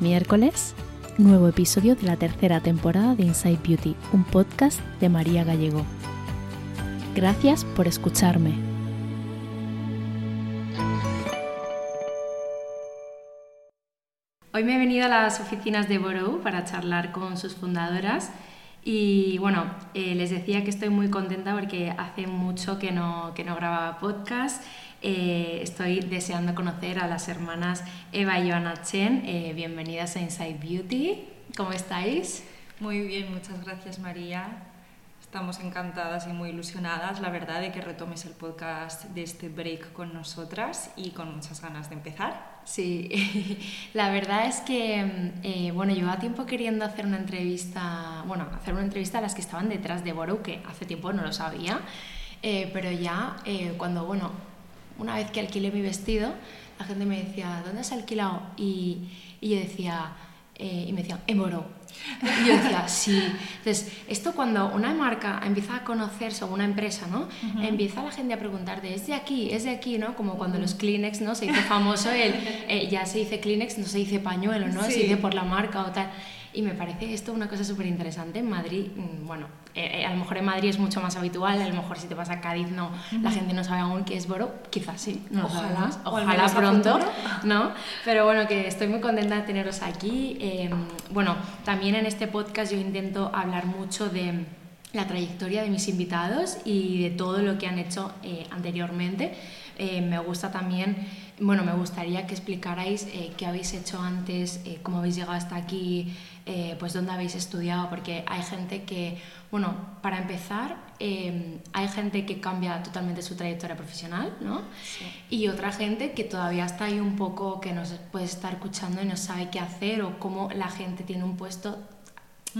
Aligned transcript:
miércoles, 0.00 0.74
nuevo 1.18 1.48
episodio 1.48 1.96
de 1.96 2.06
la 2.06 2.16
tercera 2.16 2.60
temporada 2.60 3.14
de 3.14 3.24
Inside 3.24 3.58
Beauty, 3.66 3.96
un 4.12 4.24
podcast 4.24 4.80
de 5.00 5.08
María 5.08 5.44
Gallego. 5.44 5.84
Gracias 7.14 7.64
por 7.64 7.88
escucharme. 7.88 8.54
Hoy 14.52 14.64
me 14.64 14.76
he 14.76 14.78
venido 14.78 15.06
a 15.06 15.08
las 15.08 15.40
oficinas 15.40 15.88
de 15.88 15.98
Borough 15.98 16.42
para 16.42 16.64
charlar 16.64 17.12
con 17.12 17.36
sus 17.36 17.54
fundadoras 17.54 18.30
y 18.84 19.38
bueno, 19.38 19.66
eh, 19.94 20.14
les 20.14 20.30
decía 20.30 20.64
que 20.64 20.70
estoy 20.70 20.88
muy 20.88 21.10
contenta 21.10 21.54
porque 21.54 21.90
hace 21.90 22.26
mucho 22.26 22.78
que 22.78 22.90
no, 22.90 23.32
que 23.34 23.44
no 23.44 23.54
grababa 23.54 23.98
podcast. 23.98 24.64
Eh, 25.00 25.60
estoy 25.62 26.00
deseando 26.00 26.56
conocer 26.56 26.98
a 26.98 27.06
las 27.06 27.28
hermanas 27.28 27.84
Eva 28.10 28.40
y 28.40 28.50
Joana 28.50 28.82
Chen. 28.82 29.22
Eh, 29.24 29.52
bienvenidas 29.54 30.16
a 30.16 30.20
Inside 30.20 30.58
Beauty. 30.60 31.28
¿Cómo 31.56 31.72
estáis? 31.72 32.44
Muy 32.80 33.02
bien, 33.02 33.32
muchas 33.32 33.64
gracias 33.64 34.00
María. 34.00 34.64
Estamos 35.20 35.60
encantadas 35.60 36.26
y 36.26 36.30
muy 36.30 36.48
ilusionadas, 36.48 37.20
la 37.20 37.28
verdad, 37.28 37.60
de 37.60 37.70
que 37.70 37.80
retomes 37.80 38.24
el 38.24 38.32
podcast 38.32 39.04
de 39.04 39.22
este 39.22 39.48
break 39.48 39.92
con 39.92 40.12
nosotras 40.14 40.90
y 40.96 41.10
con 41.10 41.34
muchas 41.34 41.60
ganas 41.60 41.90
de 41.90 41.96
empezar. 41.96 42.60
Sí, 42.64 43.60
la 43.94 44.10
verdad 44.10 44.46
es 44.46 44.60
que, 44.60 45.32
eh, 45.42 45.70
bueno, 45.72 45.92
llevaba 45.94 46.18
tiempo 46.18 46.44
queriendo 46.44 46.84
hacer 46.84 47.06
una 47.06 47.18
entrevista, 47.18 48.24
bueno, 48.26 48.48
hacer 48.54 48.74
una 48.74 48.82
entrevista 48.82 49.18
a 49.18 49.20
las 49.20 49.34
que 49.34 49.42
estaban 49.42 49.68
detrás 49.68 50.02
de 50.02 50.12
Boro, 50.12 50.42
que 50.42 50.60
hace 50.66 50.86
tiempo 50.86 51.12
no 51.12 51.22
lo 51.22 51.32
sabía, 51.32 51.80
eh, 52.42 52.70
pero 52.72 52.90
ya 52.90 53.36
eh, 53.44 53.74
cuando, 53.76 54.06
bueno, 54.06 54.30
una 54.98 55.16
vez 55.16 55.30
que 55.30 55.40
alquilé 55.40 55.70
mi 55.70 55.80
vestido, 55.80 56.34
la 56.78 56.84
gente 56.84 57.04
me 57.06 57.22
decía, 57.22 57.62
¿dónde 57.64 57.80
has 57.80 57.92
alquilado? 57.92 58.42
Y, 58.56 59.08
y 59.40 59.50
yo 59.50 59.56
decía, 59.56 60.12
y 60.58 60.92
me 60.92 61.02
decían, 61.02 61.20
en 61.26 61.38
Boro 61.38 61.78
y 62.22 62.46
yo 62.46 62.56
decía, 62.56 62.88
sí. 62.88 63.22
Entonces, 63.58 63.92
esto 64.08 64.32
cuando 64.32 64.68
una 64.68 64.92
marca 64.94 65.40
empieza 65.44 65.76
a 65.76 65.84
conocerse, 65.84 66.44
o 66.44 66.48
una 66.48 66.64
empresa, 66.64 67.06
¿no? 67.06 67.28
Empieza 67.62 68.02
la 68.02 68.10
gente 68.10 68.34
a 68.34 68.38
preguntarte, 68.38 68.94
¿es 68.94 69.06
de 69.06 69.14
aquí? 69.14 69.50
¿Es 69.50 69.64
de 69.64 69.70
aquí? 69.70 69.98
¿no? 69.98 70.14
Como 70.16 70.36
cuando 70.36 70.58
los 70.58 70.74
Kleenex, 70.74 71.20
¿no? 71.20 71.34
Se 71.34 71.46
hizo 71.46 71.60
famoso 71.62 72.10
el, 72.10 72.34
eh, 72.68 72.88
ya 72.90 73.06
se 73.06 73.18
dice 73.18 73.40
Kleenex, 73.40 73.78
no 73.78 73.86
se 73.86 73.98
dice 73.98 74.18
pañuelo, 74.20 74.68
¿no? 74.68 74.82
Se 74.84 74.94
dice 74.94 75.16
por 75.16 75.34
la 75.34 75.44
marca 75.44 75.82
o 75.82 75.90
tal. 75.90 76.10
Y 76.54 76.62
me 76.62 76.72
parece 76.72 77.12
esto 77.12 77.32
una 77.32 77.48
cosa 77.48 77.62
súper 77.64 77.86
interesante. 77.86 78.38
En 78.38 78.48
Madrid, 78.48 78.86
mm, 78.96 79.26
bueno, 79.26 79.46
eh, 79.74 80.00
eh, 80.00 80.06
a 80.06 80.10
lo 80.10 80.16
mejor 80.16 80.38
en 80.38 80.44
Madrid 80.46 80.70
es 80.70 80.78
mucho 80.78 81.00
más 81.00 81.14
habitual, 81.16 81.60
a 81.60 81.68
lo 81.68 81.74
mejor 81.74 81.98
si 81.98 82.06
te 82.08 82.14
vas 82.14 82.30
a 82.30 82.40
Cádiz 82.40 82.68
no, 82.70 82.90
la 83.22 83.30
gente 83.30 83.52
no 83.54 83.62
sabe 83.62 83.80
aún 83.80 84.04
qué 84.04 84.16
es 84.16 84.26
Boro, 84.26 84.54
quizás 84.70 85.00
sí, 85.00 85.22
no 85.30 85.44
ojalá, 85.46 85.90
ojalá 86.04 86.46
pronto, 86.48 86.98
¿no? 87.44 87.72
Pero 88.04 88.24
bueno, 88.24 88.48
que 88.48 88.66
estoy 88.66 88.88
muy 88.88 89.00
contenta 89.00 89.36
de 89.36 89.42
teneros 89.42 89.82
aquí. 89.82 90.36
Em, 90.40 90.72
bueno, 91.10 91.36
también 91.64 91.94
en 91.94 92.06
este 92.06 92.26
podcast 92.26 92.72
yo 92.72 92.78
intento 92.78 93.30
hablar 93.34 93.66
mucho 93.66 94.08
de 94.08 94.46
la 94.94 95.06
trayectoria 95.06 95.62
de 95.62 95.68
mis 95.68 95.86
invitados 95.88 96.56
y 96.64 97.02
de 97.02 97.10
todo 97.10 97.42
lo 97.42 97.58
que 97.58 97.66
han 97.66 97.78
hecho 97.78 98.10
eh, 98.22 98.46
anteriormente. 98.50 99.34
eh, 99.78 100.00
me 100.00 100.18
gusta 100.18 100.50
también, 100.50 100.96
bueno, 101.40 101.62
me 101.62 101.72
gustaría 101.72 102.26
que 102.26 102.34
explicarais 102.34 103.06
eh, 103.12 103.32
qué 103.36 103.46
habéis 103.46 103.72
hecho 103.74 104.00
antes, 104.00 104.60
eh, 104.64 104.80
cómo 104.82 104.98
habéis 104.98 105.14
llegado 105.14 105.34
hasta 105.34 105.54
aquí, 105.54 106.12
pues 106.78 106.92
dónde 106.94 107.12
habéis 107.12 107.34
estudiado, 107.34 107.88
porque 107.90 108.24
hay 108.26 108.42
gente 108.42 108.84
que, 108.84 109.20
bueno, 109.50 109.74
para 110.02 110.18
empezar, 110.18 110.76
hay 111.00 111.88
gente 111.88 112.24
que 112.24 112.40
cambia 112.40 112.82
totalmente 112.82 113.22
su 113.22 113.36
trayectoria 113.36 113.76
profesional, 113.76 114.36
¿no? 114.40 114.62
Y 115.30 115.48
otra 115.48 115.72
gente 115.72 116.12
que 116.12 116.24
todavía 116.24 116.64
está 116.64 116.86
ahí 116.86 117.00
un 117.00 117.16
poco, 117.16 117.60
que 117.60 117.72
nos 117.72 117.90
puede 118.10 118.24
estar 118.24 118.54
escuchando 118.54 119.02
y 119.02 119.04
no 119.04 119.16
sabe 119.16 119.50
qué 119.50 119.60
hacer 119.60 120.02
o 120.02 120.18
cómo 120.18 120.48
la 120.54 120.68
gente 120.68 121.04
tiene 121.04 121.24
un 121.24 121.36
puesto 121.36 121.78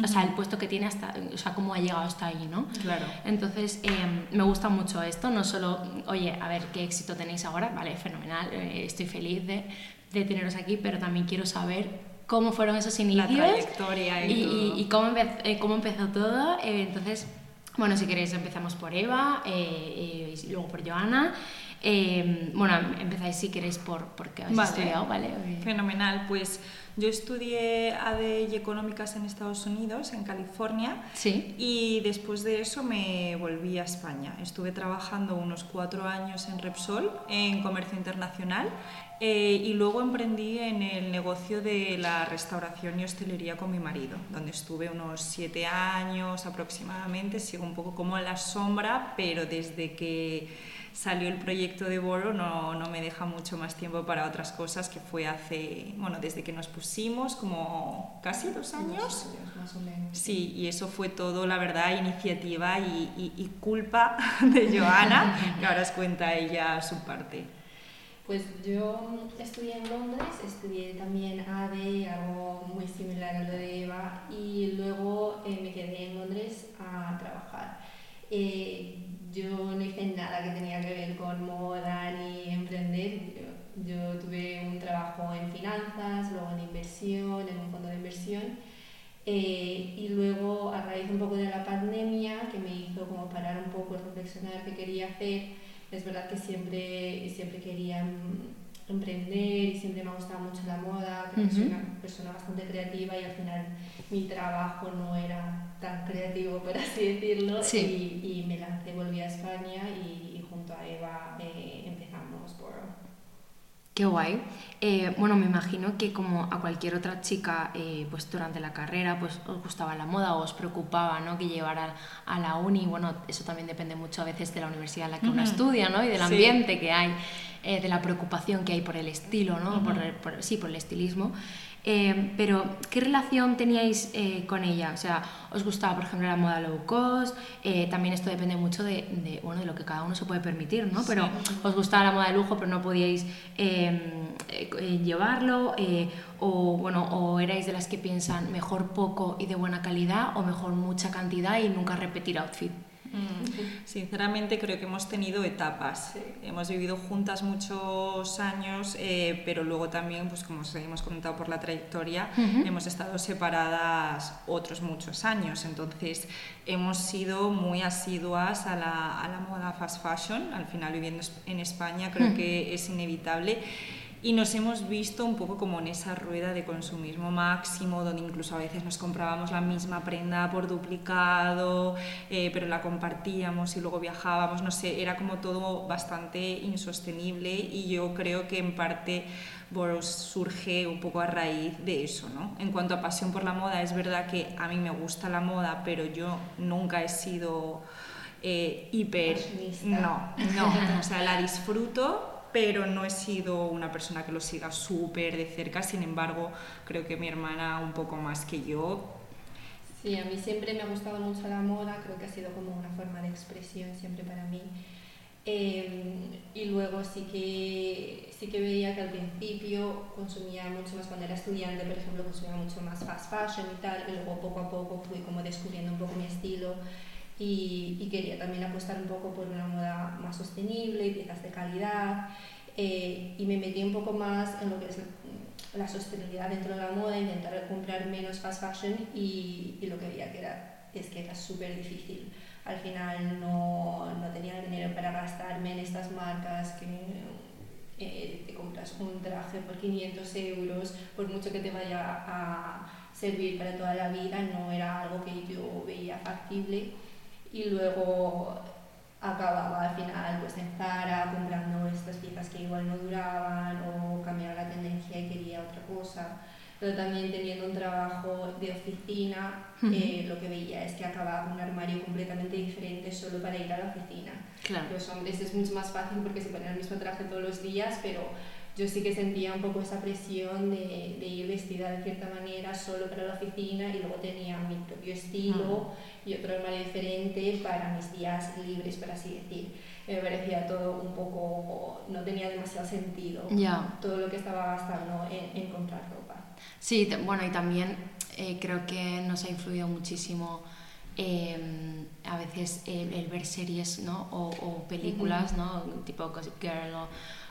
o 0.03 0.07
sea, 0.07 0.23
el 0.23 0.35
puesto 0.35 0.59
que 0.59 0.69
tiene 0.69 0.87
hasta, 0.87 1.15
o 1.33 1.39
sea, 1.39 1.55
cómo 1.55 1.75
ha 1.75 1.79
llegado 1.79 2.03
hasta 2.03 2.27
ahí, 2.27 2.49
¿no? 2.51 2.67
Claro. 2.83 3.07
Entonces, 3.25 3.81
em, 3.83 4.27
me 4.31 4.43
gusta 4.45 4.69
mucho 4.69 5.03
esto, 5.03 5.31
no 5.31 5.45
solo, 5.45 5.81
oye, 6.07 6.37
a 6.41 6.49
ver 6.49 6.63
qué 6.73 6.85
éxito 6.85 7.17
tenéis 7.17 7.45
ahora, 7.45 7.71
vale, 7.75 7.97
fenomenal, 7.97 8.49
eh, 8.53 8.85
estoy 8.85 9.07
feliz 9.07 9.47
de, 9.47 9.65
de, 10.13 10.25
teneros 10.25 10.57
aquí, 10.57 10.77
pero 10.77 10.99
también 10.99 11.27
quiero 11.27 11.47
saber 11.47 12.01
cómo 12.29 12.53
fueron 12.53 12.77
esos 12.77 13.01
inicios. 13.01 13.31
La 13.31 13.47
trayectoria 13.49 14.25
y, 14.27 14.33
y, 14.33 14.75
y, 14.77 14.85
cómo, 14.85 15.11
eh, 15.17 15.59
cómo, 15.59 15.75
empezó 15.75 16.07
todo. 16.09 16.59
Eh, 16.63 16.83
entonces, 16.83 17.27
bueno, 17.77 17.97
si 17.97 18.07
queréis 18.07 18.33
empezamos 18.35 18.77
por 18.77 18.95
Eva 18.95 19.43
y 19.45 20.37
luego 20.49 20.69
por 20.69 20.89
Joana. 20.89 21.35
bueno, 22.55 22.79
empezáis 23.01 23.35
si 23.35 23.49
queréis 23.49 23.79
por, 23.79 24.05
por 24.09 24.29
qué 24.29 24.45
habéis 24.45 24.61
estudiado, 24.61 25.07
¿vale? 25.07 25.31
Fenomenal, 25.65 26.27
pues 26.29 26.61
yo 26.99 27.09
estudié 27.09 27.93
AD 27.93 28.51
y 28.51 28.57
Económicas 28.57 29.15
en 29.15 29.25
Estados 29.25 29.65
Unidos, 29.67 30.13
en 30.13 30.25
California, 30.25 31.05
sí. 31.15 31.55
y 31.57 32.01
después 32.01 32.43
de 32.43 32.61
eso 32.61 32.83
me 32.83 33.37
volví 33.37 33.79
a 33.79 33.85
España. 33.85 34.37
Estuve 34.43 34.73
trabajando 34.73 35.37
unos 35.37 35.63
cuatro 35.63 36.05
años 36.05 36.49
en 36.49 36.59
Repsol, 36.59 37.13
en 37.29 37.63
comercio 37.63 37.97
internacional, 37.97 38.69
eh, 39.21 39.63
y 39.65 39.75
luego 39.75 40.01
emprendí 40.01 40.59
en 40.59 40.83
el 40.83 41.13
negocio 41.13 41.63
de 41.63 41.97
la 41.99 42.25
restauración 42.25 42.99
y 42.99 43.05
hostelería 43.05 43.57
con 43.57 43.71
mi 43.71 43.79
marido, 43.79 44.19
donde 44.31 44.51
estuve 44.51 44.91
unos 44.91 45.21
siete 45.21 45.67
años 45.67 46.47
aproximadamente, 46.47 47.39
sigo 47.39 47.63
un 47.65 47.75
poco 47.75 47.95
como 47.95 48.19
en 48.19 48.25
la 48.25 48.37
sombra, 48.37 49.15
pero 49.17 49.47
desde 49.47 49.95
que 49.95 50.49
salió 50.99 51.29
el 51.29 51.37
proyecto 51.37 51.85
de 51.85 52.01
Boro, 52.01 52.35
no, 52.35 52.75
no, 52.75 52.91
me 52.91 53.01
deja 53.01 53.25
mucho 53.25 53.57
más 53.57 53.77
tiempo 53.77 54.05
para 54.05 54.27
otras 54.27 54.51
cosas, 54.51 54.89
que 54.89 54.99
fue 54.99 55.29
hace, 55.29 55.95
bueno, 55.97 56.19
desde 56.21 56.43
que 56.43 56.53
nos 56.53 56.67
pusimos, 56.67 57.37
como 57.37 58.19
casi 58.21 58.49
dos 58.49 58.75
años. 58.75 59.29
más 59.57 59.77
o 59.77 59.81
menos. 59.81 60.19
Sí, 60.19 60.53
y 60.57 60.67
eso 60.67 60.89
fue 60.89 61.09
todo, 61.09 61.47
la 61.47 61.57
verdad, 61.57 61.97
iniciativa 61.97 62.81
y, 62.81 63.33
y, 63.37 63.47
culpa 63.61 64.17
de 64.41 64.77
Joana, 64.77 65.39
que 65.61 65.67
ahora 65.67 65.83
os 65.83 65.93
cuenta 65.93 66.35
ella 66.35 66.83
su 66.83 66.97
parte. 67.05 67.45
Pues 68.27 68.43
yo 68.67 69.29
estudié 69.39 69.79
en 69.79 69.89
Londres, 69.89 70.29
estudié 70.45 70.95
también 70.95 71.39
AD, 71.49 72.09
algo 72.09 72.73
muy 72.75 72.89
similar 72.89 73.37
a 73.37 73.45
lo 73.45 73.53
de 73.53 73.85
Eva, 73.85 74.23
y 74.29 74.73
luego 74.73 75.45
eh, 75.47 75.61
me 75.63 75.73
quedé 75.73 76.11
en 76.11 76.19
Londres 76.19 76.67
a 76.81 77.17
trabajar. 77.21 77.79
Eh, 78.31 79.08
yo 79.33 79.75
no 79.75 79.81
hice 79.81 80.07
nada 80.17 80.43
que 80.43 80.51
tenía 80.51 80.81
que 80.81 80.95
ver 80.95 81.17
con 81.17 81.45
moda 81.45 82.13
ni 82.13 82.53
emprender. 82.53 83.21
Yo, 83.85 84.19
tuve 84.19 84.67
un 84.67 84.79
trabajo 84.79 85.33
en 85.35 85.53
finanzas, 85.53 86.33
luego 86.33 86.51
en 86.53 86.61
inversión, 86.61 87.49
en 87.49 87.59
un 87.59 87.71
fondo 87.71 87.89
de 87.89 87.97
inversión. 87.97 88.43
Eh, 89.27 89.95
y 89.97 90.09
luego, 90.09 90.73
a 90.73 90.83
raíz 90.83 91.11
un 91.11 91.19
poco 91.19 91.37
de 91.37 91.45
la 91.45 91.65
pandemia, 91.65 92.49
que 92.51 92.59
me 92.59 92.75
hizo 92.75 93.07
como 93.07 93.29
parar 93.29 93.63
un 93.65 93.71
poco, 93.71 93.97
reflexionar 93.97 94.65
qué 94.65 94.75
quería 94.75 95.09
hacer, 95.09 95.51
es 95.91 96.05
verdad 96.05 96.29
que 96.29 96.37
siempre, 96.37 97.29
siempre 97.29 97.59
quería 97.61 98.05
emprender 98.89 99.37
y 99.37 99.79
siempre 99.79 100.03
me 100.03 100.11
ha 100.11 100.15
gustado 100.15 100.41
mucho 100.41 100.63
la 100.67 100.79
moda, 100.79 101.31
que 101.35 101.49
soy 101.51 101.65
una 101.65 101.83
persona 102.01 102.33
bastante 102.33 102.65
creativa 102.65 103.19
y 103.19 103.25
al 103.25 103.33
final 103.33 103.67
mi 104.11 104.23
trabajo 104.23 104.91
no 104.91 105.15
era 105.15 105.68
tan 105.81 106.05
creativo, 106.07 106.59
por 106.59 106.77
así 106.77 107.15
decirlo, 107.15 107.61
y, 107.73 107.77
y, 107.77 108.45
me 108.47 108.59
lancé, 108.59 108.93
volví 108.93 109.21
a 109.21 109.27
España 109.27 109.83
y, 109.91 110.45
junto 110.49 110.73
a 110.73 110.87
Eva 110.87 111.37
eh, 111.41 111.85
empezamos 111.87 112.53
por... 112.55 112.73
Qué 113.93 114.07
guay. 114.07 114.41
Eh, 114.81 115.13
bueno, 115.19 115.37
me 115.37 115.45
imagino 115.45 115.99
que 115.99 116.13
como 116.13 116.45
a 116.45 116.61
cualquier 116.61 116.95
otra 116.95 117.21
chica, 117.21 117.73
eh, 117.75 118.07
pues 118.11 118.31
durante 118.31 118.61
la 118.61 118.73
carrera, 118.73 119.19
pues 119.19 119.41
os 119.47 119.61
gustaba 119.63 119.95
la 119.95 120.07
moda 120.07 120.35
o 120.37 120.43
os 120.43 120.53
preocupaba, 120.53 121.21
¿no? 121.21 121.37
Que 121.37 121.49
llevara 121.49 121.95
a 122.25 122.39
la 122.39 122.55
uni. 122.55 122.87
Bueno, 122.87 123.15
eso 123.27 123.45
también 123.45 123.67
depende 123.67 123.97
mucho 123.97 124.23
a 124.23 124.25
veces 124.25 124.55
de 124.55 124.61
la 124.61 124.69
universidad 124.69 125.07
en 125.07 125.11
la 125.13 125.19
que 125.19 125.29
uno 125.29 125.43
estudia, 125.43 125.89
¿no? 125.89 126.05
Y 126.05 126.09
del 126.09 126.23
ambiente 126.23 126.79
que 126.79 126.93
hay, 126.93 127.13
de 127.65 127.89
la 127.89 128.01
preocupación 128.01 128.65
que 128.65 128.73
hay 128.73 128.81
por 128.83 128.97
el 128.97 129.09
estilo, 129.09 129.59
¿no? 129.59 129.83
por, 129.83 129.97
sí, 130.45 130.57
por 130.57 130.71
el 130.71 130.77
estilismo. 130.77 131.33
Eh, 131.91 132.35
pero, 132.37 132.67
¿qué 132.91 133.01
relación 133.01 133.57
teníais 133.57 134.11
eh, 134.13 134.45
con 134.47 134.63
ella? 134.63 134.91
O 134.93 134.99
sea, 134.99 135.23
¿os 135.51 135.65
gustaba, 135.65 135.95
por 135.95 136.05
ejemplo, 136.05 136.29
la 136.29 136.37
moda 136.37 136.61
low 136.61 136.85
cost? 136.85 137.35
Eh, 137.65 137.87
también 137.89 138.13
esto 138.13 138.29
depende 138.29 138.57
mucho 138.57 138.85
de, 138.85 139.41
bueno, 139.43 139.63
de 139.63 139.67
lo 139.67 139.75
que 139.75 139.87
cada 139.87 140.03
uno 140.03 140.15
se 140.15 140.27
puede 140.27 140.43
permitir, 140.43 140.93
¿no? 140.93 141.03
Pero 141.07 141.31
¿os 141.63 141.75
gustaba 141.75 142.05
la 142.05 142.13
moda 142.13 142.27
de 142.29 142.35
lujo, 142.35 142.59
pero 142.59 142.67
no 142.67 142.83
podíais 142.83 143.25
em, 143.57 144.29
llevarlo? 145.03 145.75
o, 146.41 146.77
bueno, 146.77 147.05
¿O 147.05 147.41
erais 147.41 147.65
de 147.65 147.73
las 147.73 147.89
que 147.89 147.97
piensan 147.97 148.53
mejor 148.53 148.93
poco 148.93 149.39
y 149.41 149.47
de 149.47 149.55
buena 149.55 149.81
calidad 149.81 150.37
o 150.37 150.43
mejor 150.43 150.73
mucha 150.73 151.11
cantidad 151.11 151.59
y 151.59 151.71
nunca 151.71 151.97
repetir 151.97 152.39
outfit? 152.39 152.88
Mm. 153.13 153.85
Sinceramente 153.85 154.59
creo 154.59 154.79
que 154.79 154.85
hemos 154.85 155.09
tenido 155.09 155.45
etapas. 155.45 156.15
Hemos 156.43 156.69
vivido 156.69 156.97
juntas 156.97 157.43
muchos 157.43 158.41
años, 158.41 158.97
eh, 158.99 159.43
pero 159.45 159.65
luego 159.65 159.89
también, 159.89 160.29
pues 160.29 160.45
como 160.45 160.61
os 160.61 160.75
hemos 160.75 161.03
comentado 161.03 161.37
por 161.37 161.49
la 161.49 161.61
trayectoria, 161.61 162.31
hemos 162.37 162.87
estado 162.87 163.19
separadas 163.19 164.35
otros 164.47 164.83
muchos 164.83 165.25
años. 165.25 165.65
Entonces 165.65 166.29
hemos 166.67 166.99
sido 166.99 167.51
muy 167.51 167.83
asiduas 167.83 168.67
a 168.67 168.77
la, 168.77 169.21
a 169.21 169.29
la 169.29 169.41
moda 169.41 169.73
fast 169.73 170.03
fashion. 170.03 170.53
Al 170.53 170.67
final 170.67 170.93
viviendo 170.93 171.23
en 171.47 171.61
España 171.61 172.11
creo 172.11 172.35
que 172.35 172.75
es 172.75 172.89
inevitable 172.89 173.59
y 174.23 174.33
nos 174.33 174.55
hemos 174.55 174.89
visto 174.89 175.25
un 175.25 175.37
poco 175.37 175.57
como 175.57 175.79
en 175.79 175.87
esa 175.87 176.15
rueda 176.15 176.53
de 176.53 176.65
consumismo 176.65 177.31
máximo, 177.31 178.03
donde 178.03 178.23
incluso 178.23 178.57
a 178.57 178.59
veces 178.59 178.85
nos 178.85 178.99
comprábamos 178.99 179.53
la 179.53 179.61
misma 179.61 180.03
prenda 180.03 180.51
por 180.51 180.67
duplicado, 180.67 181.95
eh, 182.29 182.51
pero 182.53 182.67
la 182.67 182.81
compartíamos 182.81 183.77
y 183.77 183.81
luego 183.81 184.01
viajábamos, 184.01 184.63
no 184.63 184.71
sé, 184.71 185.01
era 185.01 185.17
como 185.17 185.39
todo 185.39 185.87
bastante 185.87 186.41
insostenible 186.41 187.51
y 187.51 187.89
yo 187.89 188.13
creo 188.15 188.49
que 188.49 188.59
en 188.59 188.75
parte 188.75 189.25
Boros 189.71 190.07
surge 190.07 190.87
un 190.87 190.99
poco 190.99 191.21
a 191.21 191.27
raíz 191.27 191.79
de 191.85 192.03
eso, 192.03 192.29
¿no? 192.31 192.57
En 192.59 192.73
cuanto 192.73 192.95
a 192.95 193.03
pasión 193.03 193.33
por 193.33 193.45
la 193.45 193.53
moda, 193.53 193.83
es 193.83 193.95
verdad 193.95 194.27
que 194.27 194.49
a 194.59 194.67
mí 194.67 194.77
me 194.77 194.91
gusta 194.91 195.29
la 195.29 195.41
moda, 195.41 195.83
pero 195.85 196.07
yo 196.07 196.39
nunca 196.57 197.05
he 197.05 197.09
sido 197.09 197.83
eh, 198.43 198.89
hiper... 198.93 199.39
No, 199.85 200.33
no, 200.57 200.99
o 200.99 201.03
sea, 201.03 201.23
la 201.23 201.41
disfruto 201.41 202.38
pero 202.61 202.87
no 202.87 203.05
he 203.05 203.11
sido 203.11 203.67
una 203.67 203.93
persona 203.93 204.27
que 204.27 204.33
lo 204.33 204.41
siga 204.41 204.73
súper 204.73 205.37
de 205.37 205.47
cerca, 205.47 205.81
sin 205.81 206.03
embargo, 206.03 206.51
creo 206.85 207.07
que 207.07 207.17
mi 207.17 207.29
hermana 207.29 207.79
un 207.79 207.93
poco 207.93 208.17
más 208.17 208.45
que 208.45 208.61
yo. 208.63 209.15
Sí, 210.03 210.17
a 210.17 210.25
mí 210.25 210.37
siempre 210.37 210.75
me 210.75 210.83
ha 210.83 210.87
gustado 210.87 211.21
mucho 211.21 211.47
la 211.47 211.61
moda, 211.61 212.01
creo 212.05 212.19
que 212.19 212.25
ha 212.25 212.29
sido 212.29 212.51
como 212.51 212.77
una 212.77 212.89
forma 212.91 213.23
de 213.23 213.29
expresión 213.29 213.95
siempre 213.95 214.25
para 214.25 214.43
mí. 214.47 214.61
Em, 215.47 216.33
y 216.53 216.65
luego 216.65 217.05
sí 217.05 217.29
que, 217.31 218.29
sí 218.37 218.49
que 218.49 218.61
veía 218.61 218.93
que 218.97 219.03
al 219.03 219.11
principio 219.11 220.07
consumía 220.17 220.65
mucho 220.65 220.97
más, 220.97 221.07
cuando 221.07 221.27
era 221.27 221.35
estudiante, 221.35 221.85
por 221.85 221.97
ejemplo, 221.97 222.25
consumía 222.25 222.57
mucho 222.57 222.81
más 222.81 223.05
fast 223.05 223.31
fashion 223.31 223.69
y 223.73 223.81
tal, 223.81 224.03
y 224.09 224.13
luego 224.17 224.41
poco 224.41 224.59
a 224.59 224.69
poco 224.69 225.01
fui 225.09 225.21
como 225.21 225.45
descubriendo 225.45 225.93
un 225.93 225.99
poco 225.99 226.13
mi 226.17 226.27
estilo 226.27 226.75
y, 227.39 228.09
quería 228.11 228.39
también 228.39 228.65
apostar 228.65 228.97
un 228.97 229.09
poco 229.09 229.33
por 229.35 229.47
una 229.47 229.67
moda 229.67 230.19
más 230.21 230.37
sostenible 230.37 231.07
y 231.07 231.11
piezas 231.13 231.43
de 231.43 231.51
calidad 231.51 232.31
eh, 232.77 233.35
y 233.39 233.47
me 233.47 233.57
metí 233.59 233.83
un 233.83 233.93
poco 233.93 234.13
más 234.13 234.61
en 234.63 234.71
lo 234.71 234.81
que 234.81 234.87
es 234.87 234.99
la 235.75 235.87
sostenibilidad 235.87 236.49
dentro 236.49 236.75
de 236.75 236.81
la 236.81 236.91
moda, 236.91 237.19
intentar 237.19 237.69
comprar 237.69 238.07
menos 238.07 238.39
fast 238.39 238.63
fashion 238.63 238.97
y, 239.15 239.79
lo 239.83 239.99
que 239.99 240.09
veía 240.09 240.33
que 240.33 240.39
era, 240.39 240.89
es 240.95 241.07
que 241.07 241.25
era 241.25 241.35
súper 241.35 241.77
difícil. 241.77 242.33
Al 242.65 242.79
final 242.79 243.41
no, 243.41 244.13
no, 244.15 244.29
tenía 244.29 244.59
el 244.59 244.71
dinero 244.71 244.95
para 244.95 245.13
gastarme 245.13 245.73
en 245.73 245.79
estas 245.81 246.11
marcas 246.13 246.73
que 246.73 246.87
eh, 247.99 248.45
te 248.47 248.55
compras 248.55 248.95
un 249.01 249.21
traje 249.21 249.59
por 249.61 249.77
500 249.77 250.37
euros, 250.37 250.95
por 251.17 251.29
mucho 251.29 251.51
que 251.51 251.61
te 251.61 251.71
vaya 251.71 252.25
a 252.27 252.87
servir 253.13 253.59
para 253.59 253.77
toda 253.77 253.95
la 253.95 254.09
vida, 254.11 254.39
no 254.41 254.71
era 254.71 255.03
algo 255.03 255.25
que 255.25 255.53
yo 255.53 255.85
veía 255.87 256.19
factible 256.19 256.93
y 257.53 257.71
luego 257.71 258.61
acababa 259.21 259.91
al 259.91 259.97
final 259.97 260.39
pues 260.41 260.57
en 260.59 260.71
Zara 260.79 261.33
comprando 261.33 261.89
estas 261.89 262.17
piezas 262.17 262.49
que 262.51 262.63
igual 262.63 262.87
no 262.87 262.97
duraban 262.99 263.83
o 263.83 264.23
cambiaba 264.23 264.55
la 264.55 264.69
tendencia 264.69 265.19
y 265.19 265.29
quería 265.29 265.61
otra 265.61 265.83
cosa. 265.83 266.39
pero 266.79 266.95
también 266.95 267.33
teniendo 267.33 267.67
un 267.67 267.75
trabajo 267.75 268.55
de 268.61 268.71
oficina, 268.71 269.67
eh, 269.83 270.27
lo 270.29 270.39
que 270.39 270.49
veía 270.49 270.85
es 270.85 270.93
que 270.93 271.05
acababa 271.05 271.45
con 271.45 271.55
un 271.55 271.61
armario 271.61 272.05
completamente 272.05 272.57
diferente 272.57 273.11
solo 273.11 273.43
para 273.43 273.57
ir 273.57 273.73
a 273.73 273.79
la 273.79 273.91
oficina. 273.91 274.31
Claro. 274.63 274.87
Los 274.93 275.09
hombres 275.09 275.41
es 275.41 275.53
mucho 275.55 275.75
más 275.75 275.91
fácil 275.91 276.19
porque 276.19 276.41
se 276.41 276.51
ponen 276.51 276.69
el 276.69 276.77
mismo 276.77 276.97
traje 276.99 277.25
todos 277.25 277.43
los 277.43 277.63
días, 277.65 277.99
pero 278.01 278.29
yo 278.79 278.87
sí 278.87 279.03
que 279.03 279.13
sentía 279.13 279.53
un 279.55 279.61
poco 279.61 279.81
esa 279.81 280.01
presión 280.01 280.71
de, 280.71 281.17
de, 281.19 281.27
ir 281.27 281.49
vestida 281.49 281.91
de 281.91 282.03
cierta 282.05 282.29
manera 282.33 282.73
solo 282.73 283.11
para 283.11 283.25
la 283.25 283.35
oficina 283.35 283.89
y 283.89 283.99
luego 283.99 284.15
tenía 284.23 284.57
mi 284.59 284.77
propio 284.77 285.15
estilo 285.15 285.91
y 286.25 286.35
otro 286.35 286.55
armario 286.55 286.79
diferente 286.85 287.61
para 287.63 287.97
mis 287.97 288.13
días 288.17 288.57
libres, 288.65 288.97
por 288.97 289.11
así 289.11 289.41
decir. 289.43 289.73
Me 290.07 290.17
parecía 290.19 290.67
todo 290.67 291.03
un 291.03 291.13
poco, 291.13 292.03
no 292.09 292.23
tenía 292.23 292.49
demasiado 292.49 292.87
sentido 292.87 293.49
Ya. 293.51 293.99
todo 294.01 294.17
lo 294.19 294.31
que 294.31 294.37
estaba 294.37 294.77
gastando 294.77 295.27
en, 295.29 295.61
en 295.61 295.71
comprar 295.71 296.03
ropa. 296.11 296.37
Sí, 296.79 297.09
bueno, 297.27 297.45
y 297.45 297.51
también 297.51 297.97
eh, 298.37 298.59
creo 298.61 298.87
que 298.87 299.23
nos 299.23 299.45
ha 299.45 299.51
influido 299.51 299.89
muchísimo 299.89 300.63
eh, 301.17 302.07
a 302.25 302.39
veces 302.39 302.83
el, 302.87 303.13
el 303.13 303.27
ver 303.27 303.45
series, 303.45 303.99
¿no? 303.99 304.29
O, 304.31 304.51
o 304.51 304.85
películas, 304.87 305.57
¿no? 305.57 305.83
Tipo 306.07 306.29
Gossip 306.29 306.61
Girl 306.61 306.95
o, 306.95 307.09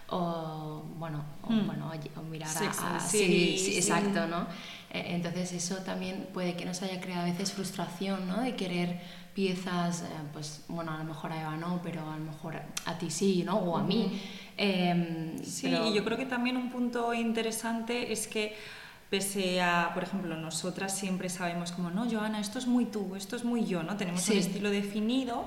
o, 0.10 0.84
bueno, 0.98 1.24
o, 1.44 1.52
Mm. 1.52 1.66
bueno, 1.68 1.92
o- 2.16 2.22
mirar 2.24 2.50
a, 2.50 3.00
sí, 3.00 3.18
sí, 3.18 3.58
sí. 3.58 3.78
exacto, 3.78 4.28
¿no? 4.28 4.42
Eh, 4.92 5.16
Entonces 5.16 5.52
eso 5.54 5.78
también 5.78 6.28
puede 6.34 6.56
que 6.56 6.66
nos 6.66 6.82
haya 6.82 7.00
creado 7.02 7.24
a 7.24 7.26
veces 7.26 7.52
frustración, 7.54 8.28
¿no? 8.28 8.42
De 8.42 8.56
querer 8.56 9.00
piezas, 9.34 10.02
eh, 10.02 10.06
pues 10.34 10.64
bueno, 10.68 10.92
a 10.94 10.98
lo 10.98 11.04
mejor 11.04 11.32
a 11.32 11.42
Eva 11.42 11.56
no, 11.58 11.80
pero 11.84 12.02
a 12.10 12.18
lo 12.18 12.24
mejor 12.26 12.56
a 12.86 12.98
ti 12.98 13.10
sí, 13.12 13.44
¿no? 13.46 13.58
O 13.58 13.78
a 13.78 13.84
mí. 13.84 14.20
Em, 14.58 15.38
Sí, 15.44 15.68
pero- 15.70 15.88
y 15.88 15.94
yo 15.94 16.04
creo 16.04 16.18
que 16.18 16.26
también 16.26 16.58
un 16.58 16.70
punto 16.72 17.14
interesante 17.14 18.12
es 18.12 18.28
que 18.28 18.56
pese 19.10 19.62
a, 19.62 19.92
por 19.94 20.04
ejemplo, 20.04 20.36
nosotras 20.36 20.98
siempre 20.98 21.30
sabemos 21.30 21.72
como, 21.72 21.90
no, 21.92 22.10
Joana, 22.10 22.40
esto 22.42 22.60
es 22.60 22.68
muy 22.68 22.86
tú, 22.86 23.16
esto 23.16 23.36
es 23.36 23.46
muy 23.46 23.66
yo, 23.66 23.84
¿no? 23.84 23.96
Tenemos 23.96 24.22
Sí. 24.22 24.34
un 24.34 24.40
estilo 24.40 24.70
definido, 24.70 25.46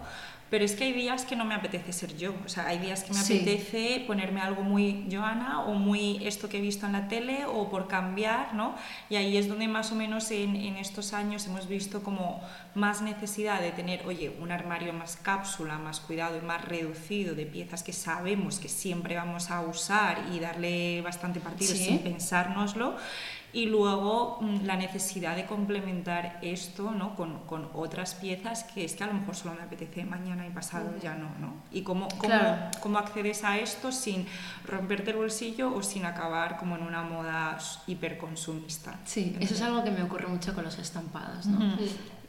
pero 0.50 0.64
es 0.64 0.74
que 0.74 0.84
hay 0.84 0.92
días 0.92 1.24
que 1.24 1.36
no 1.36 1.44
me 1.44 1.54
apetece 1.54 1.92
ser 1.92 2.16
yo, 2.16 2.34
o 2.44 2.48
sea, 2.48 2.66
hay 2.66 2.78
días 2.78 3.04
que 3.04 3.12
me 3.12 3.20
Sí. 3.20 3.36
apetece 3.36 4.04
ponerme 4.06 4.40
algo 4.40 4.62
muy 4.62 5.06
Joana 5.10 5.60
o 5.64 5.74
muy 5.74 6.26
esto 6.26 6.48
que 6.48 6.58
he 6.58 6.60
visto 6.60 6.86
en 6.86 6.92
la 6.92 7.06
tele 7.08 7.44
o 7.46 7.70
por 7.70 7.86
cambiar, 7.86 8.54
¿no? 8.54 8.74
Y 9.08 9.16
ahí 9.16 9.36
es 9.36 9.48
donde 9.48 9.68
más 9.68 9.92
o 9.92 9.94
menos 9.94 10.30
en, 10.32 10.56
en 10.56 10.76
estos 10.76 11.12
años 11.12 11.46
hemos 11.46 11.68
visto 11.68 12.02
como 12.02 12.40
más 12.74 13.00
necesidad 13.00 13.60
de 13.60 13.70
tener, 13.70 14.04
oye, 14.06 14.34
un 14.40 14.50
armario 14.50 14.92
más 14.92 15.16
cápsula, 15.16 15.78
más 15.78 16.00
cuidado 16.00 16.36
y 16.36 16.40
más 16.40 16.64
reducido 16.64 17.34
de 17.34 17.46
piezas 17.46 17.82
que 17.82 17.92
sabemos 17.92 18.58
que 18.58 18.68
siempre 18.68 19.16
vamos 19.16 19.50
a 19.50 19.60
usar 19.60 20.24
y 20.32 20.40
darle 20.40 21.00
bastante 21.02 21.38
partido 21.40 21.74
Sí. 21.74 21.84
sin 21.84 21.98
pensárnoslo. 22.00 22.96
Y 23.52 23.66
luego 23.66 24.38
mm, 24.40 24.64
la 24.64 24.76
necesidad 24.76 25.34
de 25.34 25.44
complementar 25.46 26.38
esto 26.40 26.92
¿no? 26.92 27.16
con, 27.16 27.40
con 27.46 27.68
otras 27.74 28.14
piezas 28.14 28.62
que 28.62 28.84
es 28.84 28.94
que 28.94 29.02
a 29.02 29.08
lo 29.08 29.14
mejor 29.14 29.34
solo 29.34 29.54
me 29.56 29.62
apetece 29.62 30.04
mañana 30.04 30.39
y 30.46 30.50
pasado 30.50 30.90
ya 31.02 31.14
no. 31.14 31.28
¿no? 31.40 31.54
Y 31.70 31.82
cómo, 31.82 32.08
cómo, 32.08 32.20
Claro. 32.20 32.70
cómo 32.80 32.98
accedes 32.98 33.44
a 33.44 33.58
esto 33.58 33.92
sin 33.92 34.26
romperte 34.66 35.10
el 35.12 35.16
bolsillo 35.18 35.74
o 35.74 35.82
sin 35.82 36.04
acabar 36.04 36.56
como 36.58 36.76
en 36.76 36.82
una 36.82 37.02
moda 37.02 37.58
hiperconsumista. 37.86 38.98
Sí, 39.04 39.36
eso 39.40 39.54
es 39.54 39.62
algo 39.62 39.84
que 39.84 39.90
me 39.90 40.02
ocurre 40.02 40.26
mucho 40.28 40.54
con 40.54 40.64
los 40.64 40.78
estampados, 40.78 41.46
¿no? 41.46 41.76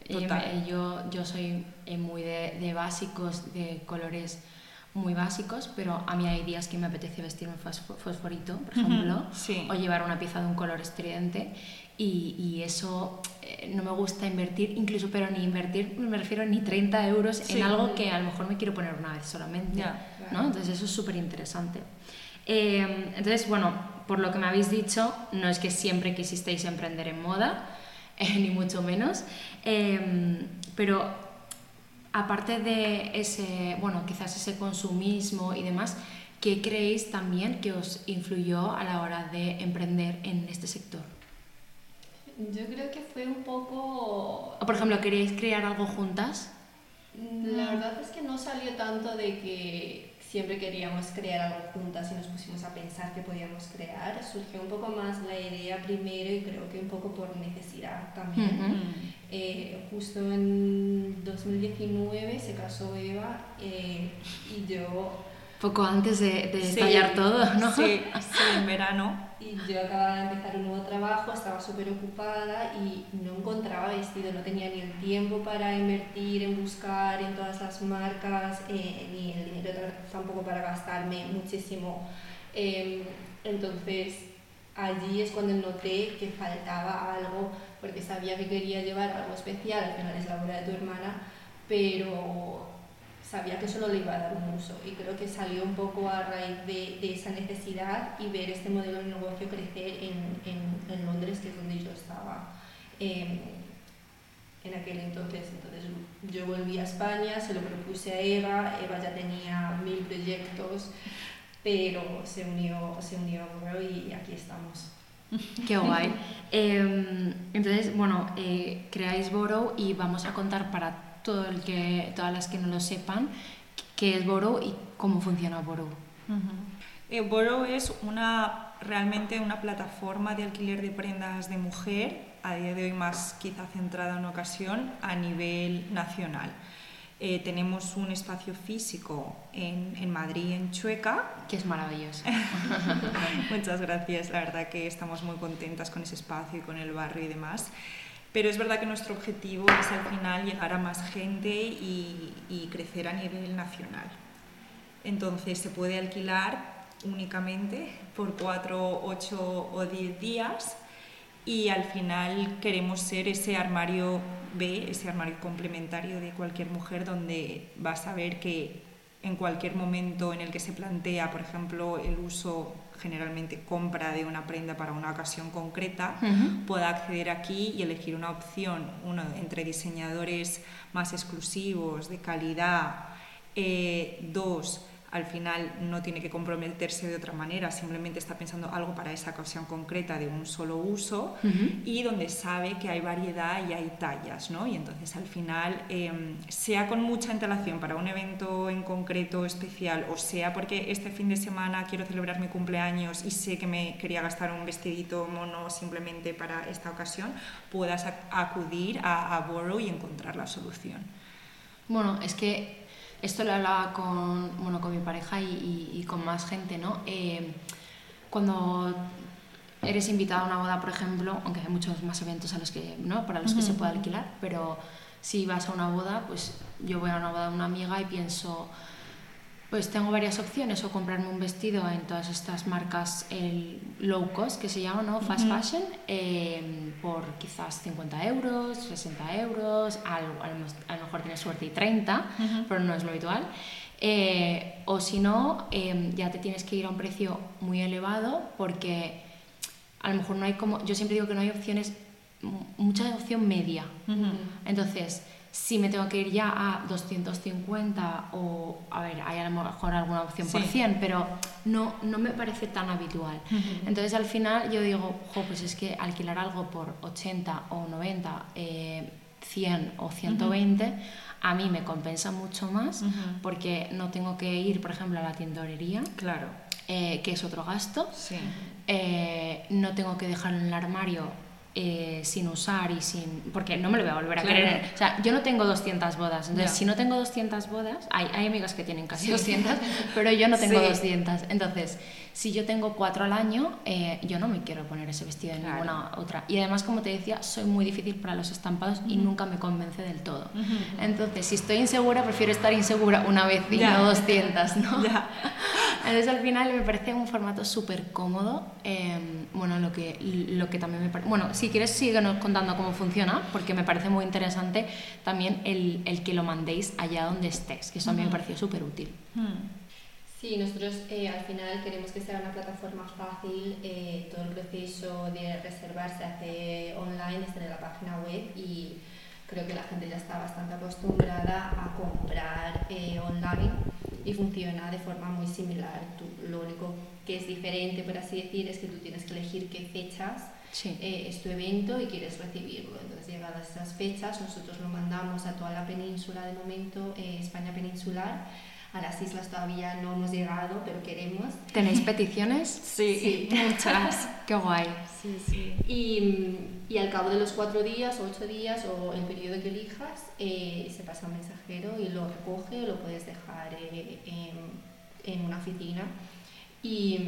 Total. 0.09 0.65
yo, 0.65 1.09
yo 1.09 1.23
soy 1.25 1.65
eh, 1.85 1.97
muy 1.97 2.21
de, 2.21 2.57
de 2.59 2.73
básicos, 2.73 3.53
de 3.53 3.81
colores 3.85 4.39
muy 4.93 5.13
básicos, 5.13 5.69
pero 5.73 6.03
a 6.05 6.15
mí 6.17 6.27
hay 6.27 6.43
días 6.43 6.67
que 6.67 6.77
me 6.77 6.87
apetece 6.87 7.21
vestirme 7.21 7.53
fosfo- 7.55 7.95
fosforito, 7.95 8.57
por 8.57 8.73
ejemplo, 8.77 9.23
sí. 9.31 9.65
o 9.69 9.73
llevar 9.73 10.03
una 10.03 10.19
pieza 10.19 10.41
de 10.41 10.47
un 10.47 10.55
color 10.55 10.81
estridente, 10.81 11.53
y, 12.01 12.35
y 12.39 12.63
eso 12.63 13.21
eh, 13.43 13.71
no 13.75 13.83
me 13.83 13.91
gusta 13.91 14.25
invertir, 14.25 14.71
incluso, 14.75 15.09
pero 15.11 15.29
ni 15.29 15.43
invertir, 15.43 15.93
me 15.99 16.17
refiero 16.17 16.43
ni 16.45 16.61
30 16.61 17.07
euros 17.07 17.37
Sí. 17.37 17.57
en 17.57 17.63
algo 17.63 17.93
que 17.93 18.09
a 18.09 18.17
lo 18.19 18.25
mejor 18.25 18.47
me 18.49 18.57
quiero 18.57 18.73
poner 18.73 18.95
una 18.97 19.13
vez 19.13 19.25
solamente, 19.25 19.83
¿no? 20.31 20.45
Entonces 20.47 20.69
eso 20.75 20.85
es 20.85 20.91
súper 20.91 21.15
interesante. 21.15 21.79
Eh, 22.47 23.13
entonces, 23.17 23.47
bueno, 23.47 23.71
por 24.07 24.17
lo 24.19 24.31
que 24.31 24.39
me 24.39 24.47
habéis 24.47 24.71
dicho, 24.71 25.13
no 25.31 25.47
es 25.47 25.59
que 25.59 25.69
siempre 25.69 26.15
quisisteis 26.15 26.65
emprender 26.65 27.07
en 27.07 27.21
moda, 27.21 27.69
eh, 28.17 28.39
ni 28.39 28.49
mucho 28.49 28.81
menos, 28.81 29.23
eh, 29.63 30.45
pero 30.75 31.05
aparte 32.13 32.59
de 32.59 33.11
ese, 33.13 33.77
bueno, 33.79 34.05
quizás 34.07 34.35
ese 34.35 34.57
consumismo 34.57 35.53
y 35.53 35.61
demás, 35.63 35.97
¿qué 36.41 36.61
creéis 36.61 37.11
también 37.11 37.61
que 37.61 37.71
os 37.73 38.01
influyó 38.07 38.71
a 38.75 38.83
la 38.83 39.01
hora 39.01 39.29
de 39.31 39.59
emprender 39.61 40.19
en 40.23 40.47
este 40.49 40.65
sector? 40.67 41.01
Yo 42.49 42.65
creo 42.65 42.89
que 42.91 43.01
fue 43.01 43.27
un 43.27 43.43
poco... 43.43 44.57
Por 44.59 44.75
ejemplo, 44.75 44.99
¿queréis 45.01 45.33
crear 45.33 45.63
algo 45.65 45.85
juntas? 45.85 46.51
La 47.43 47.71
verdad 47.71 47.99
es 48.01 48.07
que 48.07 48.21
no 48.21 48.37
salió 48.37 48.71
tanto 48.71 49.15
de 49.17 49.39
que 49.39 50.13
siempre 50.19 50.57
queríamos 50.57 51.07
crear 51.07 51.51
algo 51.51 51.67
juntas 51.73 52.09
y 52.11 52.15
nos 52.15 52.27
pusimos 52.27 52.63
a 52.63 52.73
pensar 52.73 53.13
que 53.13 53.21
podíamos 53.21 53.65
crear. 53.75 54.23
Surgió 54.23 54.61
un 54.61 54.69
poco 54.69 54.87
más 54.87 55.21
la 55.23 55.37
idea 55.37 55.81
primero 55.81 56.33
y 56.33 56.41
creo 56.41 56.69
que 56.69 56.79
un 56.79 56.87
poco 56.87 57.13
por 57.13 57.35
necesidad 57.35 58.13
también. 58.15 58.59
Ujú. 58.59 58.75
Eh, 59.29 59.87
justo 59.91 60.19
en 60.19 61.23
2019 61.25 62.39
se 62.39 62.55
casó 62.55 62.95
Eva 62.95 63.39
eh, 63.61 64.09
y 64.49 64.65
yo 64.65 65.25
Poco 65.61 65.83
antes 65.83 66.19
de, 66.19 66.49
de 66.51 66.61
Sí, 66.61 66.69
estallar 66.69 67.13
todo, 67.13 67.45
¿no? 67.55 67.71
Sí, 67.71 68.01
sí, 68.19 68.43
en 68.57 68.65
verano. 68.65 69.29
Y 69.39 69.55
yo 69.71 69.79
acababa 69.81 70.15
de 70.15 70.21
empezar 70.31 70.55
un 70.55 70.67
nuevo 70.67 70.83
trabajo, 70.85 71.31
estaba 71.33 71.59
súper 71.59 71.89
ocupada 71.89 72.73
y 72.75 73.05
no 73.23 73.35
encontraba 73.37 73.87
vestido, 73.89 74.31
no 74.31 74.41
tenía 74.41 74.69
ni 74.69 74.81
el 74.81 74.91
tiempo 75.01 75.39
para 75.39 75.75
invertir 75.75 76.43
en 76.43 76.61
buscar 76.61 77.21
en 77.21 77.35
todas 77.35 77.59
las 77.61 77.81
marcas, 77.81 78.61
eh, 78.69 79.07
ni 79.11 79.33
el 79.33 79.45
dinero 79.45 79.71
ta- 79.79 80.11
tampoco 80.11 80.41
para 80.41 80.61
gastarme 80.61 81.25
muchísimo. 81.27 82.07
Eh, 82.53 83.03
entonces 83.43 84.25
allí 84.75 85.21
es 85.21 85.31
cuando 85.31 85.53
noté 85.53 86.15
que 86.19 86.31
faltaba 86.37 87.15
algo, 87.15 87.51
porque 87.79 88.01
sabía 88.01 88.37
que 88.37 88.47
quería 88.47 88.81
llevar 88.83 89.09
algo 89.11 89.33
especial, 89.33 89.83
al 89.83 89.93
final 89.95 90.15
es 90.17 90.25
la 90.27 90.35
boda 90.37 90.59
de 90.61 90.65
tu 90.65 90.71
hermana, 90.71 91.21
pero 91.67 92.67
sabía 93.31 93.57
que 93.57 93.67
solo 93.67 93.87
le 93.87 93.99
iba 93.99 94.13
a 94.13 94.19
dar 94.19 94.35
un 94.35 94.53
uso 94.53 94.77
y 94.85 94.91
creo 94.91 95.15
que 95.15 95.25
salió 95.25 95.63
un 95.63 95.73
poco 95.73 96.09
a 96.09 96.23
raíz 96.23 96.57
de, 96.67 96.97
de 96.99 97.13
esa 97.13 97.29
necesidad 97.29 98.19
y 98.19 98.27
ver 98.27 98.49
este 98.49 98.69
modelo 98.69 98.97
de 98.97 99.05
negocio 99.05 99.47
crecer 99.47 100.03
en, 100.03 100.35
en, 100.45 100.93
en 100.93 101.05
Londres, 101.05 101.39
que 101.39 101.47
es 101.47 101.55
donde 101.55 101.79
yo 101.81 101.91
estaba 101.91 102.51
eh, 102.99 103.39
en 104.65 104.73
aquel 104.73 104.99
entonces. 104.99 105.47
Entonces 105.49 105.89
yo 106.29 106.45
volví 106.45 106.77
a 106.77 106.83
España, 106.83 107.39
se 107.39 107.53
lo 107.53 107.61
propuse 107.61 108.11
a 108.11 108.19
Eva, 108.19 108.77
Eva 108.83 109.01
ya 109.01 109.15
tenía 109.15 109.79
mil 109.81 109.99
proyectos, 109.99 110.91
pero 111.63 112.03
se 112.25 112.43
unió, 112.43 112.97
se 112.99 113.15
unió 113.15 113.43
a 113.43 113.81
y 113.81 114.11
aquí 114.11 114.33
estamos. 114.33 114.91
Qué 115.65 115.77
guay. 115.77 116.13
Eh, 116.51 117.33
entonces, 117.53 117.95
bueno, 117.95 118.27
eh, 118.35 118.87
creáis 118.91 119.31
Borrow 119.31 119.73
y 119.77 119.93
vamos 119.93 120.25
a 120.25 120.33
contar 120.33 120.69
para 120.69 121.10
todo 121.23 121.47
el 121.47 121.61
que, 121.61 122.13
todas 122.15 122.33
las 122.33 122.47
que 122.47 122.57
no 122.57 122.67
lo 122.67 122.79
sepan 122.79 123.29
qué 124.01 124.17
es 124.17 124.25
Borrow 124.25 124.59
y 124.59 124.73
cómo 124.97 125.21
funciona 125.21 125.59
Borrow. 125.59 125.87
Eh, 127.11 127.21
Borrow 127.21 127.65
es 127.65 127.93
una, 128.01 128.73
realmente 128.81 129.39
una 129.39 129.61
plataforma 129.61 130.33
de 130.33 130.43
alquiler 130.43 130.81
de 130.81 130.89
prendas 130.89 131.49
de 131.49 131.57
mujer, 131.57 132.31
a 132.41 132.55
día 132.55 132.73
de 132.73 132.85
hoy 132.85 132.93
más 132.93 133.35
quizá 133.39 133.67
centrada 133.67 134.17
en 134.17 134.25
ocasión, 134.25 134.91
a 135.03 135.15
nivel 135.15 135.93
nacional. 135.93 136.49
Eh, 137.19 137.37
tenemos 137.43 137.95
un 137.95 138.11
espacio 138.11 138.55
físico 138.55 139.35
en, 139.53 139.95
en 139.95 140.11
Madrid, 140.11 140.53
en 140.53 140.71
Chueca. 140.71 141.35
Que 141.47 141.57
es 141.57 141.67
maravilloso. 141.67 142.23
Muchas 143.51 143.79
gracias, 143.81 144.31
la 144.31 144.39
verdad 144.39 144.69
que 144.69 144.87
estamos 144.87 145.21
muy 145.21 145.35
contentas 145.35 145.91
con 145.91 146.01
ese 146.01 146.15
espacio 146.15 146.57
y 146.57 146.61
con 146.63 146.77
el 146.77 146.91
barrio 146.91 147.23
y 147.23 147.27
demás. 147.27 147.67
Pero 148.33 148.49
es 148.49 148.57
verdad 148.57 148.79
que 148.79 148.85
nuestro 148.85 149.13
objetivo 149.13 149.65
es 149.67 149.91
al 149.91 150.05
final 150.05 150.45
llegar 150.45 150.71
a 150.73 150.77
más 150.77 151.11
gente 151.11 151.49
y, 151.49 152.69
crecer 152.71 153.07
a 153.07 153.13
nivel 153.13 153.55
nacional. 153.55 154.09
Entonces 155.03 155.57
se 155.57 155.69
puede 155.69 155.97
alquilar 155.97 156.85
únicamente 157.03 157.91
por 158.15 158.37
4, 158.37 159.01
8 159.03 159.69
o 159.73 159.85
10 159.85 160.19
días 160.21 160.77
y 161.43 161.67
al 161.69 161.83
final 161.83 162.59
queremos 162.61 163.01
ser 163.01 163.27
ese 163.27 163.57
armario 163.57 164.21
B, 164.53 164.89
ese 164.89 165.09
armario 165.09 165.37
complementario 165.41 166.21
de 166.21 166.29
cualquier 166.31 166.69
mujer 166.69 167.03
donde 167.03 167.71
va 167.83 167.91
a 167.91 167.95
saber 167.95 168.39
que 168.39 168.81
en 169.23 169.35
cualquier 169.35 169.75
momento 169.75 170.33
en 170.33 170.41
el 170.41 170.51
que 170.51 170.59
se 170.59 170.73
plantea, 170.73 171.31
por 171.31 171.41
ejemplo, 171.41 171.97
el 171.97 172.17
uso 172.17 172.73
generalmente 172.99 173.63
compra 173.63 174.11
de 174.11 174.25
una 174.25 174.45
prenda 174.45 174.77
para 174.77 174.91
una 174.91 175.11
ocasión 175.11 175.49
concreta, 175.49 176.15
pueda 176.67 176.89
acceder 176.89 177.29
aquí 177.29 177.73
y 177.75 177.81
elegir 177.81 178.15
una 178.15 178.29
opción, 178.29 178.91
uno 179.03 179.23
entre 179.39 179.63
diseñadores 179.63 180.61
más 180.93 181.13
exclusivos, 181.13 182.09
de 182.09 182.17
calidad, 182.19 183.09
eh, 183.55 184.19
dos, 184.31 184.85
al 185.11 185.25
final 185.25 185.73
no 185.81 186.01
tiene 186.01 186.21
que 186.21 186.29
comprometerse 186.29 187.07
de 187.07 187.17
otra 187.17 187.33
manera, 187.33 187.69
simplemente 187.69 188.17
está 188.17 188.37
pensando 188.37 188.69
algo 188.71 188.95
para 188.95 189.11
esa 189.11 189.31
ocasión 189.31 189.65
concreta 189.65 190.17
de 190.17 190.27
un 190.27 190.45
solo 190.45 190.77
uso 190.77 191.35
y 191.85 192.01
donde 192.01 192.29
sabe 192.29 192.77
que 192.79 192.89
hay 192.89 193.01
variedad 193.01 193.67
y 193.67 193.73
hay 193.73 193.91
tallas, 193.99 194.49
¿no? 194.51 194.65
Y 194.67 194.75
entonces 194.75 195.13
al 195.17 195.25
final, 195.25 195.83
em, 195.89 196.37
sea 196.47 196.87
con 196.87 197.01
mucha 197.01 197.31
antelación 197.31 197.79
para 197.79 197.95
un 197.95 198.07
evento 198.07 198.69
en 198.69 198.83
concreto 198.83 199.45
especial 199.45 200.05
o 200.09 200.17
sea 200.17 200.53
porque 200.53 200.91
este 200.91 201.09
fin 201.11 201.27
de 201.27 201.35
semana 201.35 201.85
quiero 201.89 202.05
celebrar 202.05 202.39
mi 202.39 202.47
cumpleaños 202.47 203.25
y 203.25 203.31
sé 203.31 203.57
que 203.57 203.67
me 203.67 203.97
quería 203.99 204.21
gastar 204.21 204.51
un 204.53 204.65
vestidito 204.65 205.27
mono 205.27 205.69
simplemente 205.69 206.33
para 206.33 206.69
esta 206.69 206.89
ocasión, 206.89 207.33
puedas 207.69 208.05
acudir 208.31 208.99
a, 209.03 209.35
a 209.35 209.41
Borrow 209.41 209.79
y 209.79 209.89
encontrar 209.89 210.37
la 210.37 210.47
solución. 210.47 211.01
Bueno, 211.89 212.21
es 212.21 212.33
que 212.33 212.80
esto 213.21 213.43
lo 213.43 213.53
hablaba 213.53 213.93
con, 213.93 214.51
bueno, 214.63 214.81
con 214.81 214.91
mi 214.91 215.03
pareja 215.03 215.39
y, 215.41 216.03
con 216.07 216.25
más 216.25 216.45
gente, 216.45 216.77
¿no? 216.77 216.99
Eh, 217.05 217.53
cuando 218.29 218.93
eres 219.81 220.09
invitado 220.09 220.43
a 220.43 220.47
una 220.47 220.57
boda, 220.57 220.79
por 220.79 220.89
ejemplo, 220.89 221.39
aunque 221.43 221.59
hay 221.59 221.67
muchos 221.67 222.01
más 222.03 222.21
eventos 222.21 222.53
a 222.53 222.59
los 222.59 222.71
que, 222.71 222.97
¿no? 222.99 223.25
para 223.25 223.41
los 223.41 223.53
que 223.53 223.61
se 223.61 223.73
puede 223.73 223.91
alquilar, 223.91 224.35
pero 224.39 224.77
si 225.21 225.45
vas 225.45 225.69
a 225.69 225.73
una 225.73 225.89
boda, 225.89 226.25
pues 226.27 226.53
yo 226.79 226.99
voy 226.99 227.09
a 227.09 227.17
una 227.17 227.31
boda 227.31 227.49
de 227.49 227.55
una 227.55 227.65
amiga 227.65 227.99
y 228.01 228.05
pienso, 228.05 228.69
pues 229.71 229.89
tengo 229.89 230.11
varias 230.11 230.37
opciones, 230.37 230.83
o 230.83 230.91
comprarme 230.91 231.29
un 231.29 231.39
vestido 231.39 231.89
en 231.89 232.01
todas 232.01 232.29
estas 232.29 232.67
marcas 232.67 233.25
el 233.29 233.79
low 233.99 234.33
cost, 234.33 234.61
que 234.61 234.67
se 234.67 234.81
llama 234.81 235.01
¿no? 235.01 235.21
fast 235.21 235.47
fashion, 235.47 235.83
em, 236.07 236.91
por 237.01 237.23
quizás 237.39 237.81
50 237.81 238.21
euros, 238.25 238.77
60 238.77 239.37
euros, 239.37 239.97
a, 240.05 240.19
lo 240.19 241.05
mejor 241.05 241.21
tienes 241.21 241.39
suerte 241.39 241.67
y 241.67 241.69
30, 241.69 242.25
pero 242.67 242.81
no 242.81 242.93
es 242.93 243.05
lo 243.05 243.11
habitual. 243.11 243.47
Eh, 244.01 244.81
o 244.85 244.99
si 244.99 245.19
no, 245.19 245.69
em, 245.71 246.13
ya 246.15 246.29
te 246.31 246.39
tienes 246.39 246.65
que 246.65 246.75
ir 246.75 246.85
a 246.85 246.89
un 246.89 246.97
precio 246.97 247.39
muy 247.61 247.81
elevado 247.81 248.41
porque 248.57 249.23
a 250.01 250.09
lo 250.09 250.15
mejor 250.15 250.35
no 250.35 250.45
hay 250.45 250.53
como, 250.53 250.83
yo 250.83 250.95
siempre 250.95 251.13
digo 251.13 251.27
que 251.27 251.33
no 251.33 251.39
hay 251.39 251.49
opciones, 251.49 251.93
mucha 252.77 253.07
opción 253.15 253.47
media. 253.47 253.85
Entonces, 254.65 255.23
si 255.51 255.77
me 255.77 255.89
tengo 255.89 256.07
que 256.07 256.17
ir 256.17 256.31
ya 256.31 256.53
a 256.55 256.85
250 256.87 258.29
o, 258.31 258.79
a 258.89 259.01
ver, 259.01 259.21
hay 259.21 259.39
a 259.39 259.49
lo 259.49 259.63
mejor 259.63 259.93
alguna 259.93 260.21
opción 260.21 260.47
por 260.47 260.61
100, 260.61 260.97
pero 261.01 261.27
no, 261.65 261.95
no 262.03 262.17
me 262.19 262.29
parece 262.31 262.67
tan 262.67 262.89
habitual. 262.89 263.41
Entonces 263.85 264.13
al 264.13 264.25
final 264.25 264.71
yo 264.71 264.81
digo, 264.81 265.19
pues 265.33 265.61
es 265.61 265.75
que 265.75 265.95
alquilar 265.95 266.39
algo 266.39 266.69
por 266.69 266.95
80 267.01 267.63
o 267.69 267.87
90, 267.87 268.45
100 268.53 268.55
eh, 268.55 269.91
o 269.97 270.09
120, 270.09 270.93
a 271.41 271.55
mí 271.55 271.69
me 271.69 271.83
compensa 271.83 272.31
mucho 272.31 272.71
más 272.71 273.03
porque 273.41 273.89
no 273.91 274.09
tengo 274.09 274.37
que 274.37 274.53
ir, 274.53 274.79
por 274.79 274.91
ejemplo, 274.91 275.19
a 275.19 275.23
la 275.23 275.33
tintorería. 275.33 276.01
Claro. 276.15 276.47
Eh, 276.87 277.21
que 277.23 277.31
es 277.31 277.43
otro 277.43 277.63
gasto. 277.63 278.09
Eh, 278.87 279.65
no 279.69 279.95
tengo 279.95 280.17
que 280.17 280.27
dejarlo 280.27 280.59
en 280.59 280.65
el 280.67 280.73
armario 280.73 281.23
eh, 281.73 282.21
sin 282.23 282.47
usar 282.47 282.91
y 282.91 283.01
sin... 283.01 283.43
porque 283.53 283.77
no 283.77 283.89
me 283.89 283.97
lo 283.97 284.03
voy 284.03 284.11
a 284.11 284.15
volver 284.15 284.39
a 284.39 284.41
querer. 284.43 284.91
O 284.93 284.97
sea, 284.97 285.21
yo 285.21 285.31
no 285.31 285.41
tengo 285.41 285.65
200 285.65 286.17
bodas, 286.17 286.49
entonces 286.49 286.75
si 286.75 286.85
no 286.85 286.95
tengo 286.95 287.15
200 287.15 287.69
bodas, 287.69 288.07
hay, 288.09 288.27
hay 288.33 288.47
amigas 288.47 288.73
que 288.73 288.83
tienen 288.83 289.07
casi 289.07 289.31
200, 289.31 289.71
pero 290.15 290.31
yo 290.31 290.47
no 290.47 290.57
tengo 290.57 290.79
200. 290.79 291.43
Entonces, 291.49 291.97
si 292.33 292.53
yo 292.53 292.65
tengo 292.65 292.93
cuatro 292.93 293.25
al 293.25 293.33
año, 293.33 293.77
eh, 293.85 294.19
yo 294.23 294.39
no 294.39 294.47
me 294.47 294.61
quiero 294.61 294.83
poner 294.87 295.09
ese 295.09 295.25
vestido 295.25 295.53
en 295.53 295.63
ninguna 295.63 296.11
otra. 296.17 296.45
Y 296.47 296.57
además, 296.59 296.83
como 296.83 297.01
te 297.01 297.09
decía, 297.09 297.43
soy 297.43 297.65
muy 297.65 297.83
difícil 297.83 298.15
para 298.15 298.35
los 298.35 298.51
estampados 298.51 299.01
y 299.07 299.17
nunca 299.17 299.45
me 299.45 299.57
convence 299.57 300.01
del 300.01 300.21
todo. 300.21 300.49
Entonces, 300.99 301.45
si 301.45 301.55
estoy 301.55 301.77
insegura, 301.77 302.23
prefiero 302.23 302.51
estar 302.51 302.71
insegura 302.71 303.25
una 303.27 303.45
vez 303.47 303.63
y 303.69 303.77
no 303.77 304.05
200, 304.05 304.77
¿no? 304.77 305.03
Entonces, 306.05 306.27
al 306.29 306.39
final 306.39 306.73
me 306.73 306.81
parece 306.81 307.13
un 307.13 307.27
formato 307.27 307.65
súper 307.65 308.11
cómodo. 308.11 308.65
Em, 308.83 309.47
bueno, 309.53 309.79
lo 309.79 309.91
que, 309.91 310.17
lo 310.21 310.69
que 310.69 310.79
también 310.79 311.03
me 311.03 311.09
parece... 311.09 311.29
Bueno, 311.29 311.53
si 311.61 311.69
quieres, 311.69 311.91
síguenos 311.91 312.37
contando 312.37 312.75
cómo 312.75 312.91
funciona, 312.91 313.47
porque 313.51 313.75
me 313.75 313.83
parece 313.83 314.09
muy 314.09 314.25
interesante 314.25 314.87
también 315.23 315.61
el, 315.63 316.01
el 316.05 316.23
que 316.23 316.33
lo 316.33 316.41
mandéis 316.41 316.95
allá 316.97 317.25
donde 317.25 317.49
estés, 317.49 317.91
que 317.91 317.99
eso 317.99 318.09
a 318.09 318.13
mí 318.13 318.23
me 318.23 318.31
pareció 318.31 318.57
súper 318.57 318.81
útil. 318.81 319.09
Sí, 320.39 320.57
nosotros 320.57 321.03
eh, 321.11 321.29
al 321.29 321.45
final 321.45 321.83
queremos 321.83 322.11
que 322.11 322.19
sea 322.19 322.39
una 322.39 322.51
plataforma 322.51 323.07
fácil, 323.07 323.77
eh, 323.83 324.27
todo 324.33 324.45
el 324.45 324.49
proceso 324.49 325.29
de 325.31 325.61
reservar 325.61 326.09
se 326.17 326.23
hace 326.23 326.95
online 326.97 327.45
desde 327.45 327.69
la 327.69 327.77
página 327.77 328.17
web 328.21 328.41
y 328.55 328.97
creo 329.45 329.67
que 329.67 329.75
la 329.75 329.83
gente 329.83 330.09
ya 330.09 330.17
está 330.17 330.39
bastante 330.39 330.73
acostumbrada 330.73 331.69
a 331.77 331.95
comprar 331.95 332.87
eh, 332.89 333.19
online 333.19 333.73
y 334.25 334.33
funciona 334.33 334.89
de 334.89 334.97
forma 334.97 335.29
muy 335.29 335.45
similar. 335.45 336.01
lo 336.49 336.61
único 336.61 336.95
que 337.23 337.37
es 337.37 337.45
diferente, 337.45 338.01
por 338.01 338.17
así 338.17 338.41
decir, 338.41 338.67
es 338.67 338.79
que 338.79 338.87
tú 338.87 338.97
tienes 338.97 339.25
que 339.25 339.33
elegir 339.33 339.69
qué 339.69 339.85
fechas 339.93 340.41
es 340.73 341.43
tu 341.43 341.49
evento 341.49 341.99
y 341.99 342.05
quieres 342.05 342.37
recibirlo. 342.37 342.99
Entonces, 343.01 343.27
llegadas 343.27 343.69
esas 343.69 343.93
fechas, 343.93 344.41
nosotros 344.41 344.79
lo 344.79 344.89
mandamos 344.89 345.45
a 345.45 345.53
toda 345.53 345.71
la 345.71 345.85
península 345.85 346.45
de 346.45 346.53
momento, 346.53 347.13
España 347.17 347.73
peninsular 347.73 348.47
a 348.93 349.01
las 349.01 349.21
islas 349.21 349.47
todavía 349.47 349.95
no 350.01 350.13
hemos 350.13 350.31
llegado, 350.31 350.81
pero 350.83 351.01
queremos. 351.01 351.53
¿Tenéis 351.71 352.01
peticiones? 352.05 352.67
sí. 352.69 353.47
muchas. 353.49 354.27
Qué 354.45 354.55
guay. 354.55 354.85
Sí, 355.21 355.37
sí. 355.47 355.73
Y, 355.87 356.57
y, 356.93 356.97
al 356.97 357.09
cabo 357.09 357.29
de 357.29 357.39
los 357.39 357.53
cuatro 357.53 357.83
días 357.83 358.19
o 358.19 358.23
ocho 358.29 358.45
días 358.47 358.85
o 358.85 359.13
el 359.13 359.21
periodo 359.21 359.61
que 359.61 359.69
elijas, 359.69 360.31
eh, 360.39 360.91
se 360.95 361.03
pasa 361.03 361.27
un 361.27 361.33
mensajero 361.33 361.95
y 361.99 362.09
lo 362.09 362.27
recoge 362.27 362.83
o 362.83 362.87
lo 362.87 362.99
puedes 362.99 363.25
dejar 363.25 363.73
eh, 363.79 364.19
en, 364.25 365.31
en, 365.31 365.45
una 365.45 365.57
oficina 365.57 366.03
y, 366.83 367.19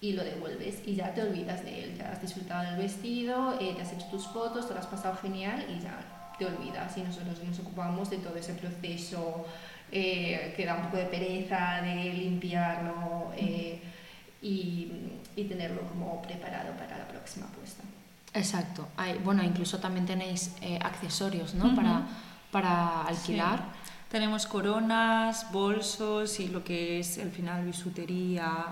y, 0.00 0.12
lo 0.12 0.24
devuelves 0.24 0.82
y 0.86 0.94
ya 0.94 1.14
te 1.14 1.22
olvidas 1.22 1.64
de 1.64 1.84
él. 1.84 1.96
Ya 1.98 2.12
has 2.12 2.20
disfrutado 2.20 2.70
del 2.70 2.76
vestido, 2.80 3.58
eh, 3.60 3.74
te 3.74 3.82
has 3.82 3.92
hecho 3.92 4.06
tus 4.06 4.26
fotos, 4.26 4.68
te 4.68 4.74
lo 4.74 4.80
has 4.80 4.86
pasado 4.86 5.16
genial 5.16 5.64
y 5.68 5.80
ya 5.80 6.34
te 6.38 6.46
olvidas. 6.46 6.96
Y 6.96 7.02
nosotros 7.02 7.42
nos 7.42 7.58
ocupamos 7.60 8.10
de 8.10 8.18
todo 8.18 8.36
ese 8.36 8.54
proceso 8.54 9.46
eh, 9.92 10.52
que 10.56 10.66
da 10.66 10.74
un 10.74 10.82
poco 10.82 10.96
de 10.96 11.06
pereza 11.06 11.80
de 11.82 12.12
limpiarlo 12.12 13.32
eh, 13.36 13.80
y, 14.42 14.92
y, 15.36 15.44
tenerlo 15.44 15.82
como 15.88 16.20
preparado 16.22 16.72
para 16.72 16.98
la 16.98 17.08
próxima 17.08 17.46
puesta. 17.46 17.82
Exacto. 18.34 18.88
Hay, 18.96 19.18
bueno, 19.24 19.42
incluso 19.42 19.78
también 19.78 20.04
tenéis 20.04 20.54
eh, 20.60 20.78
accesorios 20.82 21.54
¿no? 21.54 21.74
para, 21.74 22.02
para 22.50 23.02
alquilar. 23.02 23.64
Tenemos 24.10 24.46
coronas, 24.46 25.50
bolsos 25.52 26.38
y 26.40 26.48
lo 26.48 26.62
que 26.62 27.00
es 27.00 27.18
al 27.18 27.30
final 27.30 27.64
bisutería. 27.64 28.66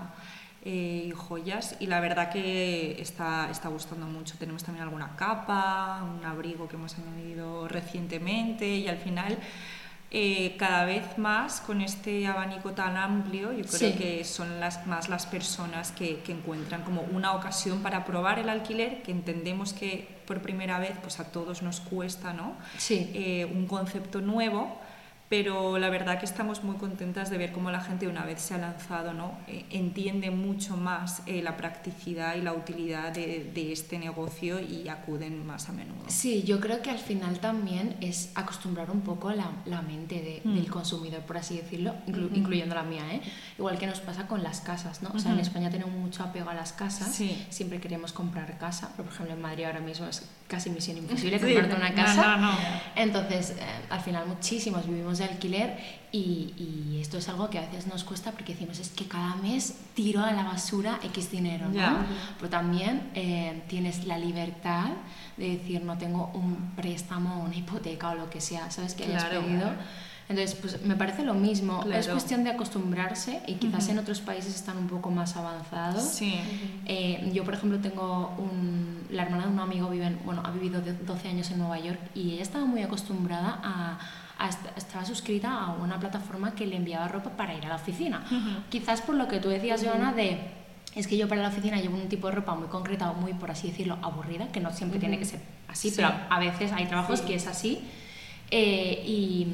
Y 0.65 1.13
joyas 1.15 1.75
y 1.79 1.85
la 1.85 1.99
verdad 1.99 2.31
que 2.31 2.99
está, 2.99 3.49
está 3.51 3.69
gustando 3.69 4.07
mucho. 4.07 4.35
Tenemos 4.37 4.63
también 4.63 4.83
alguna 4.83 5.15
capa, 5.15 6.03
un 6.03 6.25
abrigo 6.25 6.67
que 6.67 6.75
hemos 6.75 6.95
añadido 6.97 7.67
recientemente 7.67 8.67
y 8.67 8.87
al 8.87 8.97
final 8.97 9.37
eh, 10.09 10.55
cada 10.57 10.85
vez 10.85 11.17
más 11.17 11.61
con 11.61 11.81
este 11.81 12.25
abanico 12.25 12.71
tan 12.71 12.97
amplio, 12.97 13.53
yo 13.53 13.65
creo 13.65 13.97
que 13.97 14.23
son 14.23 14.59
las, 14.59 14.87
más 14.87 15.07
las 15.07 15.25
personas 15.27 15.91
que, 15.91 16.19
que, 16.19 16.31
encuentran 16.31 16.83
como 16.83 17.01
una 17.11 17.33
ocasión 17.33 17.83
para 17.83 18.05
probar 18.05 18.39
el 18.39 18.49
alquiler, 18.49 19.03
que 19.03 19.11
entendemos 19.11 19.73
que 19.73 20.07
por 20.25 20.41
primera 20.41 20.79
vez 20.79 20.93
pues 21.01 21.19
a 21.19 21.31
todos 21.31 21.61
nos 21.61 21.79
cuesta 21.79 22.33
¿no? 22.33 22.55
Sí. 22.77 23.11
Eh, 23.13 23.45
un 23.45 23.67
concepto 23.67 24.21
nuevo 24.21 24.79
pero 25.29 25.77
la 25.77 25.89
verdad 25.89 26.19
que 26.19 26.25
estamos 26.25 26.63
muy 26.63 26.75
contentas 26.77 27.29
de 27.29 27.37
ver 27.37 27.51
cómo 27.51 27.71
la 27.71 27.81
gente 27.81 28.07
una 28.07 28.25
vez 28.25 28.41
se 28.41 28.53
ha 28.53 28.57
lanzado 28.57 29.13
¿no? 29.13 29.37
Eh, 29.47 29.65
entiende 29.71 30.31
mucho 30.31 30.77
más 30.77 31.21
eh, 31.25 31.41
la 31.41 31.57
practicidad 31.57 32.35
y 32.35 32.41
la 32.41 32.53
utilidad 32.53 33.11
de, 33.11 33.51
de, 33.53 33.71
este 33.71 33.97
negocio 33.99 34.59
y 34.59 34.87
acuden 34.87 35.45
más 35.45 35.69
a 35.69 35.73
menudo. 35.73 36.03
Sí, 36.07 36.43
yo 36.43 36.59
creo 36.59 36.81
que 36.81 36.89
al 36.89 36.99
final 36.99 37.39
también 37.39 37.95
es 38.01 38.31
acostumbrar 38.35 38.91
un 38.91 39.01
poco 39.01 39.31
la, 39.31 39.51
la 39.65 39.81
mente 39.81 40.15
de, 40.15 40.41
mm. 40.43 40.55
del 40.55 40.69
consumidor, 40.69 41.21
por 41.21 41.37
así 41.37 41.57
decirlo, 41.57 41.95
incluyendo 42.07 42.75
la 42.75 42.83
mía, 42.83 43.03
¿eh? 43.11 43.21
igual 43.57 43.77
que 43.77 43.87
nos 43.87 43.99
pasa 43.99 44.27
con 44.27 44.43
las 44.43 44.61
casas. 44.61 45.01
¿no? 45.01 45.09
O 45.13 45.19
sea, 45.19 45.31
en 45.33 45.39
España 45.39 45.69
tenemos 45.69 45.93
mucho 45.93 46.23
apego 46.23 46.49
a 46.49 46.53
las 46.53 46.73
casas, 46.73 47.19
siempre 47.49 47.79
queremos 47.79 48.13
comprar 48.13 48.57
casa, 48.57 48.91
pero 48.95 49.05
por 49.05 49.13
ejemplo 49.13 49.33
en 49.35 49.41
Madrid 49.41 49.65
ahora 49.65 49.79
mismo 49.79 50.07
es 50.07 50.27
casi 50.47 50.69
misión 50.69 50.97
imposible 50.97 51.39
comprarte 51.39 51.75
una 51.75 51.93
casa. 51.93 52.37
No, 52.37 52.51
no, 52.51 52.57
Entonces, 52.95 53.51
eh, 53.51 53.63
al 53.89 54.01
final 54.01 54.27
muchísimos 54.27 54.87
vivimos 54.87 55.14
de 55.17 55.25
alquiler 55.25 55.77
y, 56.11 56.53
y, 56.57 56.99
esto 57.01 57.17
es 57.17 57.27
algo 57.27 57.49
que 57.49 57.59
a 57.59 57.61
veces 57.61 57.87
nos 57.87 58.03
cuesta 58.03 58.31
porque 58.31 58.53
decimos 58.53 58.79
es 58.79 58.89
que 58.89 59.05
cada 59.05 59.35
mes 59.35 59.75
tiro 59.93 60.23
a 60.23 60.31
la 60.31 60.43
basura 60.43 60.99
X 61.03 61.29
dinero, 61.31 61.67
¿no? 61.67 61.97
Pero 62.37 62.49
también 62.49 63.11
eh, 63.15 63.63
tienes 63.67 64.05
la 64.05 64.17
libertad 64.17 64.91
de 65.35 65.57
decir 65.57 65.83
no 65.83 65.97
tengo 65.97 66.31
un 66.33 66.71
préstamo, 66.75 67.43
una 67.43 67.55
hipoteca 67.55 68.11
o 68.11 68.15
lo 68.15 68.29
que 68.29 68.39
sea, 68.39 68.71
¿sabes? 68.71 68.93
Que 68.93 69.03
hayas 69.03 69.25
pedido. 69.25 69.73
Entonces, 70.27 70.55
pues 70.55 70.81
me 70.81 70.95
parece 70.95 71.23
lo 71.23 71.35
mismo. 71.35 71.83
Es 71.93 72.07
cuestión 72.07 72.43
de 72.43 72.49
acostumbrarse 72.49 73.41
y 73.45 73.55
quizás 73.55 73.89
en 73.89 73.99
otros 73.99 74.21
países 74.21 74.55
están 74.55 74.77
un 74.77 74.87
poco 74.87 75.11
más 75.11 75.35
avanzados. 75.37 76.03
Sí. 76.03 76.39
Eh, 76.85 77.29
yo, 77.33 77.43
por 77.43 77.53
ejemplo, 77.53 77.79
tengo 77.79 78.33
un, 78.37 79.05
la 79.11 79.23
hermana 79.23 79.45
de 79.45 79.51
un 79.51 79.59
amigo 79.59 79.89
vive 79.89 80.17
bueno, 80.25 80.41
ha 80.43 80.51
vivido 80.51 80.81
12 80.81 81.27
años 81.27 81.51
en 81.51 81.59
Nueva 81.59 81.79
York 81.79 81.99
y 82.15 82.33
ella 82.33 82.41
estaba 82.41 82.65
muy 82.65 82.81
acostumbrada 82.81 83.59
a, 83.63 83.99
estaba 84.75 85.05
suscrita 85.05 85.53
a 85.53 85.73
una 85.73 85.99
plataforma 85.99 86.55
que 86.55 86.65
le 86.65 86.75
enviaba 86.75 87.07
ropa 87.07 87.31
para 87.31 87.53
ir 87.53 87.65
a 87.65 87.69
la 87.69 87.75
oficina. 87.75 88.23
Quizás 88.69 89.01
por 89.01 89.15
lo 89.15 89.27
que 89.27 89.39
tú 89.39 89.49
decías, 89.49 89.83
Joana, 89.83 90.11
de 90.11 90.39
es 90.95 91.07
que 91.07 91.17
yo 91.17 91.27
para 91.27 91.41
la 91.41 91.49
oficina 91.49 91.79
llevo 91.79 91.97
un 91.97 92.07
tipo 92.07 92.27
de 92.27 92.35
ropa 92.35 92.55
muy 92.55 92.67
concreta 92.69 93.11
o 93.11 93.13
muy, 93.13 93.33
por 93.33 93.51
así 93.51 93.67
decirlo, 93.67 93.97
aburrida, 94.01 94.47
que 94.47 94.61
no 94.61 94.71
siempre 94.71 94.97
tiene 94.97 95.19
que 95.19 95.25
ser 95.25 95.41
así, 95.67 95.91
pero 95.93 96.09
a 96.29 96.39
veces 96.39 96.71
hay 96.71 96.85
trabajos 96.85 97.21
que 97.21 97.35
es 97.35 97.47
así. 97.47 97.81
Eh, 98.49 99.03
y, 99.05 99.47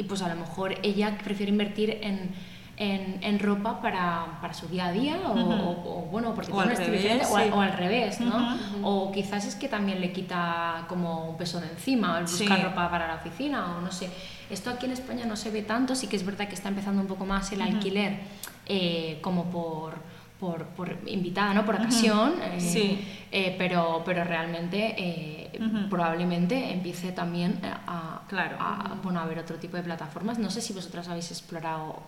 y, 0.00 0.04
pues 0.04 0.22
a 0.22 0.28
lo 0.28 0.36
mejor 0.36 0.74
ella 0.82 1.18
prefiere 1.22 1.52
invertir 1.52 1.98
en, 2.02 2.30
en, 2.76 3.18
en 3.22 3.38
ropa 3.38 3.82
para, 3.82 4.38
para, 4.40 4.54
su 4.54 4.66
día 4.68 4.86
a 4.86 4.92
día 4.92 5.18
o, 5.26 6.08
bueno, 6.10 6.34
porque 6.34 6.50
o 6.50 6.60
al, 6.60 6.74
revés, 6.74 7.28
o, 7.30 7.60
al 7.60 7.72
revés, 7.74 8.20
¿no? 8.20 8.58
O 8.82 9.12
quizás 9.12 9.46
es 9.46 9.54
que 9.54 9.68
también 9.68 10.00
le 10.00 10.12
quita 10.12 10.86
como 10.88 11.30
un 11.30 11.36
peso 11.36 11.60
de 11.60 11.68
encima 11.68 12.18
el 12.18 12.24
buscar 12.24 12.62
ropa 12.62 12.90
para 12.90 13.06
la 13.06 13.16
oficina 13.16 13.76
o 13.76 13.80
no 13.82 13.92
sé. 13.92 14.08
Esto 14.48 14.70
aquí 14.70 14.86
en 14.86 14.92
España 14.92 15.26
no 15.26 15.36
se 15.36 15.50
ve 15.50 15.62
tanto, 15.62 15.94
sí 15.94 16.06
que 16.06 16.16
es 16.16 16.24
verdad 16.24 16.48
que 16.48 16.54
está 16.54 16.68
empezando 16.70 17.02
un 17.02 17.08
poco 17.08 17.26
más 17.26 17.52
el 17.52 17.60
alquiler 17.60 18.18
eh, 18.66 19.18
como 19.20 19.50
por 19.50 19.94
por, 20.40 20.64
por, 20.68 20.96
invitada, 21.06 21.52
¿no? 21.52 21.66
Por 21.66 21.74
ocasión, 21.74 22.34
eh, 22.40 23.04
eh, 23.30 23.54
pero, 23.58 24.02
pero 24.04 24.24
realmente 24.24 24.94
eh, 24.96 25.50
probablemente 25.90 26.72
empiece 26.72 27.12
también 27.12 27.60
a, 27.62 28.22
claro. 28.26 28.56
a, 28.58 28.98
bueno, 29.02 29.20
a 29.20 29.26
ver 29.26 29.38
otro 29.38 29.56
tipo 29.56 29.76
de 29.76 29.82
plataformas. 29.82 30.38
No 30.38 30.50
sé 30.50 30.62
si 30.62 30.72
vosotras 30.72 31.08
habéis 31.08 31.30
explorado 31.30 32.02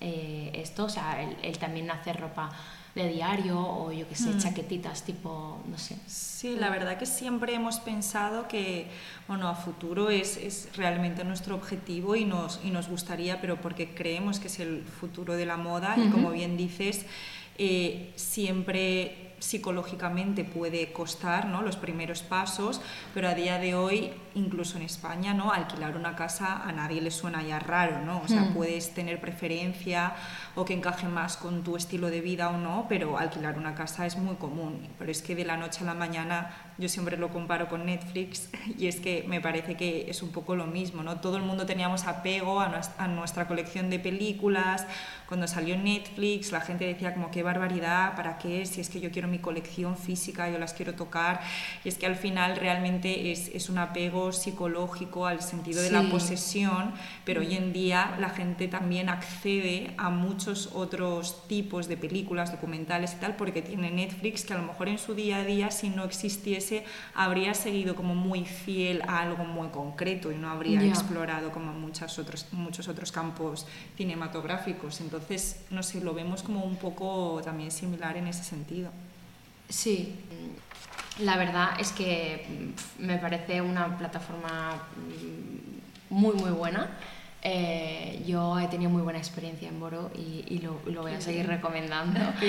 esto, 0.00 0.86
o 0.86 0.88
sea, 0.88 1.22
el, 1.42 1.58
también 1.58 1.88
hacer 1.90 2.18
ropa 2.20 2.50
de 2.94 3.08
diario 3.08 3.58
o 3.58 3.92
yo 3.92 4.08
qué 4.08 4.16
sé, 4.16 4.36
chaquetitas 4.36 5.04
tipo, 5.04 5.62
no 5.66 5.78
sé. 5.78 5.96
Sí, 6.06 6.56
la 6.56 6.70
verdad 6.70 6.98
que 6.98 7.06
siempre 7.06 7.54
hemos 7.54 7.78
pensado 7.78 8.48
que, 8.48 8.88
bueno, 9.28 9.48
a 9.48 9.54
futuro 9.54 10.10
es, 10.10 10.36
es 10.36 10.68
realmente 10.76 11.22
nuestro 11.22 11.54
objetivo 11.54 12.16
y 12.16 12.24
nos, 12.24 12.60
y 12.64 12.70
nos 12.70 12.88
gustaría, 12.88 13.40
pero 13.40 13.60
porque 13.60 13.94
creemos 13.94 14.40
que 14.40 14.48
es 14.48 14.58
el 14.58 14.82
futuro 14.82 15.34
de 15.34 15.46
la 15.46 15.56
moda 15.56 15.96
y 15.96 16.10
como 16.10 16.32
bien 16.32 16.56
dices, 16.56 17.06
eh, 17.58 18.12
siempre 18.16 19.32
psicológicamente 19.42 20.44
puede 20.44 20.92
costar 20.92 21.46
¿no? 21.46 21.62
los 21.62 21.76
primeros 21.76 22.22
pasos, 22.22 22.80
pero 23.12 23.28
a 23.28 23.34
día 23.34 23.58
de 23.58 23.74
hoy, 23.74 24.12
incluso 24.34 24.76
en 24.76 24.84
España, 24.84 25.34
¿no? 25.34 25.52
alquilar 25.52 25.96
una 25.96 26.14
casa 26.14 26.62
a 26.62 26.70
nadie 26.72 27.00
le 27.00 27.10
suena 27.10 27.42
ya 27.42 27.58
raro, 27.58 28.04
¿no? 28.04 28.20
O 28.20 28.28
sea, 28.28 28.42
hmm. 28.42 28.54
puedes 28.54 28.94
tener 28.94 29.20
preferencia 29.20 30.14
o 30.54 30.64
que 30.64 30.74
encaje 30.74 31.08
más 31.08 31.36
con 31.36 31.64
tu 31.64 31.76
estilo 31.76 32.08
de 32.08 32.20
vida 32.20 32.50
o 32.50 32.56
no, 32.56 32.86
pero 32.88 33.18
alquilar 33.18 33.58
una 33.58 33.74
casa 33.74 34.06
es 34.06 34.16
muy 34.16 34.36
común. 34.36 34.88
Pero 34.98 35.10
es 35.10 35.22
que 35.22 35.34
de 35.34 35.44
la 35.44 35.56
noche 35.56 35.80
a 35.82 35.86
la 35.86 35.94
mañana 35.94 36.71
yo 36.78 36.88
siempre 36.88 37.16
lo 37.16 37.28
comparo 37.28 37.68
con 37.68 37.86
Netflix 37.86 38.48
y 38.78 38.86
es 38.86 38.96
que 39.00 39.24
me 39.28 39.40
parece 39.40 39.76
que 39.76 40.10
es 40.10 40.22
un 40.22 40.30
poco 40.30 40.56
lo 40.56 40.66
mismo, 40.66 41.02
¿no? 41.02 41.20
Todo 41.20 41.36
el 41.36 41.42
mundo 41.42 41.66
teníamos 41.66 42.04
apego 42.06 42.60
a 42.60 42.68
nuestra, 42.68 43.04
a 43.04 43.08
nuestra 43.08 43.46
colección 43.48 43.90
de 43.90 43.98
películas, 43.98 44.86
cuando 45.26 45.46
salió 45.46 45.76
Netflix 45.78 46.52
la 46.52 46.60
gente 46.60 46.84
decía 46.84 47.14
como 47.14 47.30
qué 47.30 47.42
barbaridad, 47.42 48.14
¿para 48.16 48.38
qué? 48.38 48.66
Si 48.66 48.80
es 48.80 48.88
que 48.88 49.00
yo 49.00 49.10
quiero 49.10 49.28
mi 49.28 49.38
colección 49.38 49.96
física, 49.96 50.50
yo 50.50 50.58
las 50.58 50.74
quiero 50.74 50.94
tocar, 50.94 51.40
y 51.84 51.88
es 51.88 51.98
que 51.98 52.06
al 52.06 52.16
final 52.16 52.56
realmente 52.56 53.32
es, 53.32 53.48
es 53.48 53.68
un 53.68 53.78
apego 53.78 54.32
psicológico 54.32 55.26
al 55.26 55.42
sentido 55.42 55.82
de 55.82 55.90
la 55.90 56.02
posesión, 56.10 56.92
pero 57.24 57.40
hoy 57.40 57.54
en 57.56 57.72
día 57.72 58.16
la 58.18 58.30
gente 58.30 58.68
también 58.68 59.08
accede 59.08 59.94
a 59.96 60.10
muchos 60.10 60.70
otros 60.74 61.46
tipos 61.48 61.88
de 61.88 61.96
películas, 61.96 62.52
documentales 62.52 63.14
y 63.14 63.16
tal, 63.16 63.36
porque 63.36 63.62
tiene 63.62 63.90
Netflix 63.90 64.44
que 64.44 64.54
a 64.54 64.58
lo 64.58 64.64
mejor 64.64 64.88
en 64.88 64.98
su 64.98 65.14
día 65.14 65.38
a 65.38 65.44
día 65.44 65.70
si 65.70 65.88
no 65.88 66.04
existiese 66.04 66.71
habría 67.14 67.54
seguido 67.54 67.94
como 67.94 68.14
muy 68.14 68.44
fiel 68.44 69.02
a 69.08 69.20
algo 69.20 69.44
muy 69.44 69.68
concreto 69.68 70.30
y 70.32 70.36
no 70.36 70.50
habría 70.50 70.82
explorado 70.84 71.50
como 71.50 71.72
muchos 71.72 72.18
otros, 72.18 72.46
muchos 72.52 72.88
otros 72.88 73.12
campos 73.12 73.66
cinematográficos. 73.96 75.00
Entonces, 75.00 75.64
no 75.70 75.82
sé, 75.82 76.00
lo 76.00 76.14
vemos 76.14 76.42
como 76.42 76.64
un 76.64 76.76
poco 76.76 77.40
también 77.44 77.70
similar 77.70 78.16
en 78.16 78.26
ese 78.26 78.44
sentido. 78.44 78.90
Sí, 79.68 80.16
la 81.20 81.36
verdad 81.36 81.80
es 81.80 81.92
que 81.92 82.72
me 82.98 83.18
parece 83.18 83.60
una 83.60 83.96
plataforma 83.96 84.82
muy, 86.10 86.34
muy 86.34 86.50
buena. 86.50 86.90
Eh, 87.44 88.22
yo 88.24 88.56
he 88.60 88.68
tenido 88.68 88.88
muy 88.88 89.02
buena 89.02 89.18
experiencia 89.18 89.68
en 89.68 89.80
Boro 89.80 90.12
y, 90.14 90.60
lo, 90.60 90.78
lo, 90.86 91.02
voy 91.02 91.12
a 91.12 91.20
seguir 91.20 91.46
recomendando. 91.46 92.20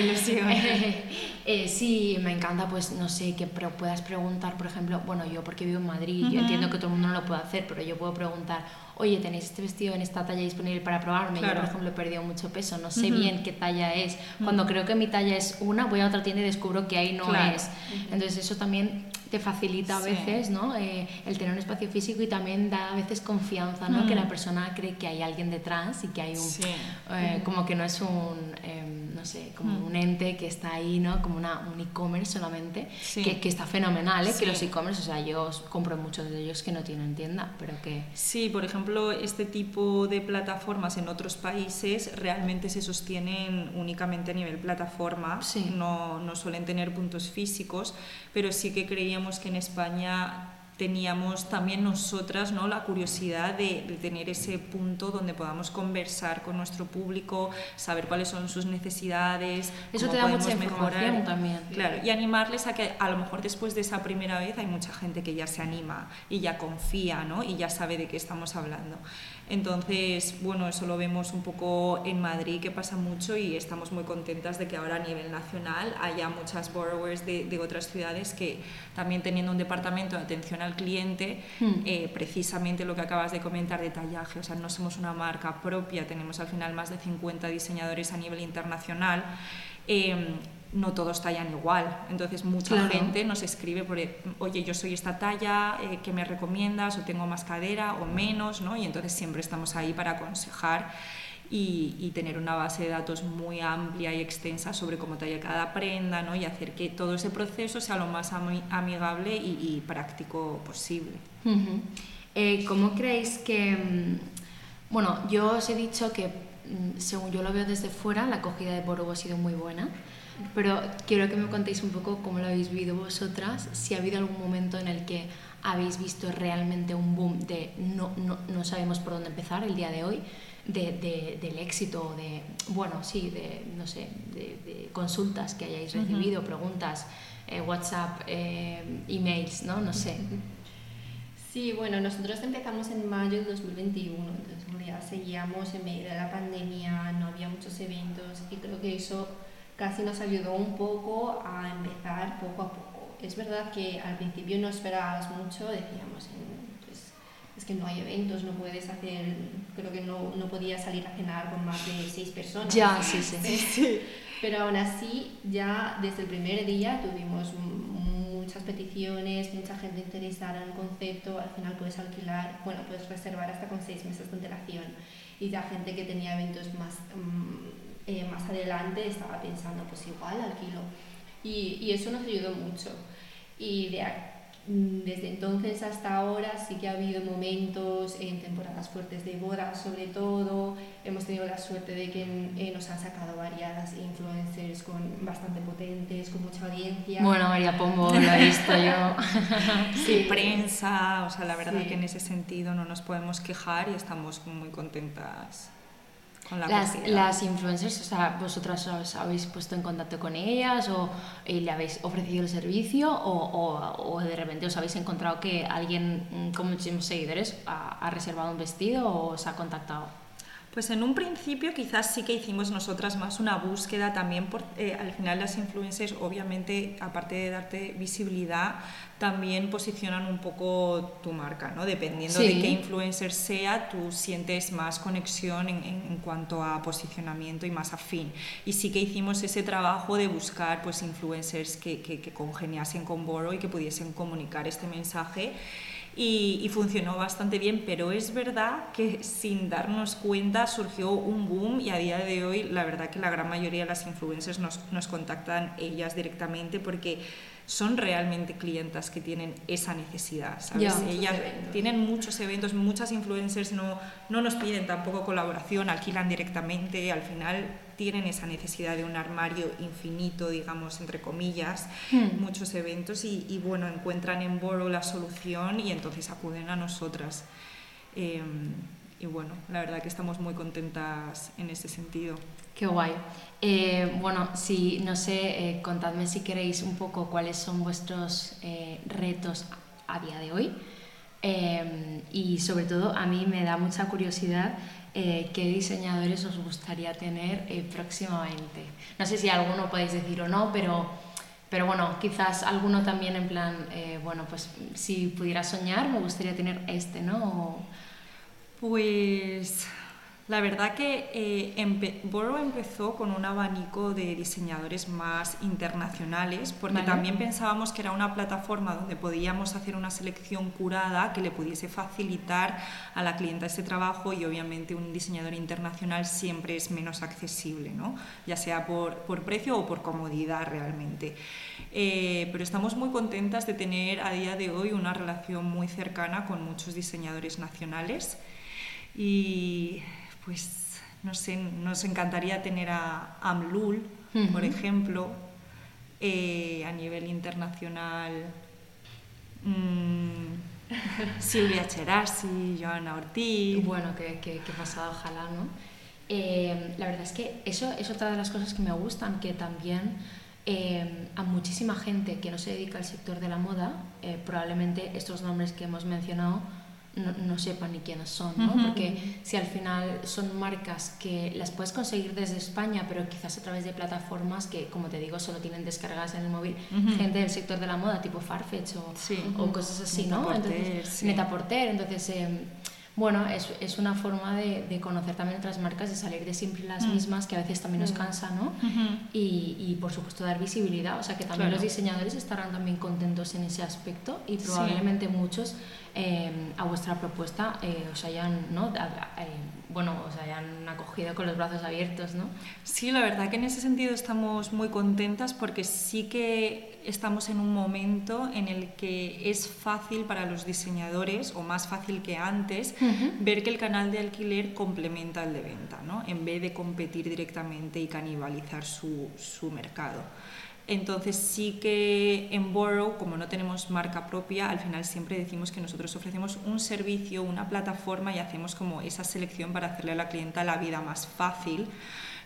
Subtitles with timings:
[1.46, 5.66] Eh, sí, me encanta, pues no sé, que puedas preguntar, por ejemplo, bueno, yo porque
[5.66, 7.98] vivo en Madrid, yo entiendo que todo el mundo no lo puede hacer, pero yo
[7.98, 8.64] puedo preguntar,
[8.96, 11.40] oye, tenéis este vestido en esta talla disponible para probarme.
[11.40, 14.16] Yo, por ejemplo, he perdido mucho peso, no sé bien qué talla es.
[14.42, 17.12] Cuando creo que mi talla es una, voy a otra tienda y descubro que ahí
[17.12, 17.68] no es.
[18.10, 20.76] Entonces, eso también te facilita a veces ¿no?
[20.76, 24.06] Eh, el tener un espacio físico y también da a veces confianza, ¿no?
[24.06, 26.48] que la persona cree que hay alguien detrás y que hay un.
[27.10, 28.54] Eh, como que no es un.
[28.62, 31.22] Em, no sé, como un ente que está ahí, ¿no?
[31.22, 34.34] como una, un e-commerce solamente, que, que, está fenomenal, ¿eh?
[34.38, 37.72] que los e-commerce, o sea, yo compro muchos de ellos que no tienen tienda, pero
[37.82, 38.02] que.
[38.12, 44.32] Sí, por ejemplo ejemplo, este tipo de plataformas en otros países realmente se sostienen únicamente
[44.32, 45.40] a nivel plataforma,
[45.74, 47.94] no, no suelen tener puntos físicos,
[48.34, 52.66] pero sí que creíamos que en España teníamos también nosotras ¿no?
[52.66, 58.48] la curiosidad de, tener ese punto donde podamos conversar con nuestro público, saber cuáles son
[58.48, 61.60] sus necesidades, eso te da mucha mejorar también.
[61.72, 64.92] Claro, y animarles a que a lo mejor después de esa primera vez hay mucha
[64.92, 67.44] gente que ya se anima y ya confía ¿no?
[67.44, 68.98] y ya sabe de qué estamos hablando.
[69.48, 74.04] Entonces, bueno, eso lo vemos un poco en Madrid, que pasa mucho y estamos muy
[74.04, 78.60] contentas de que ahora a nivel nacional haya muchas borrowers de, de otras ciudades que
[78.96, 81.72] también teniendo un departamento de atención al cliente, hmm.
[81.84, 85.60] eh, precisamente lo que acabas de comentar de tallaje, o sea, no somos una marca
[85.62, 89.24] propia, tenemos al final más de 50 diseñadores a nivel internacional.
[89.86, 90.38] Em,
[90.74, 91.86] no todos tallan igual.
[92.10, 93.96] Entonces mucha gente nos escribe por,
[94.40, 96.98] oye, yo soy esta talla, eh, ¿qué me recomiendas?
[96.98, 98.76] O tengo más cadera o menos, ¿no?
[98.76, 100.92] Y entonces siempre estamos ahí para aconsejar
[101.50, 106.22] y, tener una base de datos muy amplia y extensa sobre cómo talla cada prenda,
[106.22, 106.34] ¿no?
[106.34, 111.12] Y hacer que todo ese proceso sea lo más amigable y, práctico posible.
[112.34, 113.76] Eh, ¿Cómo creéis que...
[113.76, 114.18] Mm,
[114.90, 118.72] bueno, yo os he dicho que, mm, según yo lo veo desde fuera, la acogida
[118.72, 119.88] de Borobo ha sido muy buena.
[120.54, 124.18] Pero quiero que me contéis un poco cómo lo habéis vivido vosotras, si ha habido
[124.18, 125.28] algún momento en el que
[125.62, 129.90] habéis visto realmente un boom de no, no, no sabemos por dónde empezar el día
[129.90, 130.20] de hoy,
[130.66, 136.44] de, de, del éxito, de, bueno, sí, de, no sé, de, consultas que hayáis recibido,
[136.44, 137.06] preguntas,
[137.48, 139.80] eh, WhatsApp, eh, emails, ¿no?
[139.80, 140.16] No sé.
[141.52, 146.30] Sí, bueno, nosotros empezamos en mayo de 2021, entonces ya seguíamos en medio de la
[146.30, 149.28] pandemia, no había muchos eventos y creo que eso
[149.76, 153.16] casi nos ayudó un poco a empezar poco a poco.
[153.22, 156.43] Es verdad que al principio no esperábamos mucho, decíamos, pues,
[157.64, 159.24] es que no hay eventos, no puedes hacer,
[159.74, 162.74] creo que no, no podía salir a cenar con más de seis personas.
[162.74, 163.36] Ya, sí, sí.
[163.74, 164.00] sí.
[164.42, 170.68] Pero aún así, ya desde el primer día tuvimos muchas peticiones, mucha gente interesada en
[170.68, 174.84] el concepto, al final puedes alquilar, bueno, puedes reservar hasta con seis meses de antelación.
[175.40, 180.40] Y ya gente que tenía eventos más, mm, eh, más adelante estaba pensando, pues igual
[180.40, 180.80] alquilo.
[181.42, 182.90] Y, y eso nos ayudó mucho.
[183.58, 184.04] Y de,
[184.66, 190.06] desde entonces hasta ahora sí que ha habido momentos en temporadas fuertes de boda, sobre
[190.06, 190.76] todo.
[191.04, 196.30] Hemos tenido la suerte de que eh, nos han sacado variadas influencers con bastante potentes,
[196.30, 197.22] con mucha audiencia.
[197.22, 199.14] Bueno, María Pombo, lo he visto yo.
[200.06, 203.94] sí, prensa, o sea, la verdad que en ese sentido no nos podemos quejar y
[203.94, 205.73] estamos muy contentas
[206.50, 211.08] las, las, influencers, o sea, vosotras os habéis puesto en contacto con ellas o
[211.44, 216.28] eh, le habéis ofrecido el servicio o, o, de repente os habéis encontrado que alguien
[216.30, 220.23] mm, con muchísimos seguidores ha, ha reservado un vestido o os ha contactado.
[220.74, 224.96] Pues en un principio quizás sí que hicimos nosotras más una búsqueda también, por, eh,
[224.98, 228.74] al final las influencers obviamente aparte de darte visibilidad,
[229.18, 231.86] también posicionan un poco tu marca, ¿no?
[231.86, 237.70] Dependiendo de qué influencer sea, tú sientes más conexión en, en, cuanto a posicionamiento y
[237.70, 238.32] más afín.
[238.66, 243.24] Y sí que hicimos ese trabajo de buscar pues influencers que, que, que congeniasen con
[243.24, 245.52] Boro y que pudiesen comunicar este mensaje
[246.16, 251.90] y, funcionó bastante bien, pero es verdad que sin darnos cuenta surgió un boom y
[251.90, 255.08] a día de hoy la verdad que la gran mayoría de las influencers nos, nos
[255.08, 257.20] contactan ellas directamente porque
[257.66, 261.02] son realmente clientas que tienen esa necesidad, ¿sabes?
[261.08, 261.34] Ellas
[261.72, 263.98] tienen muchos eventos, muchas influencers no,
[264.28, 267.64] no nos piden tampoco colaboración, alquilan directamente, al final
[267.96, 272.40] tienen esa necesidad de un armario infinito, digamos, entre comillas, hmm.
[272.40, 277.44] muchos eventos y, y, bueno, encuentran en Boro la solución y entonces acuden a nosotras.
[278.16, 278.72] Em,
[279.20, 282.36] y bueno, la verdad que estamos muy contentas en ese sentido.
[282.74, 283.12] Qué guay.
[283.60, 289.00] Eh, bueno, si, no sé, eh, contadme si queréis un poco cuáles son vuestros eh,
[289.06, 289.66] retos
[290.06, 290.72] a día de hoy.
[292.32, 294.78] y sobre todo, a mí me da mucha curiosidad
[295.14, 298.84] qué diseñadores os gustaría tener próximamente.
[299.18, 301.08] No sé si alguno podéis decir o no, pero,
[301.70, 303.86] pero bueno, quizás alguno también en plan,
[304.24, 307.78] bueno, pues si pudiera soñar, me gustaría tener este, ¿no?
[308.80, 309.86] Pues
[310.46, 317.38] la verdad que eh, Boro empezó con un abanico de diseñadores más internacionales, porque también
[317.38, 322.78] pensábamos que era una plataforma donde podíamos hacer una selección curada que le pudiese facilitar
[323.14, 328.14] a la clienta este trabajo y obviamente un diseñador internacional siempre es menos accesible, ¿no?
[328.46, 331.36] ya sea por, por precio o por comodidad realmente.
[331.90, 336.44] Eh, pero estamos muy contentas de tener a día de hoy una relación muy cercana
[336.44, 338.36] con muchos diseñadores nacionales
[339.16, 340.02] y
[340.44, 340.84] pues
[341.24, 344.06] no sé, nos encantaría tener a Amlul,
[344.52, 345.30] por ejemplo,
[346.20, 348.44] eh, a nivel internacional.
[349.62, 350.54] Mm,
[351.40, 353.82] Silvia Cherasi, Joana Ortiz.
[353.84, 355.66] Bueno, qué, qué, pasada, ojalá, ¿no?
[356.28, 359.54] Eh, la verdad es que eso es otra de las cosas que me gustan, que
[359.54, 360.16] también
[360.66, 363.94] eh, a muchísima gente que no se dedica al sector de la moda,
[364.44, 366.60] probablemente estos nombres que hemos mencionado
[367.16, 368.72] no, no sepan ni quiénes son, ¿no?
[368.72, 373.62] Porque si al final son marcas que las puedes conseguir desde España, pero quizás a
[373.62, 376.76] través de plataformas que, como te digo, solo tienen descargadas en el móvil
[377.16, 380.52] gente del sector de la moda, tipo Farfetch o, o cosas así, ¿no?
[380.52, 381.26] Entonces, sí.
[381.26, 382.28] Netaporter, entonces...
[382.30, 382.64] Eh,
[383.16, 386.82] bueno, es, es una forma de, de, conocer también otras marcas, de salir de siempre
[386.84, 387.12] las mm.
[387.12, 388.16] mismas, que a veces también nos mm.
[388.16, 388.72] cansa, ¿no?
[389.32, 393.54] y, y, por supuesto dar visibilidad, o sea que también los diseñadores estarán también contentos
[393.54, 395.76] en ese aspecto y probablemente muchos
[396.16, 398.92] Em, a vuestra propuesta eh, os hayan, ¿no?
[398.94, 399.48] Eh,
[399.94, 402.50] bueno, os hayan acogido con los brazos abiertos, ¿no?
[402.82, 407.60] Sí, la verdad que en ese sentido estamos muy contentas porque sí que estamos en
[407.60, 412.94] un momento en el que es fácil para los diseñadores, o más fácil que antes,
[413.40, 416.24] ver que el canal de alquiler complementa el de venta, ¿no?
[416.26, 420.22] En vez de competir directamente y canibalizar su, su mercado.
[420.86, 425.80] Entonces sí que en Borrow, como no tenemos marca propia, al final siempre decimos que
[425.80, 430.28] nosotros ofrecemos un servicio, una plataforma y hacemos como esa selección para hacerle a la
[430.28, 431.88] clienta la vida más fácil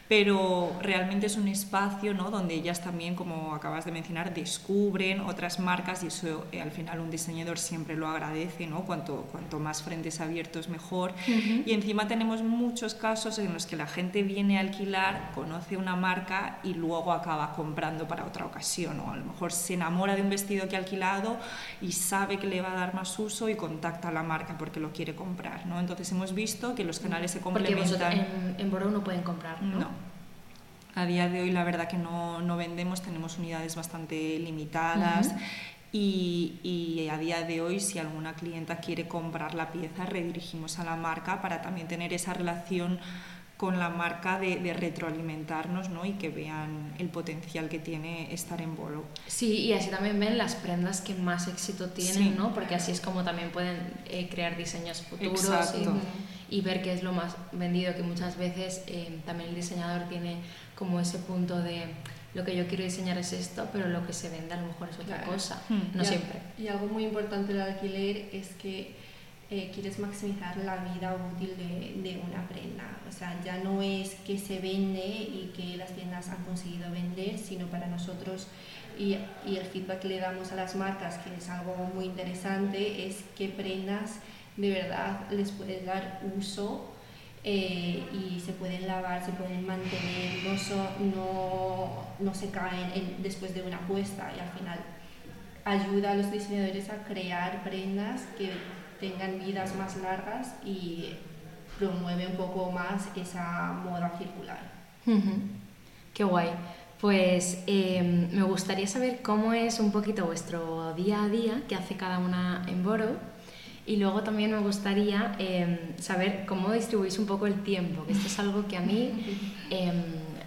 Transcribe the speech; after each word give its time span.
pero 0.09 0.73
realmente 0.81 1.27
es 1.27 1.37
un 1.37 1.49
espacio 1.49 2.15
¿no? 2.15 2.31
donde 2.31 2.55
ellas 2.55 2.81
también, 2.81 3.15
como 3.15 3.55
acabas 3.55 3.85
de 3.85 3.93
mencionar, 3.93 4.33
descubren 4.33 5.21
otras 5.21 5.61
marcas 5.61 6.03
y 6.03 6.07
eso 6.07 6.47
eh, 6.51 6.63
al 6.63 6.71
final 6.71 7.01
un 7.01 7.11
diseñador 7.11 7.59
siempre 7.59 7.95
lo 7.95 8.09
agradece, 8.09 8.67
¿no? 8.67 8.85
cuanto, 8.85 9.29
cuanto 9.31 9.59
más 9.59 9.83
frentes 9.83 10.21
abiertos 10.21 10.69
mejor. 10.69 11.13
Y 11.27 11.73
encima 11.73 12.09
tenemos 12.09 12.43
muchos 12.43 12.95
casos 12.95 13.39
en 13.39 13.53
los 13.53 13.67
que 13.67 13.77
la 13.77 13.87
gente 13.87 14.23
viene 14.23 14.57
a 14.57 14.61
alquilar, 14.61 15.31
conoce 15.35 15.77
una 15.77 15.95
marca 15.95 16.59
y 16.65 16.73
luego 16.73 17.13
acaba 17.13 17.53
comprando 17.53 18.09
para 18.09 18.25
otra 18.25 18.47
ocasión, 18.47 19.01
o 19.01 19.13
a 19.13 19.17
lo 19.17 19.27
mejor 19.27 19.53
se 19.53 19.75
enamora 19.75 20.17
de 20.17 20.23
un 20.23 20.31
vestido 20.31 20.69
que 20.69 20.77
ha 20.77 20.79
alquilado 20.79 21.37
y 21.83 21.93
sabe 21.93 22.39
que 22.39 22.47
le 22.47 22.63
va 22.63 22.73
a 22.73 22.77
dar 22.77 22.95
más 22.95 23.19
uso 23.19 23.49
y 23.51 23.57
contacta 23.57 24.09
a 24.09 24.13
la 24.13 24.23
marca 24.23 24.57
porque 24.57 24.81
lo 24.81 24.91
quiere 24.93 25.15
comprar. 25.15 25.67
¿no? 25.67 25.79
Entonces 25.79 26.11
hemos 26.13 26.35
visto 26.35 26.75
que 26.75 26.85
los 26.85 26.99
canales 26.99 27.31
se 27.31 27.41
complementan. 27.41 27.89
Porque 27.89 28.07
en, 28.07 28.57
en 28.59 28.71
Boro 28.71 28.91
no 28.91 29.05
pueden 29.05 29.23
comprar, 29.23 29.63
¿no? 29.63 29.81
no 29.81 29.98
a 30.99 31.07
día 31.07 31.29
de 31.29 31.43
hoy 31.43 31.53
la 31.53 31.63
verdad 31.63 31.89
que 31.89 31.97
no, 31.97 32.41
no 32.41 32.57
vendemos, 32.57 33.03
tenemos 33.03 33.39
unidades 33.39 33.77
bastante 33.77 34.39
limitadas. 34.39 35.33
y, 35.93 36.59
y, 36.63 37.09
a 37.09 37.17
día 37.17 37.43
de 37.43 37.63
hoy, 37.63 37.81
si 37.81 37.99
alguna 37.99 38.35
clienta 38.35 38.79
quiere 38.79 39.09
comprar 39.09 39.55
la 39.55 39.73
pieza, 39.73 40.05
redirigimos 40.05 40.79
a 40.79 40.85
la 40.85 40.97
marca 40.97 41.41
para 41.41 41.63
también 41.63 41.89
tener 41.89 42.13
esa 42.13 42.35
relación 42.35 42.99
con 43.57 43.79
la 43.79 43.89
marca 43.89 44.39
de, 44.39 44.57
de, 44.57 44.73
retroalimentarnos 44.73 45.89
¿no? 45.89 46.05
y 46.05 46.13
que 46.13 46.29
vean 46.29 46.95
el 46.99 47.09
potencial 47.09 47.69
que 47.69 47.79
tiene 47.79 48.33
estar 48.33 48.61
en 48.61 48.77
bolo. 48.77 49.05
Sí, 49.27 49.63
y 49.63 49.73
así 49.73 49.91
también 49.91 50.19
ven 50.21 50.39
las 50.39 50.55
prendas 50.55 51.01
que 51.01 51.15
más 51.15 51.49
éxito 51.49 51.91
tienen, 51.91 52.37
¿no? 52.37 52.55
porque 52.55 52.77
así 52.77 52.93
es 52.93 53.01
como 53.01 53.25
también 53.25 53.51
pueden 53.51 53.79
eh, 54.07 54.29
crear 54.31 54.57
diseños 54.57 55.03
futuros 55.03 55.75
y, 55.75 55.87
y, 56.51 56.61
ver 56.61 56.83
qué 56.83 56.93
es 56.93 57.03
lo 57.03 57.13
más 57.13 57.37
vendido, 57.53 57.95
que 57.95 58.03
muchas 58.03 58.37
veces 58.37 58.83
eh, 58.87 59.21
también 59.27 59.51
el 59.51 59.57
diseñador 59.57 60.09
tiene 60.09 60.37
como 60.75 61.01
ese 61.01 61.19
punto 61.19 61.61
de 61.61 61.85
lo 62.35 62.45
que 62.45 62.57
yo 62.57 62.67
quiero 62.67 62.85
diseñar 62.85 63.19
es 63.19 63.33
esto, 63.33 63.69
pero 63.73 63.89
lo 63.89 64.07
que 64.07 64.13
se 64.13 64.29
vende 64.29 64.55
a 64.55 64.61
lo 64.61 64.69
mejor 64.69 64.89
es 64.91 64.99
otra 64.99 65.23
cosa, 65.25 65.63
hmm. 65.69 65.97
no 65.97 66.05
siempre. 66.05 66.41
Y 66.59 66.69
algo 66.69 66.87
muy 66.87 67.05
importante 67.05 67.53
del 67.53 67.63
alquiler 67.63 68.29
es 68.33 68.49
que 68.51 68.95
eh, 69.51 69.71
quieres 69.73 69.99
maximizar 69.99 70.57
la 70.59 70.77
vida 70.77 71.17
útil 71.35 71.57
de, 71.57 72.03
de, 72.03 72.19
una 72.19 72.47
prenda. 72.49 72.85
O 73.09 73.13
sea, 73.13 73.41
ya 73.43 73.59
no 73.59 73.81
es 73.81 74.15
que 74.27 74.39
se 74.39 74.59
vende 74.59 75.01
y 75.01 75.53
que 75.57 75.77
las 75.79 75.95
tiendas 75.95 76.29
han 76.29 76.45
conseguido 76.45 76.91
vender, 76.91 77.39
sino 77.39 77.67
para 77.67 77.87
nosotros 77.87 78.49
y, 78.99 79.17
y 79.47 79.57
el 79.57 79.65
feedback 79.65 80.01
que 80.01 80.09
le 80.09 80.21
damos 80.21 80.53
a 80.53 80.57
las 80.57 80.75
marcas, 80.75 81.19
que 81.19 81.35
es 81.35 81.49
algo 81.49 81.75
muy 81.95 82.07
interesante, 82.07 83.07
es 83.07 83.25
qué 83.37 83.49
prendas 83.49 84.19
de 84.59 84.71
verdad 84.71 85.21
les 85.31 85.53
puedes 85.53 85.87
dar 85.87 86.21
uso 86.37 86.93
eh, 87.45 88.03
y 88.13 88.41
se 88.41 88.53
pueden 88.53 88.89
lavar, 88.89 89.25
se 89.25 89.31
pueden 89.33 89.65
mantener, 89.65 90.43
no, 90.45 91.15
no, 91.15 92.05
no 92.19 92.35
se 92.35 92.51
caen 92.51 93.17
después 93.23 93.55
de 93.55 93.63
una 93.63 93.79
puesta 93.87 94.33
y 94.37 94.41
al 94.41 94.51
final 94.51 94.81
ayuda 95.65 96.11
a 96.11 96.15
los 96.17 96.33
diseñadores 96.33 96.91
a 96.91 97.05
crear 97.05 97.63
prendas 97.63 98.23
que 98.37 98.51
tengan 98.99 99.39
vidas 99.39 99.77
más 99.77 99.97
largas 99.99 100.55
y 100.65 101.15
promueve 101.79 102.27
un 102.27 102.37
poco 102.37 102.73
más 102.73 103.09
esa 103.15 103.73
moda 103.85 104.13
circular. 104.19 104.59
Qué 106.13 106.25
guay. 106.25 106.49
Pues 107.01 107.63
em, 107.69 108.29
me 108.33 108.43
gustaría 108.43 108.89
saber 108.89 109.23
cómo 109.23 109.53
es 109.53 109.79
un 109.79 109.93
poquito 109.93 110.27
vuestro 110.27 110.95
día 110.95 111.23
a 111.23 111.29
día, 111.29 111.63
qué 111.69 111.77
hace 111.77 111.97
cada 111.97 112.19
una 112.19 112.65
en 112.67 112.83
Boro 112.83 113.28
y 113.89 113.97
luego 113.97 114.23
también 114.23 114.53
me 114.53 114.59
gustaría 114.59 115.35
em, 115.39 115.79
saber 115.99 116.45
cómo 116.47 116.73
distribuís 116.73 117.19
un 117.19 117.25
poco 117.25 117.47
el 117.47 117.63
tiempo, 117.63 118.05
que 118.05 118.13
esto 118.13 118.27
es 118.27 118.39
algo 118.39 118.69
que 118.69 118.77
a 118.77 118.81
mí 118.81 119.11
em, 119.71 120.03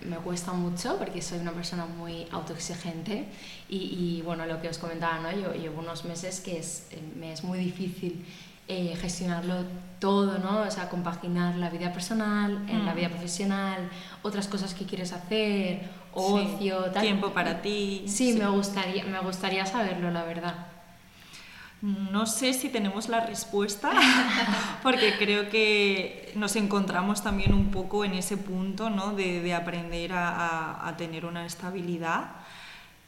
me 0.08 0.18
cuesta 0.18 0.54
mucho 0.54 0.98
porque 1.00 1.24
soy 1.24 1.40
una 1.40 1.52
persona 1.52 1.88
muy 1.88 2.28
autoexigente 2.32 3.26
y, 3.68 3.78
y 3.78 4.22
bueno, 4.22 4.46
lo 4.46 4.62
que 4.62 4.70
os 4.70 4.78
comentaba, 4.78 5.20
¿no? 5.20 5.32
yo 5.32 5.54
llevo 5.56 5.82
unos 5.82 6.06
meses 6.06 6.40
que 6.40 6.60
es, 6.60 6.88
em, 6.92 7.20
me 7.20 7.34
es 7.34 7.44
muy 7.44 7.58
difícil 7.58 8.24
eh, 8.68 8.96
gestionarlo 9.02 9.66
todo, 10.00 10.38
¿no? 10.38 10.62
O 10.62 10.72
sea, 10.72 10.88
compaginar 10.88 11.56
la 11.58 11.70
vida 11.70 11.92
personal, 11.92 12.64
en 12.70 12.86
la 12.86 12.94
mm. 12.94 12.96
vida 12.96 13.10
profesional, 13.10 13.90
otras 14.22 14.48
cosas 14.48 14.74
que 14.76 14.86
quieres 14.86 15.14
hacer, 15.14 15.82
ocio, 16.14 16.86
tal. 16.92 17.02
Tiempo 17.02 17.32
para 17.32 17.62
ti. 17.62 18.04
Sí, 18.08 18.34
Me, 18.34 18.48
gustaría, 18.48 19.04
me 19.04 19.20
gustaría 19.20 19.66
saberlo, 19.66 20.10
la 20.12 20.24
verdad. 20.24 20.71
No 21.82 22.28
sé 22.28 22.54
si 22.54 22.70
tenemos 22.70 23.10
la 23.10 23.26
respuesta, 23.26 23.92
porque 24.84 25.16
creo 25.18 25.50
que 25.50 26.32
nos 26.36 26.56
encontramos 26.56 27.24
también 27.24 27.54
un 27.54 27.72
poco 27.72 28.06
en 28.06 28.14
ese 28.14 28.38
punto 28.38 28.92
¿no? 28.92 29.14
de, 29.14 29.54
aprender 29.56 30.12
a, 30.14 30.94
tener 30.98 31.26
una 31.26 31.46
estabilidad. 31.46 32.36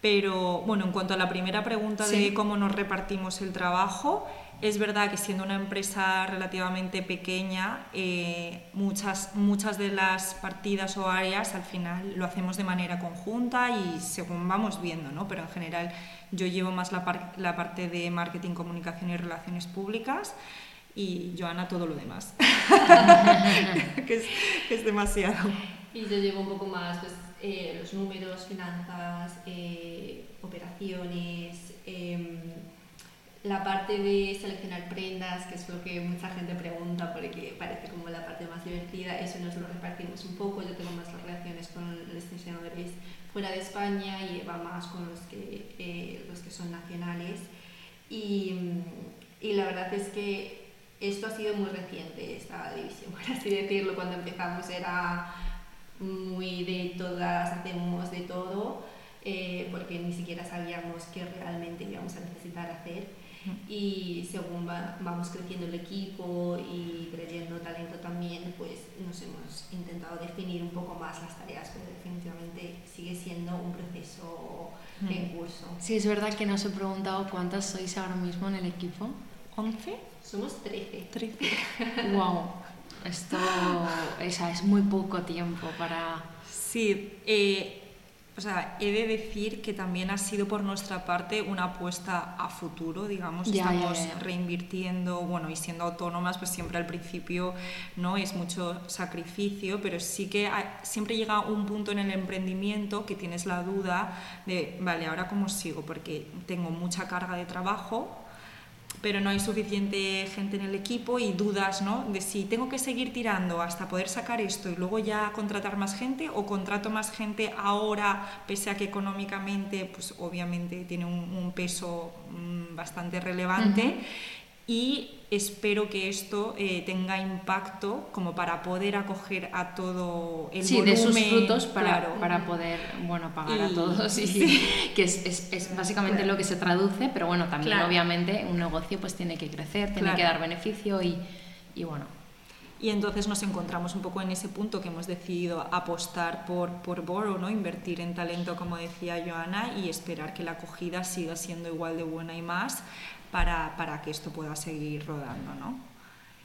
Pero 0.01 0.61
bueno, 0.61 0.85
en 0.85 0.91
cuanto 0.91 1.13
a 1.13 1.17
la 1.17 1.29
primera 1.29 1.63
pregunta 1.63 2.07
de 2.07 2.33
cómo 2.33 2.57
nos 2.57 2.71
repartimos 2.71 3.41
el 3.41 3.53
trabajo, 3.53 4.27
es 4.63 4.77
verdad 4.77 5.11
que 5.11 5.17
siendo 5.17 5.43
una 5.43 5.55
empresa 5.55 6.25
relativamente 6.25 7.01
pequeña, 7.03 7.85
eh, 7.91 8.63
muchas, 8.71 9.35
muchas 9.35 9.77
de 9.77 9.89
las 9.89 10.35
partidas 10.35 10.95
o 10.95 11.09
áreas 11.09 11.53
al 11.53 11.63
final 11.63 12.13
lo 12.15 12.23
hacemos 12.23 12.55
de 12.55 12.63
manera 12.63 12.97
conjunta 12.97 13.71
y 13.71 13.99
según 13.99 14.47
vamos 14.47 14.81
viendo, 14.81 15.11
¿no? 15.11 15.27
pero 15.27 15.41
en 15.41 15.49
general 15.49 15.91
yo 16.31 16.47
llevo 16.47 16.71
más 16.71 16.93
la, 16.93 17.03
parte 17.03 17.89
de 17.89 18.09
marketing, 18.09 18.51
comunicación 18.51 19.09
y 19.09 19.17
relaciones 19.17 19.67
públicas 19.67 20.33
y 20.95 21.35
Joana 21.37 21.67
todo 21.67 21.85
lo 21.85 21.95
demás, 21.95 22.33
que, 24.07 24.15
es, 24.15 24.25
es, 24.69 24.85
demasiado. 24.85 25.49
Y 25.93 26.03
yo 26.03 26.17
llevo 26.19 26.39
un 26.39 26.47
poco 26.47 26.67
más 26.67 26.99
pues, 26.99 27.11
eh, 27.41 27.79
los 27.81 27.93
números, 27.93 28.45
finanzas, 28.47 29.39
eh, 29.45 30.23
operaciones 30.41 31.73
em, 31.85 32.39
la 33.43 33.61
parte 33.61 33.97
de 33.97 34.37
seleccionar 34.39 34.87
prendas, 34.87 35.45
que 35.47 35.55
es 35.55 35.67
lo 35.67 35.83
que 35.83 35.99
mucha 35.99 36.29
gente 36.29 36.55
pregunta 36.55 37.13
porque 37.13 37.53
parece 37.59 37.89
como 37.89 38.07
la 38.07 38.25
parte 38.25 38.47
más 38.47 38.63
divertida, 38.63 39.19
eso 39.19 39.39
nos 39.39 39.55
lo 39.55 39.67
repartimos 39.67 40.23
un 40.23 40.37
poco. 40.37 40.61
Yo 40.61 40.73
tengo 40.75 40.91
más 40.91 41.11
relaciones 41.11 41.67
con 41.67 42.13
los 42.13 42.31
diseñadores 42.31 42.91
fuera 43.33 43.51
de 43.51 43.59
España 43.59 44.17
y 44.23 44.39
Eva 44.41 44.57
más 44.57 44.87
con 44.87 45.09
los 45.09 45.19
que, 45.21 45.75
eh, 45.77 46.25
los 46.29 46.39
que 46.39 46.51
son 46.51 46.71
nacionales. 46.71 47.41
Y, 48.09 48.55
y, 49.41 49.53
la 49.53 49.65
verdad 49.65 49.93
es 49.93 50.07
que 50.09 50.69
esto 51.01 51.27
ha 51.27 51.31
sido 51.31 51.53
muy 51.55 51.69
reciente, 51.69 52.37
esta 52.37 52.73
división, 52.73 53.11
por 53.11 53.21
así 53.23 53.49
decirlo. 53.49 53.95
Cuando 53.95 54.15
empezamos 54.15 54.69
era 54.69 55.35
muy 55.99 56.63
de 56.63 56.95
todas, 56.97 57.51
hacemos 57.51 58.09
de 58.09 58.21
todo, 58.21 58.85
eh, 59.25 59.67
porque 59.69 59.99
ni 59.99 60.13
siquiera 60.13 60.45
sabíamos 60.45 61.03
qué 61.13 61.25
realmente 61.25 61.83
íbamos 61.83 62.15
a 62.15 62.21
necesitar 62.21 62.71
hacer 62.71 63.22
y 63.67 64.27
según 64.29 64.65
vamos 64.65 65.29
creciendo 65.29 65.67
el 65.67 65.73
equipo 65.73 66.57
y 66.57 67.09
creyendo 67.11 67.57
talento 67.57 67.95
también, 67.99 68.53
pues 68.57 68.87
nos 69.05 69.21
hemos 69.21 69.65
intentado 69.71 70.17
definir 70.17 70.61
un 70.61 70.69
poco 70.69 70.95
más 70.95 71.21
las 71.21 71.37
tareas, 71.37 71.71
pero 71.73 71.85
definitivamente 71.85 72.75
sigue 72.85 73.15
siendo 73.15 73.55
un 73.55 73.73
proceso 73.73 74.71
en 75.09 75.29
curso. 75.29 75.65
Sí, 75.79 75.95
es 75.95 76.05
verdad 76.05 76.33
que 76.33 76.45
nos 76.45 76.63
he 76.65 76.69
preguntado 76.69 77.29
cuántas 77.29 77.65
sois 77.65 77.97
ahora 77.97 78.15
mismo 78.15 78.47
en 78.47 78.55
el 78.55 78.65
equipo. 78.65 79.09
¿11? 79.57 79.95
Somos 80.23 80.63
13. 80.63 81.09
13. 81.11 81.37
wow. 82.15 82.43
Esto 83.03 83.37
esa, 84.21 84.49
es 84.51 84.63
muy 84.63 84.81
poco 84.81 85.21
tiempo 85.23 85.67
para... 85.77 86.23
Sí, 86.49 87.19
eh, 87.25 87.82
o 88.35 88.41
sea, 88.41 88.77
he 88.79 88.91
de 88.91 89.05
decir 89.05 89.61
que 89.61 89.73
también 89.73 90.09
ha 90.09 90.17
sido 90.17 90.47
por 90.47 90.63
nuestra 90.63 91.05
parte 91.05 91.43
una 91.43 91.65
apuesta 91.65 92.35
a 92.39 92.49
futuro, 92.49 93.07
digamos, 93.07 93.47
estamos 93.47 93.97
reinvirtiendo, 94.21 95.21
bueno, 95.21 95.51
y 95.51 95.55
siendo 95.55 95.83
autónomas, 95.83 96.39
pues 96.39 96.49
siempre 96.49 96.79
al 96.79 96.87
principio 96.87 97.53
no 97.95 98.17
es 98.17 98.33
mucho 98.33 98.81
sacrificio, 98.87 99.81
pero 99.81 99.99
sí 99.99 100.29
que 100.29 100.49
siempre 100.81 101.15
llega 101.15 101.41
un 101.41 101.67
punto 101.67 101.91
en 101.91 101.99
el 101.99 102.11
emprendimiento 102.11 103.05
que 103.05 103.15
tienes 103.15 103.45
la 103.45 103.61
duda 103.61 104.17
de, 104.47 104.79
vale, 104.81 105.05
ahora 105.05 105.27
cómo 105.27 105.47
sigo, 105.47 105.81
porque 105.81 106.27
tengo 106.47 106.71
mucha 106.71 107.07
carga 107.07 107.35
de 107.35 107.45
trabajo, 107.45 108.22
pero 109.03 109.19
no 109.19 109.29
hay 109.29 109.39
suficiente 109.41 110.25
gente 110.33 110.55
en 110.55 110.61
el 110.61 110.73
equipo 110.73 111.19
y 111.19 111.33
dudas 111.33 111.81
¿no? 111.81 112.05
de 112.07 112.21
si 112.21 112.45
tengo 112.45 112.69
que 112.69 112.79
seguir 112.79 113.11
tirando 113.11 113.61
hasta 113.61 113.89
poder 113.89 114.07
sacar 114.07 114.39
esto 114.39 114.69
y 114.69 114.77
luego 114.77 114.97
ya 114.97 115.33
contratar 115.33 115.75
más 115.75 115.93
gente 115.93 116.29
o 116.33 116.45
contrato 116.45 116.89
más 116.89 117.11
gente 117.11 117.53
ahora, 117.57 118.43
pese 118.47 118.69
a 118.69 118.77
que 118.77 118.85
económicamente, 118.85 119.91
pues 119.93 120.15
obviamente 120.19 120.85
tiene 120.85 121.03
un, 121.03 121.51
peso 121.53 122.13
mm, 122.31 122.77
bastante 122.77 123.19
relevante 123.19 123.99
y 124.65 125.19
espero 125.29 125.89
que 125.89 126.07
esto 126.09 126.55
eh, 126.57 126.83
tenga 126.85 127.19
impacto 127.19 128.07
como 128.11 128.33
para 128.33 128.61
poder 128.61 128.95
acoger 128.95 129.49
a 129.51 129.75
todo 129.75 130.49
el 130.53 130.63
sí, 130.63 130.75
volumen. 130.75 130.95
de 130.95 131.01
sus 131.01 131.19
frutos 131.19 131.65
para, 131.65 132.13
para 132.15 132.45
poder 132.45 132.79
bueno, 133.05 133.33
pagar 133.33 133.59
a 133.59 133.69
todos, 133.69 134.17
y, 134.17 134.61
que 134.95 135.03
es, 135.03 135.25
es, 135.25 135.51
es 135.51 135.75
básicamente 135.75 136.25
lo 136.25 136.37
que 136.37 136.43
se 136.43 136.55
traduce, 136.55 137.09
pero 137.13 137.27
bueno, 137.27 137.47
también 137.49 137.79
obviamente 137.79 138.45
un 138.49 138.57
negocio 138.57 138.99
pues 138.99 139.15
tiene 139.15 139.37
que 139.37 139.49
crecer, 139.49 139.93
tiene 139.93 140.15
que 140.15 140.23
dar 140.23 140.39
beneficio 140.39 141.01
y, 141.01 141.17
y 141.75 141.83
bueno. 141.83 142.05
Y 142.79 142.89
entonces 142.89 143.29
nos 143.29 143.41
encontramos 143.43 143.95
un 143.95 144.01
poco 144.01 144.21
en 144.21 144.29
ese 144.29 144.49
punto 144.49 144.81
que 144.81 144.89
hemos 144.89 145.07
decidido 145.07 145.65
apostar 145.71 146.45
por, 146.45 146.69
por 146.81 147.01
Boro, 147.05 147.37
¿no? 147.37 147.49
invertir 147.49 148.01
en 148.01 148.13
talento, 148.13 148.57
como 148.57 148.75
decía 148.75 149.23
Joana, 149.25 149.73
y 149.77 149.87
esperar 149.87 150.33
que 150.33 150.43
la 150.43 150.51
acogida 150.51 151.05
siga 151.05 151.37
siendo 151.37 151.69
igual 151.69 151.95
de 151.95 152.03
buena 152.03 152.35
y 152.35 152.41
más 152.41 152.83
para, 153.33 153.75
para 153.77 153.99
que 154.03 154.11
esto 154.11 154.29
pueda 154.29 154.55
seguir 154.55 155.05
rodando. 155.07 155.55
¿no? 155.59 155.79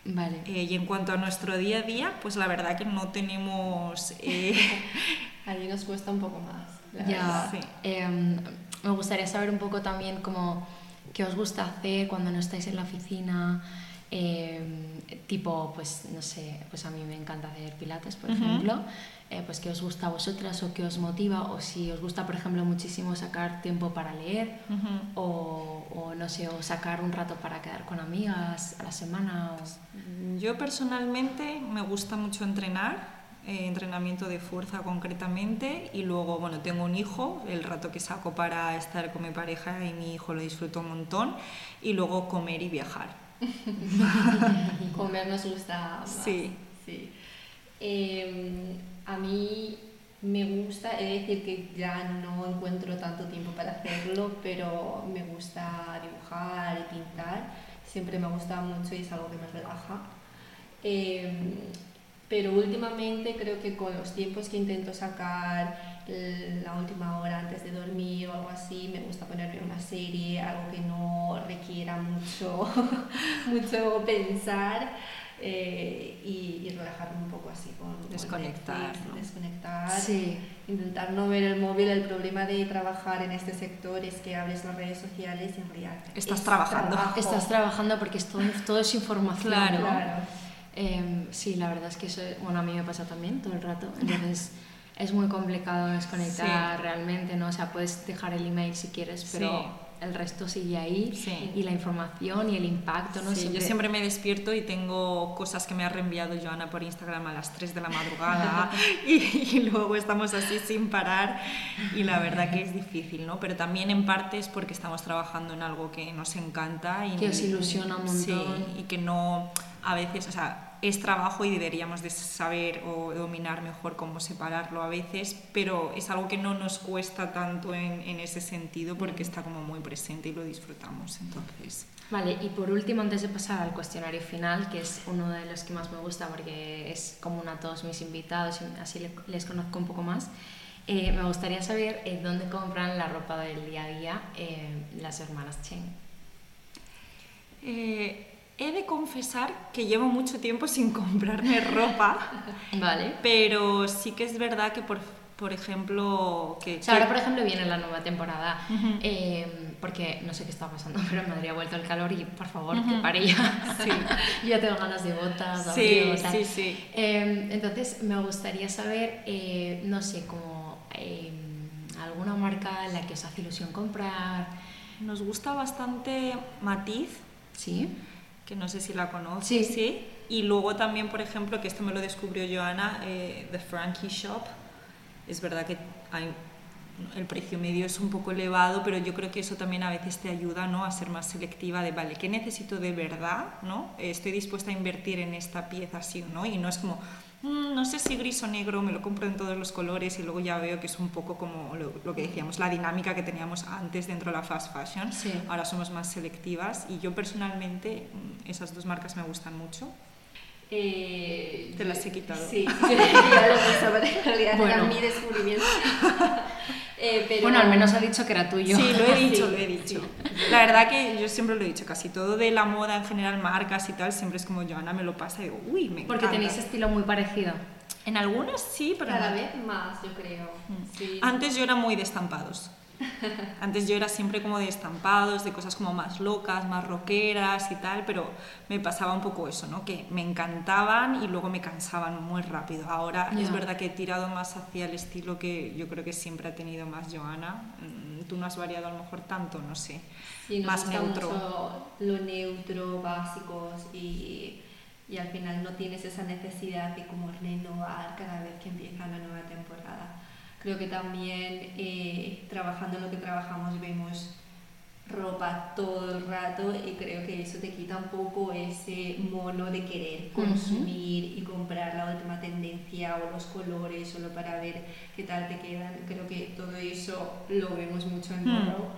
Vale. 0.07 0.41
Eh, 0.47 0.63
y 0.65 0.75
en 0.75 0.87
cuanto 0.87 1.13
a 1.13 1.19
nuestro 1.19 1.59
día 1.59 1.81
a 1.81 1.83
día, 1.83 2.15
pues 2.23 2.35
la 2.37 2.47
verdad 2.49 2.79
que 2.79 2.87
no 2.87 3.09
tenemos... 3.09 4.15
Eh... 4.21 4.59
a 5.47 5.53
mí 5.53 5.69
nos 5.69 5.85
cuesta 5.85 6.11
un 6.11 6.19
poco 6.19 6.41
más. 6.41 6.67
La 6.95 7.07
ya. 7.07 7.49
Sí. 7.51 7.59
em, 7.83 8.37
me 8.83 8.91
gustaría 8.91 9.27
saber 9.27 9.51
un 9.51 9.59
poco 9.59 9.83
también 9.83 10.23
como 10.23 10.67
qué 11.13 11.25
os 11.25 11.35
gusta 11.35 11.67
hacer 11.67 12.09
cuando 12.09 12.31
no 12.31 12.39
estáis 12.39 12.67
en 12.69 12.77
la 12.77 12.83
oficina. 12.85 13.63
em, 14.11 15.03
tipo, 15.27 15.73
pues 15.75 16.07
no 16.15 16.23
sé, 16.23 16.59
pues 16.71 16.87
a 16.87 16.91
mí 16.91 17.05
me 17.05 17.15
encanta 17.15 17.49
hacer 17.49 17.75
pilates, 17.75 18.17
por 18.17 18.31
Ujú. 18.31 18.43
ejemplo. 18.43 18.81
Eh, 19.31 19.43
pues 19.45 19.61
qué 19.61 19.69
os 19.69 19.83
gusta 19.83 20.07
a 20.07 20.11
vosotras 20.11 20.63
o 20.63 20.73
qué 20.73 20.85
os 20.85 20.97
motiva 20.97 21.43
o 21.53 21.61
si 21.61 21.91
os 21.93 22.01
gusta, 22.01 22.25
por 22.25 22.35
ejemplo, 22.35 22.65
muchísimo 22.65 23.15
sacar 23.15 23.61
tiempo 23.61 23.91
para 23.93 24.15
leer 24.15 24.59
o, 25.17 25.85
o 25.95 26.15
no 26.15 26.29
sé, 26.31 26.49
o 26.49 26.63
sacar 26.63 27.03
un 27.03 27.13
rato 27.13 27.35
para 27.35 27.61
quedar 27.61 27.85
con 27.85 28.01
amigas 28.01 28.81
a 28.81 28.85
la 28.85 28.93
semana. 28.93 29.53
o- 29.61 30.39
Yo 30.39 30.57
personalmente 30.57 31.61
me 31.61 31.83
gusta 31.83 32.17
mucho 32.17 32.43
entrenar, 32.45 33.19
eh, 33.47 33.67
entrenamiento 33.67 34.29
de 34.29 34.39
fuerza 34.41 34.79
concretamente, 34.79 35.91
y 35.93 36.05
luego, 36.05 36.39
bueno, 36.39 36.61
tengo 36.61 36.85
un 36.85 36.95
hijo, 36.95 37.43
el 37.49 37.65
rato 37.65 37.93
que 37.93 38.01
saco 38.01 38.35
para 38.35 38.77
estar 38.77 39.13
con 39.13 39.23
mi 39.23 39.31
pareja 39.31 39.85
y 39.85 39.93
mi 39.93 40.15
hijo 40.15 40.33
lo 40.33 40.41
disfruto 40.41 40.81
un 40.81 40.89
montón, 40.89 41.37
y 41.83 41.93
luego 41.93 42.29
comer 42.31 42.63
y 42.63 42.71
viajar. 42.71 43.09
Comer 44.97 45.29
nos 45.29 45.45
gusta 45.45 45.99
más. 46.01 46.11
Sí. 46.25 46.51
sí. 46.87 47.13
Eh, 47.81 48.77
a 49.09 49.17
mí 49.17 49.77
me 50.21 50.45
gusta, 50.45 51.01
he 51.01 51.05
de 51.05 51.19
decir 51.21 51.45
que 51.45 51.71
ya 51.77 52.05
no 52.05 52.47
encuentro 52.47 52.97
tanto 52.97 53.25
tiempo 53.25 53.51
para 53.53 53.73
hacerlo, 53.73 54.37
pero 54.43 55.05
me 55.13 55.23
gusta 55.23 56.01
dibujar 56.03 56.79
y 56.79 56.95
pintar. 56.95 57.51
Siempre 57.87 58.19
me 58.19 58.27
ha 58.27 58.31
gustado 58.31 58.63
mucho 58.63 58.95
y 58.95 58.99
es 58.99 59.13
algo 59.13 59.31
que 59.31 59.37
me 59.39 59.47
relaja. 59.47 60.03
Eh, 60.85 61.55
pero 62.29 62.53
últimamente 62.53 63.37
creo 63.37 63.61
que 63.63 63.77
con 63.77 63.97
los 63.97 64.15
tiempos 64.15 64.51
que 64.51 64.59
intento 64.59 64.93
sacar 64.93 65.99
la 66.65 66.75
última 66.75 67.21
hora 67.21 67.41
antes 67.41 67.65
de 67.65 67.71
dormir 67.71 68.29
o 68.29 68.35
algo 68.35 68.49
así, 68.49 68.91
me 68.93 69.01
gusta 69.01 69.27
ponerme 69.27 69.61
una 69.63 69.79
serie, 69.79 70.41
algo 70.41 70.71
que 70.71 70.81
no 70.81 71.43
requiera 71.47 71.97
mucho, 71.97 72.67
mucho 73.47 74.03
pensar 74.05 74.91
eh, 75.41 76.21
y, 76.25 76.67
y 76.67 76.71
relajarme 76.77 77.23
un 77.25 77.31
poco 77.31 77.51
así 77.51 77.71
con 77.79 77.95
con 77.97 78.11
Desconectar, 78.11 78.79
Netflix, 78.79 79.07
¿no? 79.09 79.15
desconectar, 79.17 79.91
Sí. 79.91 80.39
intentar 80.67 81.13
no 81.13 81.29
ver 81.29 81.43
el 81.45 81.61
móvil. 81.61 81.89
El 81.89 82.03
problema 82.03 82.45
de 82.45 82.65
trabajar 82.67 83.23
en 83.23 83.33
este 83.33 83.53
sector 83.55 84.05
es 84.05 84.15
que 84.17 84.35
abres 84.37 84.65
las 84.65 84.75
redes 84.77 84.99
sociales 84.99 85.55
y 85.57 85.61
en 85.61 85.69
realidad 85.69 85.97
Estás 86.15 86.39
es 86.39 86.45
trabajando. 86.45 86.97
trabajo. 86.97 87.21
Estás 87.21 87.49
trabajando 87.49 87.99
porque 87.99 88.19
es 88.19 88.27
todo, 88.27 88.43
todo 88.67 88.81
es 88.81 88.95
información. 88.95 89.53
Claro. 89.53 89.79
¿no? 89.79 89.87
Claro. 89.87 90.13
Em, 90.75 91.27
sí, 91.33 91.57
la 91.57 91.69
verdad 91.69 91.89
es 91.89 91.97
que 91.97 92.07
eso, 92.07 92.23
bueno, 92.43 92.61
a 92.61 92.63
mí 92.63 92.73
me 92.73 92.83
pasa 92.85 93.05
también 93.05 93.41
todo 93.43 93.53
el 93.55 93.63
rato. 93.63 93.89
Entonces 94.01 94.53
es 94.97 95.13
muy 95.13 95.29
complicado 95.29 95.89
desconectar 95.89 96.81
realmente, 96.81 97.37
¿no? 97.37 97.49
O 97.49 97.53
sea, 97.53 97.71
puedes 97.73 98.07
dejar 98.07 98.33
el 98.35 98.47
email 98.47 98.75
si 98.75 98.89
quieres, 98.89 99.29
pero 99.33 99.61
Sí. 99.61 99.67
El 100.01 100.15
resto 100.15 100.49
sigue 100.49 100.77
ahí 100.77 101.13
Sí. 101.15 101.51
y 101.55 101.63
la 101.63 101.71
información 101.73 102.51
y 102.51 102.57
el 102.57 102.65
impacto, 102.65 103.21
¿no? 103.23 103.35
Sí, 103.35 103.51
yo 103.53 103.61
siempre 103.61 103.89
me 103.89 104.01
despierto 104.01 104.53
y 104.55 104.63
tengo 104.63 105.35
cosas 105.35 105.67
que 105.67 105.75
me 105.75 105.85
ha 105.85 105.89
reenviado 105.89 106.35
Joana 106.41 106.71
por 106.71 106.83
Instagram 106.83 107.27
a 107.27 107.33
las 107.33 107.53
3 107.55 107.75
de 107.75 107.81
la 107.81 107.89
madrugada 107.89 108.71
y, 109.07 109.13
y 109.57 109.61
luego 109.71 109.97
estamos 109.97 110.35
así 110.35 110.59
sin 110.61 110.89
parar 110.91 111.41
y 111.97 112.03
la 112.05 112.19
verdad 112.19 112.51
que 112.51 112.63
es 112.63 112.75
difícil, 112.75 113.27
¿no? 113.27 113.41
Pero 113.41 113.57
también 113.57 113.91
en 113.91 114.07
parte 114.07 114.39
es 114.39 114.49
porque 114.49 114.73
estamos 114.73 115.03
trabajando 115.03 115.55
en 115.55 115.63
algo 115.63 115.91
que 115.91 116.13
nos 116.13 116.37
encanta 116.37 117.07
y 117.07 117.17
Que 117.17 117.29
os 117.31 117.41
ilusiona 117.41 117.97
un 117.97 118.09
Sí, 118.09 118.31
montón. 118.33 118.65
y 118.79 118.83
que 118.85 118.99
no 118.99 119.51
a 119.85 119.95
veces, 119.95 120.29
o 120.29 120.33
sea, 120.33 120.68
es 120.83 121.01
trabajo 121.01 121.45
y 121.45 121.51
deberíamos 121.51 122.03
de 122.03 122.11
saber 122.11 122.83
o 122.87 123.13
dominar 123.15 123.63
mejor 123.63 123.97
cómo 123.97 124.21
separarlo 124.21 124.83
a 124.83 124.89
veces, 124.89 125.37
pero 125.53 125.93
es 125.97 126.09
algo 126.11 126.29
que 126.29 126.37
no 126.39 126.55
nos 126.55 126.79
cuesta 126.79 127.33
tanto 127.33 127.75
en, 127.75 128.01
en 128.03 128.21
ese 128.21 128.41
sentido 128.41 128.97
porque 128.97 129.23
está 129.23 129.43
como 129.43 129.63
muy 129.63 129.81
presente 129.81 130.29
y 130.29 130.33
lo 130.33 130.45
disfrutamos, 130.45 131.19
entonces... 131.21 131.87
Vale, 132.11 132.39
y 132.41 132.49
por 132.49 132.71
último, 132.71 133.03
antes 133.03 133.21
de 133.21 133.29
pasar 133.29 133.61
al 133.61 133.73
cuestionario 133.73 134.21
final, 134.23 134.71
que 134.71 134.81
es 134.81 135.03
uno 135.07 135.29
de 135.29 135.45
los 135.45 135.63
que 135.65 135.75
más 135.75 135.91
me 135.93 135.99
gusta 135.99 136.29
porque 136.29 136.91
es 136.91 137.19
común 137.21 137.47
a 137.49 137.61
todos 137.61 137.85
mis 137.85 138.01
invitados 138.01 138.61
y 138.63 138.81
así 138.81 138.99
le- 138.99 139.11
les 139.27 139.45
conozco 139.45 139.79
un 139.79 139.87
poco 139.87 140.03
más, 140.03 140.29
eh, 140.87 141.13
me 141.13 141.23
gustaría 141.25 141.61
saber 141.61 142.01
eh, 142.07 142.19
dónde 142.23 142.49
compran 142.49 142.97
la 142.97 143.09
ropa 143.09 143.37
del 143.37 143.69
día 143.69 143.85
a 143.85 143.89
día 143.89 144.23
eh, 144.37 144.85
las 145.03 145.21
hermanas 145.21 145.61
Chen. 145.61 145.85
Eh, 147.63 148.27
he 148.59 148.73
de 148.73 148.85
confesar 148.87 149.53
que 149.73 149.87
llevo 149.87 150.07
mucho 150.07 150.41
tiempo 150.41 150.67
sin 150.77 150.93
comprarme 150.93 151.61
ropa, 151.61 152.19
Vale. 152.79 153.15
pero 153.23 153.87
sí 153.89 154.13
que 154.13 154.25
es 154.25 154.39
verdad 154.39 154.73
que, 154.73 154.83
por, 154.83 154.99
por 155.37 155.53
ejemplo, 155.53 156.59
que... 156.65 156.79
O 156.79 156.83
sea, 156.83 156.95
ahora, 156.95 157.07
que- 157.07 157.13
por 157.13 157.21
ejemplo, 157.23 157.45
viene 157.45 157.65
la 157.67 157.77
nueva 157.79 158.01
temporada, 158.03 158.61
eh, 159.03 159.75
porque 159.81 160.21
no 160.27 160.35
sé 160.35 160.43
qué 160.45 160.51
está 160.51 160.69
pasando, 160.69 160.99
pero 161.09 161.23
en 161.23 161.29
Madrid 161.29 161.51
ha 161.51 161.53
vuelto 161.53 161.77
el 161.77 161.83
calor 161.83 162.11
y, 162.11 162.25
por 162.25 162.49
favor, 162.49 162.75
que 162.75 162.95
Ujú. 162.95 163.03
pare 163.03 163.25
ya. 163.27 163.77
Sí. 163.83 163.91
Yo 164.43 164.49
ya 164.49 164.61
tengo 164.61 164.77
ganas 164.77 165.05
de 165.05 165.13
botas, 165.13 165.63
Sí, 165.75 166.01
abrigo, 166.01 166.15
tal. 166.21 166.33
sí, 166.33 166.45
sí. 166.45 166.85
Eh, 166.95 167.49
entonces, 167.53 168.03
me 168.03 168.21
gustaría 168.21 168.69
saber, 168.69 169.23
eh, 169.27 169.83
no 169.85 170.03
sé, 170.03 170.27
como 170.27 170.79
eh, 170.95 171.31
alguna 172.03 172.35
marca 172.35 172.87
en 172.87 172.95
la 172.95 173.03
que 173.07 173.15
os 173.15 173.25
hace 173.25 173.41
ilusión 173.43 173.71
comprar. 173.73 174.49
Nos 175.01 175.23
gusta 175.23 175.53
bastante 175.53 176.33
Matiz, 176.61 177.11
¿Sí? 177.57 177.89
Que 178.49 178.57
no 178.57 178.67
sé 178.67 178.81
si 178.81 178.95
la 178.95 179.11
conoces, 179.11 179.47
Sí. 179.47 179.65
sí. 179.75 180.07
Y 180.31 180.43
luego 180.43 180.75
también, 180.75 181.09
por 181.11 181.21
ejemplo, 181.21 181.61
que 181.61 181.69
esto 181.69 181.83
me 181.83 181.93
lo 181.93 182.01
descubrió 182.01 182.45
Joana, 182.51 183.01
eh, 183.05 183.47
The 183.53 183.59
Frankie 183.59 184.09
Shop. 184.09 184.43
Es 185.27 185.43
verdad 185.43 185.67
que 185.67 185.77
hay- 186.13 186.33
el 187.15 187.27
precio 187.27 187.59
medio 187.59 187.85
es 187.87 188.01
un 188.01 188.09
poco 188.11 188.31
elevado, 188.33 188.83
pero 188.83 188.97
yo 188.99 189.13
creo 189.15 189.31
que 189.31 189.41
eso 189.41 189.55
también 189.57 189.83
a 189.83 189.91
veces 189.91 190.17
te 190.19 190.31
ayuda 190.31 190.67
¿no? 190.67 190.85
a 190.87 190.91
ser 190.91 191.11
más 191.11 191.27
selectiva 191.29 191.83
de, 191.83 191.93
vale, 191.93 192.15
¿qué 192.17 192.29
necesito 192.31 192.77
de 192.79 192.93
verdad? 192.93 193.55
¿no? 193.63 193.91
Eh, 193.99 194.11
Estoy 194.11 194.33
dispuesta 194.33 194.71
a 194.71 194.75
invertir 194.75 195.19
en 195.21 195.35
esta 195.35 195.69
pieza, 195.69 196.03
sí 196.03 196.23
o 196.29 196.33
no. 196.35 196.45
Y 196.47 196.57
no 196.59 196.69
es 196.71 196.79
como, 196.79 196.99
"Mm, 197.43 197.75
no 197.75 197.85
sé 197.85 197.99
si 197.99 198.17
gris 198.17 198.43
o 198.43 198.47
negro, 198.47 198.83
me 198.83 198.93
lo 198.93 199.01
compro 199.01 199.27
en 199.27 199.37
todos 199.37 199.57
los 199.57 199.71
colores 199.73 200.19
y 200.19 200.23
luego 200.23 200.41
ya 200.41 200.59
veo 200.59 200.81
que 200.81 200.87
es 200.87 200.99
un 200.99 201.09
poco 201.09 201.39
como 201.39 201.77
lo, 201.77 201.93
lo 202.05 202.15
que 202.15 202.23
decíamos, 202.23 202.59
la 202.59 202.69
dinámica 202.69 203.15
que 203.15 203.23
teníamos 203.23 203.65
antes 203.65 204.07
dentro 204.07 204.31
de 204.33 204.37
la 204.37 204.43
fast 204.43 204.73
fashion. 204.73 205.13
Sí. 205.13 205.33
Ahora 205.49 205.65
somos 205.65 205.91
más 205.91 206.09
selectivas 206.09 206.87
y 206.89 206.99
yo 206.99 207.15
personalmente 207.15 208.09
mm, 208.13 208.49
esas 208.51 208.75
dos 208.75 208.87
marcas 208.87 209.17
me 209.17 209.23
gustan 209.23 209.57
mucho. 209.57 209.89
Eh, 210.71 211.75
Te 211.77 211.85
las 211.85 212.05
he 212.05 212.13
quitado. 212.13 212.47
Sí, 212.49 212.65
yo 212.67 212.89
ya 212.89 213.49
lo 213.49 213.55
pensaba, 213.55 213.99
en 214.01 214.25
realidad 214.25 214.55
era 214.55 214.57
Bueno. 214.59 214.87
mi 214.87 215.01
descubrimiento. 215.01 215.65
Eh, 217.01 217.27
pero- 217.29 217.43
Bueno, 217.43 217.61
al 217.61 217.69
menos 217.71 217.93
ha 217.95 218.01
dicho 218.01 218.27
que 218.27 218.33
era 218.33 218.51
tuyo. 218.51 218.77
Sí, 218.77 218.93
lo 218.99 219.05
he 219.07 219.15
dicho, 219.15 219.47
Sí, 219.47 219.53
lo 219.53 219.57
he 219.57 219.67
dicho. 219.69 220.01
sí. 220.01 220.31
La 220.51 220.63
verdad 220.67 220.89
que 220.89 221.17
yo 221.21 221.29
siempre 221.29 221.55
lo 221.55 221.63
he 221.63 221.67
dicho, 221.67 221.87
casi 221.87 222.09
todo 222.09 222.37
de 222.37 222.51
la 222.51 222.65
moda 222.65 222.97
en 222.97 223.05
general, 223.05 223.39
marcas 223.41 223.89
y 223.89 223.93
tal, 223.93 224.13
siempre 224.13 224.37
es 224.39 224.45
como 224.45 224.67
Joana 224.69 224.93
me 224.93 225.05
lo 225.05 225.17
pasa 225.17 225.43
y 225.43 225.45
digo, 225.45 225.61
uy, 225.71 225.91
me 225.91 226.01
encanta. 226.03 226.09
Porque 226.09 226.27
tenéis 226.27 226.59
estilo 226.59 226.89
muy 226.89 227.05
parecido. 227.05 227.53
En 228.05 228.17
algunas 228.17 228.61
sí, 228.61 228.97
pero 228.99 229.13
Cada 229.13 229.31
no. 229.31 229.37
vez 229.37 229.55
más, 229.65 230.03
yo 230.03 230.13
creo. 230.15 230.51
Sí. 230.99 231.21
Antes 231.23 231.55
yo 231.55 231.63
era 231.63 231.77
muy 231.77 231.95
de 231.95 232.03
estampados. 232.03 232.73
Antes 233.61 233.87
yo 233.89 233.95
era 233.97 234.09
siempre 234.09 234.43
como 234.43 234.59
de 234.59 234.69
estampados, 234.69 235.45
de 235.45 235.53
cosas 235.53 235.77
como 235.77 235.93
más 235.95 236.21
locas, 236.21 236.67
más 236.69 236.87
rockeras 236.87 237.71
y 237.71 237.77
tal, 237.77 238.05
pero 238.05 238.31
me 238.69 238.81
pasaba 238.81 239.15
un 239.15 239.21
poco 239.21 239.47
eso, 239.49 239.67
¿no? 239.69 239.85
Que 239.85 240.07
me 240.11 240.23
encantaban 240.23 241.23
y 241.23 241.29
luego 241.29 241.49
me 241.49 241.61
cansaban 241.61 242.23
muy 242.25 242.43
rápido. 242.43 242.89
Ahora 242.89 243.31
Ya. 243.33 243.41
es 243.41 243.53
verdad 243.53 243.77
que 243.77 243.87
he 243.87 243.91
tirado 243.91 244.29
más 244.29 244.57
hacia 244.57 244.87
el 244.87 244.95
estilo 244.95 245.39
que 245.39 245.75
yo 245.77 245.89
creo 245.89 246.03
que 246.05 246.13
siempre 246.13 246.49
ha 246.49 246.55
tenido 246.55 246.87
más 246.87 247.09
Joana. 247.15 247.75
Mm, 247.81 248.09
Tú 248.29 248.37
no 248.37 248.45
has 248.45 248.57
variado 248.59 248.89
a 248.89 248.91
lo 248.91 248.99
mejor 248.99 249.21
tanto, 249.23 249.59
no 249.63 249.75
sé. 249.75 250.03
Sí, 250.47 250.61
más 250.61 250.87
neutro. 250.87 251.31
mucho 251.31 251.87
lo 252.01 252.19
neutro, 252.19 253.01
básicos 253.01 253.87
y, 253.95 254.61
y 255.09 255.17
al 255.19 255.29
final 255.29 255.63
no 255.63 255.71
tienes 255.71 256.05
esa 256.05 256.25
necesidad 256.25 256.95
de 256.95 257.07
como 257.07 257.31
renovar 257.41 258.17
cada 258.17 258.43
vez 258.43 258.53
que 258.63 258.69
empieza 258.69 259.05
una 259.07 259.19
nueva 259.19 259.41
temporada. 259.49 260.21
Creo 260.63 260.79
que 260.79 260.89
también 260.89 261.73
eh, 261.77 262.47
trabajando 262.51 262.97
en 262.99 263.05
lo 263.05 263.11
que 263.11 263.17
trabajamos 263.19 263.81
vemos 263.81 264.35
ropa 265.09 265.73
todo 265.75 266.19
el 266.19 266.27
rato 266.27 266.75
y 266.75 266.93
creo 266.93 267.27
que 267.27 267.41
eso 267.41 267.59
te 267.59 267.71
quita 267.71 267.97
un 267.97 268.05
poco 268.05 268.53
ese 268.53 269.17
mono 269.31 269.67
de 269.71 269.85
querer 269.85 270.33
consumir 270.33 271.39
y 271.39 271.43
comprar 271.43 271.95
la 271.95 272.13
última 272.13 272.39
tendencia 272.41 273.17
o 273.17 273.31
los 273.31 273.45
colores 273.47 274.09
solo 274.09 274.29
para 274.31 274.61
ver 274.61 274.85
qué 275.17 275.23
tal 275.23 275.49
te 275.49 275.59
quedan. 275.61 275.95
Creo 276.07 276.27
que 276.27 276.53
todo 276.57 276.77
eso 276.77 277.45
lo 277.49 277.75
vemos 277.75 278.05
mucho 278.07 278.35
en 278.35 278.45
Hmm. 278.45 278.67
Borrow 278.67 278.91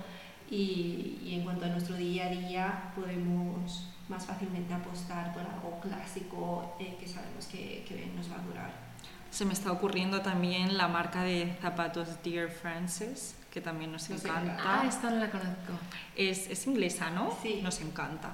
y, 0.51 1.19
y 1.25 1.35
en 1.37 1.45
cuanto 1.45 1.67
a 1.67 1.69
nuestro 1.69 1.97
día 1.97 2.27
a 2.27 2.31
día 2.31 2.93
podemos 2.97 3.93
más 4.09 4.27
fácilmente 4.27 4.75
apostar 4.75 5.33
por 5.33 5.43
algo 5.43 5.79
clásico 5.81 6.77
eh, 6.81 6.97
que 6.99 7.07
sabemos 7.07 7.47
que, 7.47 7.85
que 7.87 8.11
nos 8.17 8.29
va 8.31 8.37
a 8.37 8.47
durar. 8.47 8.90
Se 9.31 9.45
me 9.45 9.53
está 9.53 9.71
ocurriendo 9.73 10.21
también 10.23 10.77
la 10.77 10.89
marca 10.89 11.23
de 11.23 11.57
zapatos 11.63 12.09
Dear 12.25 12.49
Francis, 12.51 13.37
que 13.51 13.61
también 13.61 13.93
nos 13.93 14.11
encanta. 14.11 14.57
Ah, 14.61 14.85
esta 14.87 15.11
no 15.11 15.17
la 15.17 15.31
conozco. 15.31 15.73
Es, 16.17 16.49
es 16.49 16.67
inglesa, 16.67 17.11
¿no? 17.11 17.37
Sí. 17.43 17.61
Nos 17.63 17.81
encanta. 17.81 18.33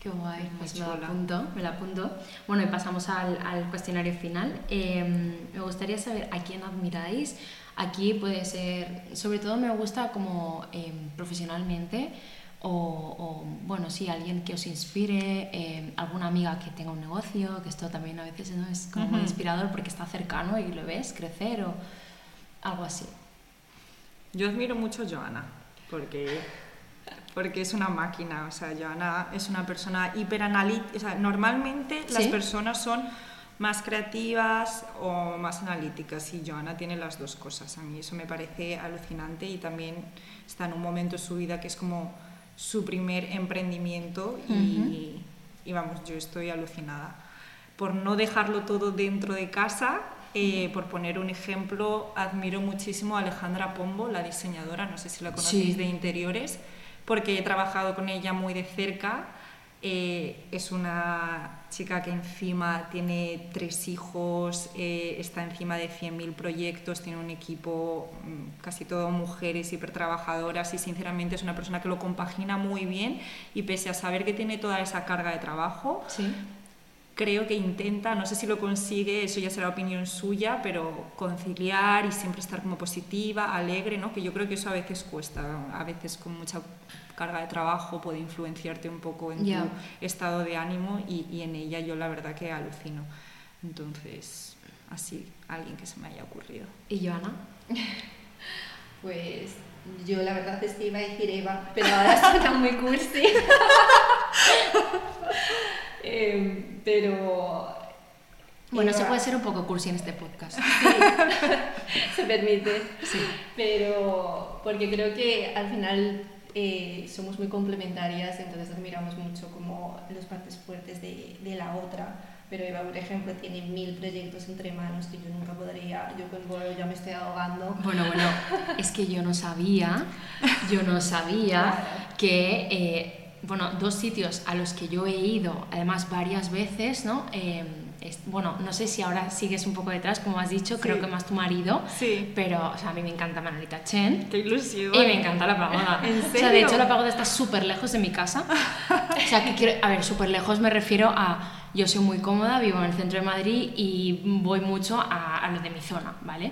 Qué 0.00 0.10
guay, 0.10 0.48
pues 0.58 0.78
me 0.78 0.86
la 0.86 0.94
apunto, 0.94 1.46
me 1.56 1.62
la 1.62 1.70
apunto. 1.70 2.16
Bueno, 2.46 2.62
y 2.62 2.66
pasamos 2.66 3.08
al, 3.08 3.36
al 3.44 3.68
cuestionario 3.68 4.12
final. 4.14 4.60
Eh, 4.68 5.36
me 5.52 5.60
gustaría 5.60 5.98
saber 5.98 6.28
a 6.30 6.44
quién 6.44 6.62
admiráis. 6.62 7.36
Aquí 7.74 8.14
puede 8.14 8.44
ser, 8.44 9.04
sobre 9.14 9.40
todo 9.40 9.56
me 9.56 9.70
gusta 9.70 10.12
como 10.12 10.66
eh, 10.72 10.92
profesionalmente 11.16 12.12
o, 12.60 12.70
o, 12.70 13.44
bueno, 13.66 13.88
sí, 13.88 14.08
alguien 14.08 14.42
que 14.42 14.54
os 14.54 14.66
inspire, 14.66 15.48
eh, 15.52 15.92
alguna 15.96 16.26
amiga 16.26 16.58
que 16.58 16.70
tenga 16.70 16.90
un 16.90 17.00
negocio, 17.00 17.62
que 17.62 17.68
esto 17.68 17.88
también 17.88 18.18
a 18.18 18.24
veces 18.24 18.50
¿no? 18.50 18.66
es 18.68 18.88
como 18.92 19.06
muy 19.06 19.20
inspirador 19.20 19.70
porque 19.70 19.88
está 19.88 20.06
cercano 20.06 20.58
y 20.58 20.72
lo 20.72 20.84
ves 20.84 21.14
crecer 21.16 21.62
o 21.62 21.74
algo 22.62 22.82
así. 22.82 23.06
Yo 24.32 24.48
admiro 24.48 24.74
mucho 24.74 25.04
a 25.04 25.08
Joana, 25.08 25.44
porque, 25.88 26.40
porque 27.32 27.60
es 27.60 27.72
una 27.74 27.88
máquina. 27.88 28.46
O 28.48 28.50
sea, 28.50 28.74
Joana 28.78 29.28
es 29.32 29.48
una 29.48 29.64
persona 29.64 30.12
hiperanalítica. 30.16 30.96
O 30.96 31.00
sea, 31.00 31.14
normalmente 31.14 32.06
las 32.10 32.26
personas 32.26 32.82
son 32.82 33.08
más 33.58 33.82
creativas 33.82 34.84
o 35.00 35.36
más 35.36 35.62
analíticas 35.62 36.32
y 36.34 36.42
Joana 36.46 36.76
tiene 36.76 36.96
las 36.96 37.18
dos 37.18 37.36
cosas. 37.36 37.78
A 37.78 37.82
mí 37.82 38.00
eso 38.00 38.14
me 38.16 38.26
parece 38.26 38.78
alucinante 38.78 39.46
y 39.46 39.58
también 39.58 39.96
está 40.46 40.66
en 40.66 40.74
un 40.74 40.82
momento 40.82 41.12
de 41.12 41.22
su 41.22 41.36
vida 41.36 41.60
que 41.60 41.68
es 41.68 41.76
como 41.76 42.12
su 42.58 42.84
primer 42.84 43.24
emprendimiento 43.32 44.36
y, 44.48 45.20
y 45.64 45.72
vamos, 45.72 46.02
yo 46.04 46.16
estoy 46.16 46.50
alucinada. 46.50 47.14
Por 47.76 47.94
no 47.94 48.16
dejarlo 48.16 48.62
todo 48.62 48.90
dentro 48.90 49.32
de 49.34 49.48
casa, 49.48 50.00
eh, 50.34 50.68
por 50.74 50.86
poner 50.86 51.20
un 51.20 51.30
ejemplo, 51.30 52.12
admiro 52.16 52.60
muchísimo 52.60 53.16
a 53.16 53.20
Alejandra 53.20 53.74
Pombo, 53.74 54.08
la 54.08 54.24
diseñadora, 54.24 54.86
no 54.86 54.98
sé 54.98 55.08
si 55.08 55.22
la 55.22 55.30
conocéis 55.30 55.66
Sí. 55.66 55.74
de 55.74 55.84
interiores, 55.84 56.58
porque 57.04 57.38
he 57.38 57.42
trabajado 57.42 57.94
con 57.94 58.08
ella 58.08 58.32
muy 58.32 58.54
de 58.54 58.64
cerca. 58.64 59.26
Eh, 59.80 60.44
es 60.50 60.72
una 60.72 61.57
chica 61.70 62.02
que 62.02 62.10
encima 62.10 62.88
tiene 62.90 63.48
tres 63.52 63.88
hijos, 63.88 64.70
eh, 64.76 65.16
está 65.18 65.44
encima 65.44 65.76
de 65.76 65.88
100.000 65.88 66.34
proyectos, 66.34 67.02
tiene 67.02 67.18
un 67.18 67.30
equipo 67.30 68.10
mm, 68.24 68.60
casi 68.60 68.84
todo 68.84 69.10
mujeres 69.10 69.72
hipertrabajadoras 69.72 70.74
y 70.74 70.78
sinceramente 70.78 71.34
es 71.34 71.42
una 71.42 71.54
persona 71.54 71.80
que 71.80 71.88
lo 71.88 71.98
compagina 71.98 72.56
muy 72.56 72.84
bien 72.84 73.20
y 73.54 73.62
pese 73.62 73.90
a 73.90 73.94
saber 73.94 74.24
que 74.24 74.32
tiene 74.32 74.58
toda 74.58 74.80
esa 74.80 75.04
carga 75.04 75.30
de 75.32 75.38
trabajo. 75.38 76.04
Creo 77.18 77.48
que 77.48 77.54
intenta, 77.54 78.14
no 78.14 78.24
sé 78.26 78.36
si 78.36 78.46
lo 78.46 78.60
consigue, 78.60 79.24
eso 79.24 79.40
ya 79.40 79.50
será 79.50 79.68
opinión 79.68 80.06
suya, 80.06 80.60
pero 80.62 81.10
conciliar 81.16 82.06
y 82.06 82.12
siempre 82.12 82.40
estar 82.40 82.62
como 82.62 82.78
positiva, 82.78 83.56
alegre, 83.56 83.98
¿no? 83.98 84.12
que 84.12 84.22
yo 84.22 84.32
creo 84.32 84.46
que 84.46 84.54
eso 84.54 84.70
a 84.70 84.72
veces 84.72 85.02
cuesta, 85.02 85.66
a 85.74 85.82
veces 85.82 86.16
con 86.16 86.38
mucha 86.38 86.60
carga 87.16 87.40
de 87.40 87.48
trabajo 87.48 88.00
puede 88.00 88.20
influenciarte 88.20 88.88
un 88.88 89.00
poco 89.00 89.32
en 89.32 89.44
Ya. 89.44 89.64
tu 89.64 89.68
estado 90.06 90.44
de 90.44 90.56
ánimo 90.56 91.04
y, 91.08 91.26
y 91.28 91.42
en 91.42 91.56
ella 91.56 91.80
yo 91.80 91.96
la 91.96 92.06
verdad 92.06 92.36
que 92.36 92.52
alucino. 92.52 93.02
Entonces, 93.64 94.56
así, 94.88 95.26
alguien 95.48 95.76
que 95.76 95.86
se 95.86 95.98
me 95.98 96.06
haya 96.06 96.22
ocurrido. 96.22 96.66
¿Y 96.88 97.04
Joana? 97.04 97.32
Pues 99.02 99.52
yo 100.04 100.18
la 100.22 100.34
verdad 100.34 100.62
es 100.64 100.72
que 100.74 100.88
iba 100.88 100.98
a 100.98 101.02
decir 101.02 101.30
Eva, 101.30 101.70
pero 101.74 101.86
ahora 101.86 102.30
suena 102.32 102.50
muy 102.52 102.72
cursi. 102.76 103.22
Em, 106.08 106.80
pero... 106.84 107.74
Bueno, 108.70 108.92
se 108.92 109.04
puede 109.06 109.20
ser 109.20 109.34
un 109.34 109.42
poco 109.42 109.66
cursi 109.66 109.88
en 109.88 109.96
este 109.96 110.12
podcast. 110.12 110.58
se 112.16 112.24
permite. 112.24 112.82
Sí. 113.02 113.18
Pero 113.56 114.60
porque 114.62 114.90
creo 114.90 115.14
que 115.14 115.54
al 115.56 115.70
final 115.70 116.22
eh, 116.54 117.08
somos 117.10 117.38
muy 117.38 117.48
complementarias, 117.48 118.38
entonces 118.40 118.74
admiramos 118.74 119.16
mucho 119.16 119.50
como 119.52 119.98
las 120.14 120.26
partes 120.26 120.56
fuertes 120.56 121.00
de, 121.00 121.36
de 121.40 121.54
la 121.54 121.76
otra. 121.76 122.16
Pero 122.50 122.64
Eva, 122.64 122.80
por 122.82 122.96
ejemplo, 122.96 123.32
tiene 123.34 123.60
mil 123.62 123.94
proyectos 123.96 124.48
entre 124.48 124.72
manos 124.72 125.06
que 125.06 125.18
yo 125.18 125.28
nunca 125.28 125.52
podría. 125.52 126.14
Yo 126.18 126.26
con 126.28 126.48
Boro 126.48 126.72
ya 126.76 126.86
me 126.86 126.94
estoy 126.94 127.12
ahogando. 127.12 127.76
Bueno, 127.84 128.06
bueno, 128.06 128.22
es 128.78 128.90
que 128.90 129.06
yo 129.06 129.22
no 129.22 129.34
sabía, 129.34 130.06
yo 130.70 130.82
no 130.82 130.98
sabía 131.00 131.74
que, 132.16 132.68
eh, 132.70 133.27
bueno, 133.48 133.70
dos 133.80 133.94
sitios 133.94 134.42
a 134.46 134.54
los 134.54 134.72
que 134.74 134.86
yo 134.88 135.06
he 135.06 135.16
ido, 135.16 135.66
además 135.72 136.08
varias 136.10 136.52
veces, 136.52 137.04
¿no? 137.04 137.24
Eh, 137.32 137.64
es- 138.00 138.20
bueno, 138.26 138.54
no 138.64 138.72
sé 138.72 138.86
si 138.86 139.02
ahora 139.02 139.30
sigues 139.30 139.66
un 139.66 139.74
poco 139.74 139.90
detrás, 139.90 140.20
como 140.20 140.38
has 140.38 140.50
dicho, 140.50 140.78
creo 140.78 141.00
que 141.00 141.06
más 141.08 141.26
tu 141.26 141.34
marido, 141.34 141.82
Sí. 141.98 142.30
pero, 142.34 142.72
o 142.74 142.78
sea, 142.78 142.90
a 142.90 142.92
mí 142.92 143.02
me 143.02 143.08
encanta 143.08 143.40
Manolita 143.40 143.82
Chen. 143.82 144.28
¡Qué 144.30 144.38
ilusión! 144.38 144.94
Y 144.94 144.98
me 144.98 145.18
encanta 145.18 145.46
la 145.46 145.56
pagoda. 145.58 146.00
¿En 146.04 146.18
O 146.18 146.22
sea, 146.22 146.30
de 146.30 146.38
serio? 146.38 146.66
hecho, 146.68 146.76
la 146.78 146.86
pagoda 146.86 147.08
está 147.08 147.24
súper 147.24 147.64
lejos 147.64 147.90
de 147.92 147.98
mi 147.98 148.10
casa. 148.10 148.44
O 149.16 149.28
sea, 149.28 149.42
que 149.44 149.54
quiero, 149.54 149.84
a 149.84 149.88
ver, 149.88 150.04
súper 150.04 150.28
lejos 150.28 150.60
me 150.60 150.70
refiero 150.70 151.08
a. 151.14 151.54
Yo 151.74 151.86
soy 151.86 152.00
muy 152.02 152.18
cómoda, 152.18 152.60
vivo 152.60 152.78
en 152.78 152.84
el 152.86 152.92
centro 152.94 153.18
de 153.20 153.26
Madrid 153.26 153.70
y 153.76 154.20
voy 154.24 154.60
mucho 154.60 154.98
a, 155.00 155.36
a 155.38 155.50
lo 155.50 155.60
de 155.60 155.68
mi 155.68 155.80
zona, 155.80 156.14
¿vale? 156.22 156.50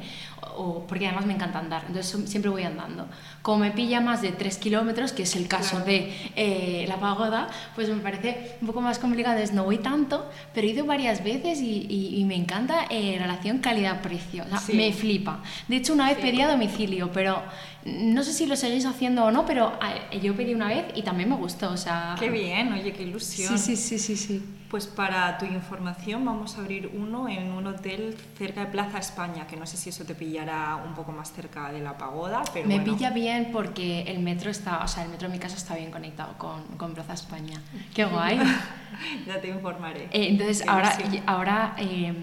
O, 0.56 0.84
porque 0.86 1.06
además 1.06 1.26
me 1.26 1.34
encanta 1.34 1.58
andar, 1.58 1.84
entonces 1.86 2.28
siempre 2.30 2.50
voy 2.50 2.62
andando. 2.62 3.06
Como 3.42 3.58
me 3.58 3.70
pilla 3.72 4.00
más 4.00 4.22
de 4.22 4.32
3 4.32 4.56
kilómetros, 4.58 5.12
que 5.12 5.24
es 5.24 5.36
el 5.36 5.48
caso 5.48 5.76
Claro. 5.76 5.84
de 5.86 6.12
eh, 6.36 6.84
la 6.88 6.96
pagoda, 6.98 7.48
pues 7.74 7.88
me 7.88 7.96
parece 7.96 8.56
un 8.60 8.66
poco 8.66 8.80
más 8.80 8.98
complicado, 8.98 9.34
entonces 9.36 9.54
no 9.54 9.64
voy 9.64 9.78
tanto, 9.78 10.28
pero 10.54 10.66
he 10.66 10.70
ido 10.70 10.86
varias 10.86 11.22
veces 11.22 11.60
y, 11.60 11.86
y- 11.88 12.16
y 12.20 12.24
me 12.24 12.34
encanta 12.36 12.86
eh, 12.90 13.16
relación 13.18 13.58
calidad-precio, 13.58 14.44
o 14.44 14.48
sea, 14.48 14.58
Sí. 14.58 14.72
me 14.74 14.92
flipa. 14.92 15.42
De 15.68 15.76
hecho, 15.76 15.92
una 15.92 16.08
vez 16.08 16.18
pedí 16.18 16.40
a 16.40 16.48
domicilio, 16.48 17.10
pero 17.12 17.42
no 17.86 18.22
sé 18.24 18.32
si 18.32 18.46
lo 18.46 18.56
seguís 18.56 18.84
haciendo 18.84 19.24
o 19.24 19.30
no, 19.30 19.46
pero 19.46 19.72
eh, 20.10 20.18
yo 20.20 20.34
pedí 20.36 20.54
una 20.54 20.68
vez 20.68 20.86
y 20.94 21.02
también 21.02 21.28
me 21.28 21.36
gustó, 21.36 21.70
o 21.70 21.76
sea... 21.76 22.16
¡Qué 22.18 22.28
bien! 22.30 22.72
Oye, 22.72 22.92
qué 22.92 23.04
ilusión. 23.04 23.56
Sí, 23.56 23.76
sí, 23.76 23.76
sí, 23.76 23.98
sí, 23.98 24.16
sí. 24.16 24.44
Pues 24.70 24.86
para 24.88 25.38
tu 25.38 25.44
información 25.46 26.24
vamos 26.24 26.56
a 26.58 26.60
abrir 26.62 26.90
uno 26.92 27.28
en 27.28 27.52
un 27.52 27.66
hotel 27.68 28.16
cerca 28.36 28.62
de 28.62 28.66
Plaza 28.66 28.98
España, 28.98 29.46
que 29.46 29.56
no 29.56 29.64
sé 29.64 29.76
si 29.76 29.90
eso 29.90 30.04
te 30.04 30.16
pillará 30.16 30.82
un 30.84 30.94
poco 30.94 31.12
más 31.12 31.32
cerca 31.32 31.70
de 31.70 31.80
la 31.80 31.96
pagoda, 31.96 32.42
pero 32.52 32.66
Me 32.66 32.78
bueno. 32.80 32.94
pilla 32.96 33.10
bien 33.10 33.50
porque 33.52 34.02
el 34.02 34.18
metro 34.18 34.50
está, 34.50 34.82
o 34.82 34.88
sea, 34.88 35.04
el 35.04 35.10
metro 35.10 35.28
de 35.28 35.34
mi 35.34 35.38
casa 35.40 35.56
está 35.56 35.76
bien 35.76 35.92
conectado 35.92 36.36
con, 36.36 36.62
con 36.76 36.94
Plaza 36.94 37.14
España. 37.14 37.62
Qué 37.94 38.04
guay. 38.04 38.40
ya 39.26 39.40
te 39.40 39.48
informaré. 39.48 40.04
Eh, 40.10 40.28
entonces, 40.30 40.62
Qué 40.62 40.68
ahora, 40.68 40.96
ilusión. 40.98 41.22
ahora 41.28 41.74
eh, 41.78 42.14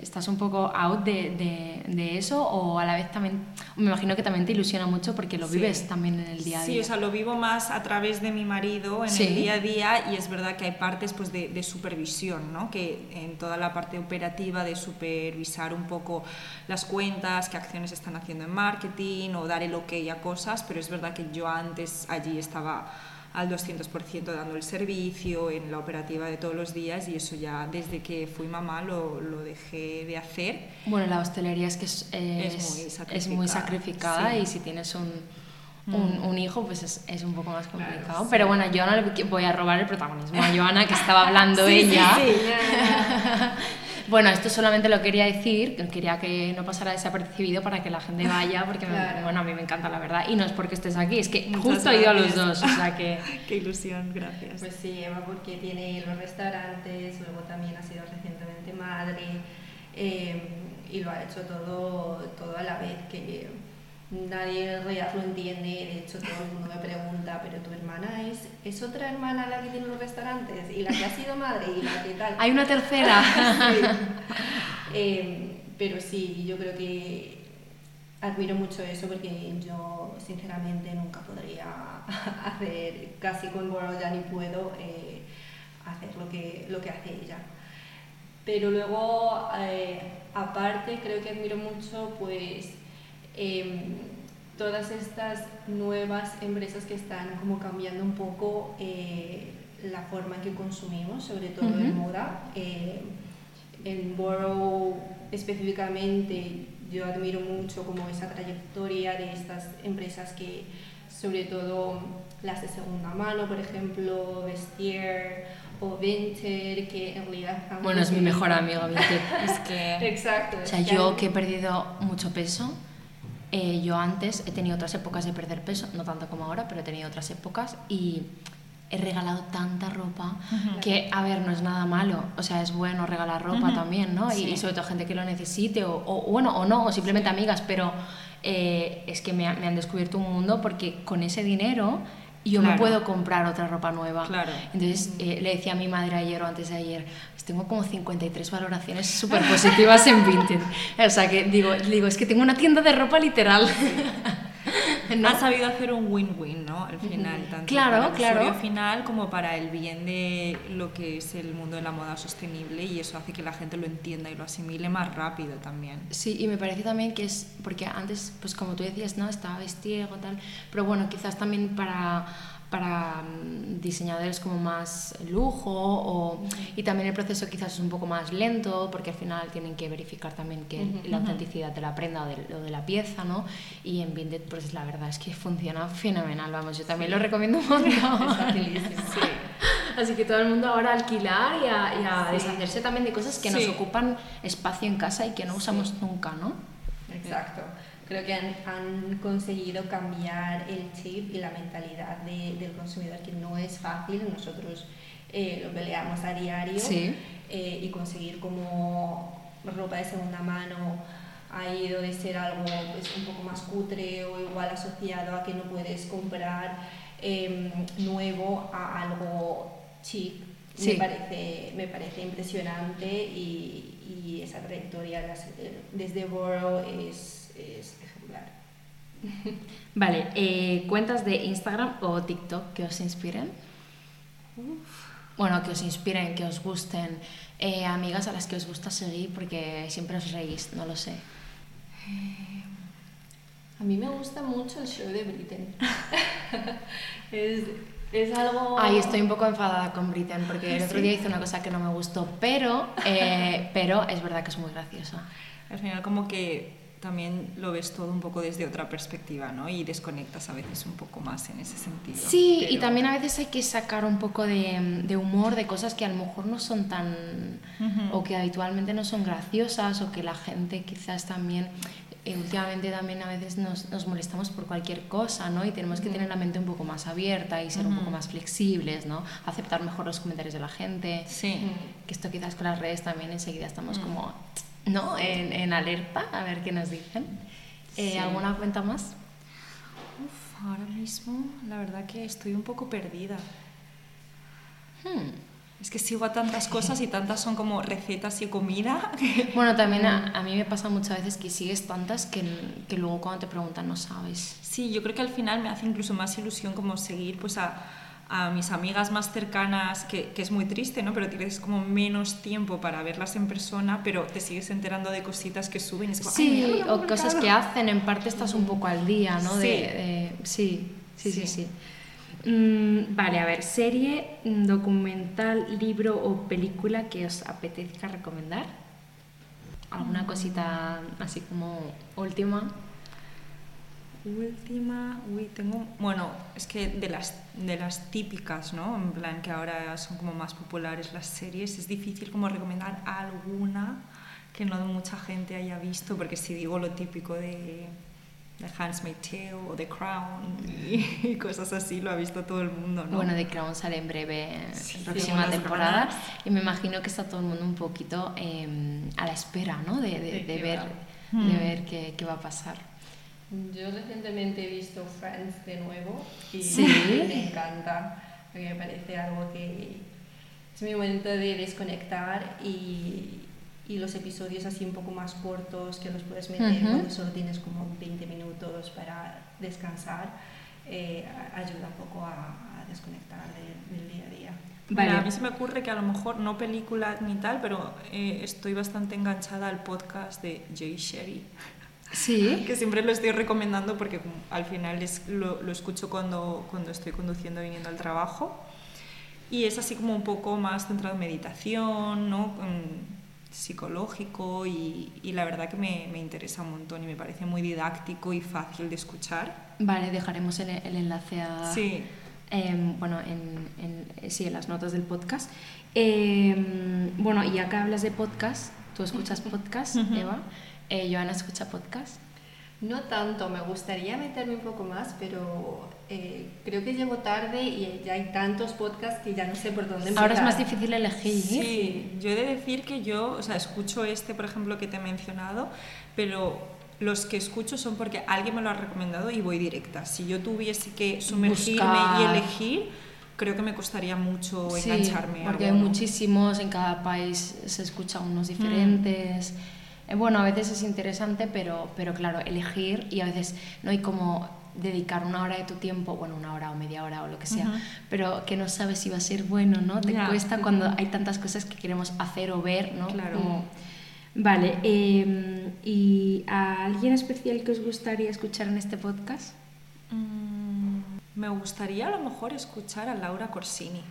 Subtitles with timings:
[0.00, 3.44] ¿estás un poco out de, de- de eso o a la vez también,
[3.76, 5.56] me imagino que también te ilusiona mucho porque lo Sí.
[5.56, 6.74] vives también en el día a día?
[6.74, 9.24] Sí, o sea, lo vivo más a través de mi marido en Sí.
[9.26, 12.70] el día a día y es verdad que hay partes pues, de, de supervisión, ¿no?
[12.70, 16.22] que en toda la parte operativa de supervisar un poco
[16.68, 20.80] las cuentas, qué acciones están haciendo en marketing o dar el ok a cosas, pero
[20.80, 22.92] es verdad que yo antes allí estaba
[23.34, 27.66] al 200% dando el servicio en la operativa de todos los días y eso ya
[27.66, 30.68] desde que fui mamá lo, lo dejé de hacer.
[30.86, 34.38] Bueno, la hostelería es que es, Es es- muy es muy sacrificada, sacrificada sí.
[34.38, 35.10] y si tienes un,
[35.86, 38.22] un, un hijo, pues es, es un poco más Claro, complicado.
[38.24, 38.28] sí.
[38.30, 41.66] Pero bueno, yo no le voy a robar el protagonismo a Joana, que estaba hablando
[41.68, 42.08] Sí, sí, ella.
[42.16, 42.32] sí.
[44.06, 48.00] Bueno, esto solamente lo quería decir, que quería que no pasara desapercibido para que la
[48.02, 49.22] gente vaya, porque me- Claro.
[49.22, 50.26] bueno, a mí me encanta la verdad.
[50.28, 52.62] Y no es porque estés aquí, es que Muchas justo he ido a los dos,
[52.62, 53.18] o sea que...
[53.48, 54.60] Qué ilusión, gracias.
[54.60, 59.22] Pues sí, Eva porque tiene los restaurantes, luego también ha sido recientemente madre
[59.96, 60.48] eh,
[60.90, 63.48] y lo ha hecho todo, todo a la vez, que
[64.28, 68.22] nadie en realidad lo entiende, de hecho todo el mundo me pregunta, pero tu hermana
[68.22, 71.66] es, es otra hermana la que tiene los restaurantes y la que ha sido madre
[71.78, 72.36] y la que tal.
[72.38, 73.22] Hay una tercera.
[73.74, 73.86] Sí.
[74.96, 77.38] Eh, pero sí, yo creo que
[78.20, 81.66] admiro mucho eso porque yo sinceramente nunca podría
[82.44, 85.22] hacer, casi con World ya ni puedo, eh,
[85.84, 87.38] hacer lo que, lo que hace ella.
[88.44, 90.00] Pero luego, eh,
[90.34, 92.74] aparte, creo que admiro mucho pues
[93.36, 93.96] em,
[94.56, 100.54] todas estas nuevas empresas que están como cambiando un poco eh, la forma en que
[100.54, 102.50] consumimos, sobre todo en moda.
[102.54, 103.02] Eh,
[103.84, 104.96] en Borough
[105.30, 110.64] específicamente yo admiro mucho como esa trayectoria de estas empresas que
[111.10, 112.00] sobre todo
[112.42, 115.46] las de segunda mano, por ejemplo, Vestier
[115.80, 117.56] o Vinted, que en realidad...
[117.82, 119.20] Bueno, es mi mejor amigo Vinted.
[119.44, 119.96] es que...
[120.08, 120.58] Exacto.
[120.62, 122.74] O sea, yo que he perdido mucho peso,
[123.56, 126.80] eh, yo antes he tenido otras épocas de perder peso, no tanto como ahora, pero
[126.80, 128.22] he tenido otras épocas y
[128.90, 130.34] he regalado tanta ropa
[130.80, 134.36] que, a ver, no es nada malo, o sea, es bueno regalar ropa también, ¿no?
[134.36, 137.60] Y, sobre todo gente que lo necesite, o, o bueno, o no, o simplemente amigas,
[137.60, 137.92] pero
[138.42, 142.00] eh, es que me, me, han descubierto un mundo porque con ese dinero
[142.44, 144.26] yo me puedo comprar otra ropa nueva.
[144.26, 144.52] Claro.
[144.72, 147.82] Entonces eh, le decía a mi madre ayer o antes de ayer, pues tengo como
[147.82, 150.60] 53 valoraciones súper positivas en Vinted.
[150.98, 153.68] O sea que digo, digo, es que tengo una tienda de ropa literal.
[155.16, 155.28] ¿No?
[155.28, 156.84] Ha sabido hacer un win-win, ¿no?
[156.84, 158.54] Al final, tanto claro, para el claro.
[158.54, 162.84] final como para el bien de lo que es el mundo de la moda sostenible
[162.84, 166.00] y eso hace que la gente lo entienda y lo asimile más rápido también.
[166.10, 169.28] Sí, y me parece también que es, porque antes, pues como tú decías, ¿no?
[169.28, 170.38] Estaba vestido tal,
[170.70, 172.26] pero bueno, quizás también para
[172.74, 176.44] para mm, diseñadores como más lujo o,
[176.74, 179.88] y también el proceso quizás es un poco más lento porque al final tienen que
[179.88, 183.44] verificar también que la autenticidad de la prenda o de, de la pieza ¿no?
[183.84, 187.60] y en Vinted pues la verdad es que funciona fenomenal vamos yo también lo recomiendo
[188.52, 189.20] sí.
[189.96, 193.68] así que todo el mundo ahora alquilar y a, deshacerse también de cosas que nos
[193.68, 196.54] ocupan espacio en casa y que no usamos nunca ¿no?
[197.14, 197.62] exacto
[198.14, 203.78] creo que han, conseguido cambiar el chip y la mentalidad del consumidor, que no es
[203.78, 204.86] fácil, nosotros
[205.32, 206.80] eh, lo peleamos a diario
[207.48, 210.98] eh, y conseguir como ropa de segunda mano
[211.50, 215.54] ha ido de ser algo pues, un poco más cutre o igual asociado a que
[215.54, 216.88] no puedes comprar
[217.20, 220.34] em, nuevo a algo chic.
[220.84, 225.34] Me, parece, me parece impresionante y, y esa trayectoria
[225.92, 228.64] desde Borough es es ejemplar.
[229.94, 233.50] Vale, eh, ¿cuentas de Instagram o TikTok que os inspiren?
[235.36, 237.18] Bueno, que os inspiren, que os gusten.
[237.58, 241.12] Eh, amigas a las que os gusta seguir porque siempre os reís, no lo sé.
[241.12, 242.64] Eh,
[243.80, 245.74] a mí me gusta mucho el show de Britain.
[247.32, 247.64] es,
[248.12, 248.78] es, algo...
[248.78, 251.70] Ay, estoy un poco enfadada con Britain porque el otro día hice una cosa que
[251.70, 252.88] no me gustó, pero,
[253.72, 255.22] pero es verdad que es muy graciosa.
[255.70, 259.68] Al final como que también lo ves todo un poco desde otra perspectiva, ¿no?
[259.68, 262.16] Y desconectas a veces un poco más en ese sentido.
[262.16, 265.92] Sí, y también a veces hay que sacar un poco de, de, humor de cosas
[265.92, 267.60] que a lo mejor no son tan...
[268.10, 271.68] o que habitualmente no son graciosas o que la gente quizás también...
[272.24, 275.62] Eh, últimamente también a veces nos, nos, molestamos por cualquier cosa, ¿no?
[275.66, 278.28] Y tenemos que tener la mente un poco más abierta y ser un poco más
[278.28, 279.22] flexibles, ¿no?
[279.44, 281.26] Aceptar mejor los comentarios de la gente.
[281.28, 281.70] Sí.
[282.06, 284.32] Que esto quizás con las redes también enseguida estamos como
[284.86, 285.18] ¿no?
[285.18, 287.26] En, en, alerta, a ver qué nos dicen.
[287.96, 289.14] Eh, ¿Alguna cuenta más?
[290.22, 293.36] Uf, ahora mismo la verdad que estoy un poco perdida.
[295.04, 295.30] Hmm.
[295.80, 299.12] Es que sigo a tantas cosas y tantas son como recetas y comida.
[299.54, 302.42] Bueno, también a, a mí me pasa muchas veces que sigues tantas que,
[302.88, 304.58] que, luego cuando te preguntan no sabes.
[304.62, 307.82] Sí, yo creo que al final me hace incluso más ilusión como seguir pues a
[308.28, 311.12] a mis amigas más cercanas, que, que, es muy triste, ¿no?
[311.12, 315.68] Pero tienes como menos tiempo para verlas en persona, pero te sigues enterando de cositas
[315.68, 316.10] que suben.
[316.10, 319.52] Es como, sí, o cosas que hacen, en parte estás un poco al día, ¿no?
[319.54, 321.66] Sí, de, sí, sí, sí, sí.
[322.44, 328.66] Mm, vale, a ver, serie, documental, libro o película que os apetezca recomendar.
[329.90, 331.78] ¿Alguna cosita así como
[332.16, 332.68] última?
[334.24, 338.96] Última, uy, tengo, bueno, es que de las, de las típicas, ¿no?
[338.96, 343.98] En plan que ahora son como más populares las series, es difícil como recomendar alguna
[344.54, 347.86] que no mucha gente haya visto, porque si digo lo típico de,
[348.58, 350.56] de Handmaid's Tale o The Crown
[351.22, 353.18] y, cosas así, lo ha visto todo el mundo, ¿no?
[353.18, 354.48] Bueno, The Crown sale en breve,
[355.04, 356.08] próxima temporada,
[356.46, 360.00] y me imagino que está todo el mundo un poquito em, a la espera, ¿no?
[360.00, 361.58] De, de, de ver, de hmm.
[361.58, 362.93] ver qué, qué va a pasar.
[363.74, 366.62] Yo recientemente he visto Friends de nuevo y
[367.28, 369.96] me encanta, porque me parece algo que
[370.74, 373.40] es mi momento de desconectar y,
[373.86, 377.58] y los episodios así un poco más cortos que los puedes meter cuando solo tienes
[377.58, 380.30] como 20 minutos para descansar,
[380.86, 381.24] eh,
[381.54, 383.42] ayuda un poco a, desconectar
[383.90, 384.52] del día a día.
[384.90, 385.10] Vale.
[385.10, 388.40] a mí se me ocurre que a lo mejor no película ni tal, pero eh,
[388.42, 391.42] estoy bastante enganchada al podcast de Jay Sherry.
[392.14, 392.64] Sí.
[392.66, 397.12] que siempre lo estoy recomendando porque al final es, lo, lo, escucho cuando, cuando estoy
[397.12, 398.58] conduciendo viniendo al trabajo.
[399.50, 402.54] Y es así como un poco más centrado en meditación, ¿no?
[403.50, 407.62] psicológico y, y, la verdad que me, me, interesa un montón y me parece muy
[407.62, 409.76] didáctico y fácil de escuchar.
[409.78, 411.72] Vale, dejaremos el, el enlace a...
[411.72, 412.02] Sí.
[412.50, 415.50] Eh, bueno, en, en, sí, en las notas del podcast.
[415.94, 420.42] Eh, bueno, y acá hablas de podcast, tú escuchas podcast, Eva.
[420.90, 422.16] Eh, Joana escucha podcast.
[422.80, 428.02] No tanto, me gustaría meterme un poco más, pero eh, creo que llego tarde y
[428.04, 430.22] ya hay tantos podcasts que ya no sé por dónde empezar.
[430.24, 431.40] Ahora es más difícil elegir.
[431.40, 434.96] Sí, yo he de decir que yo, o sea, escucho este, por ejemplo, que te
[434.96, 435.68] he mencionado,
[436.14, 436.58] pero
[437.00, 440.04] los que escucho son porque alguien me lo ha recomendado y voy directa.
[440.04, 442.20] Si yo tuviese que sumergirme Buscar.
[442.20, 442.88] y elegir,
[443.36, 445.42] creo que me costaría mucho Sí, engancharme.
[445.42, 449.50] a porque hay muchísimos, en cada país se escucha unos diferentes.
[449.52, 449.54] Eh,
[450.16, 454.48] Bueno, a veces es interesante, pero, pero claro, elegir y a veces no hay como
[454.74, 457.46] dedicar una hora de tu tiempo, bueno, una hora o media hora o lo que
[457.46, 457.80] sea,
[458.10, 460.00] pero que no sabes si va a ser bueno, ¿no?
[460.00, 463.06] Te cuesta cuando hay tantas cosas que queremos hacer o ver, ¿no?
[463.08, 463.38] Claro.
[463.38, 463.64] Como-
[464.36, 469.54] Vale, eh, ¿y a alguien especial que os gustaría escuchar en este podcast?
[470.10, 470.98] Mm,
[471.36, 474.02] Me gustaría a lo mejor escuchar a Laura Corsini,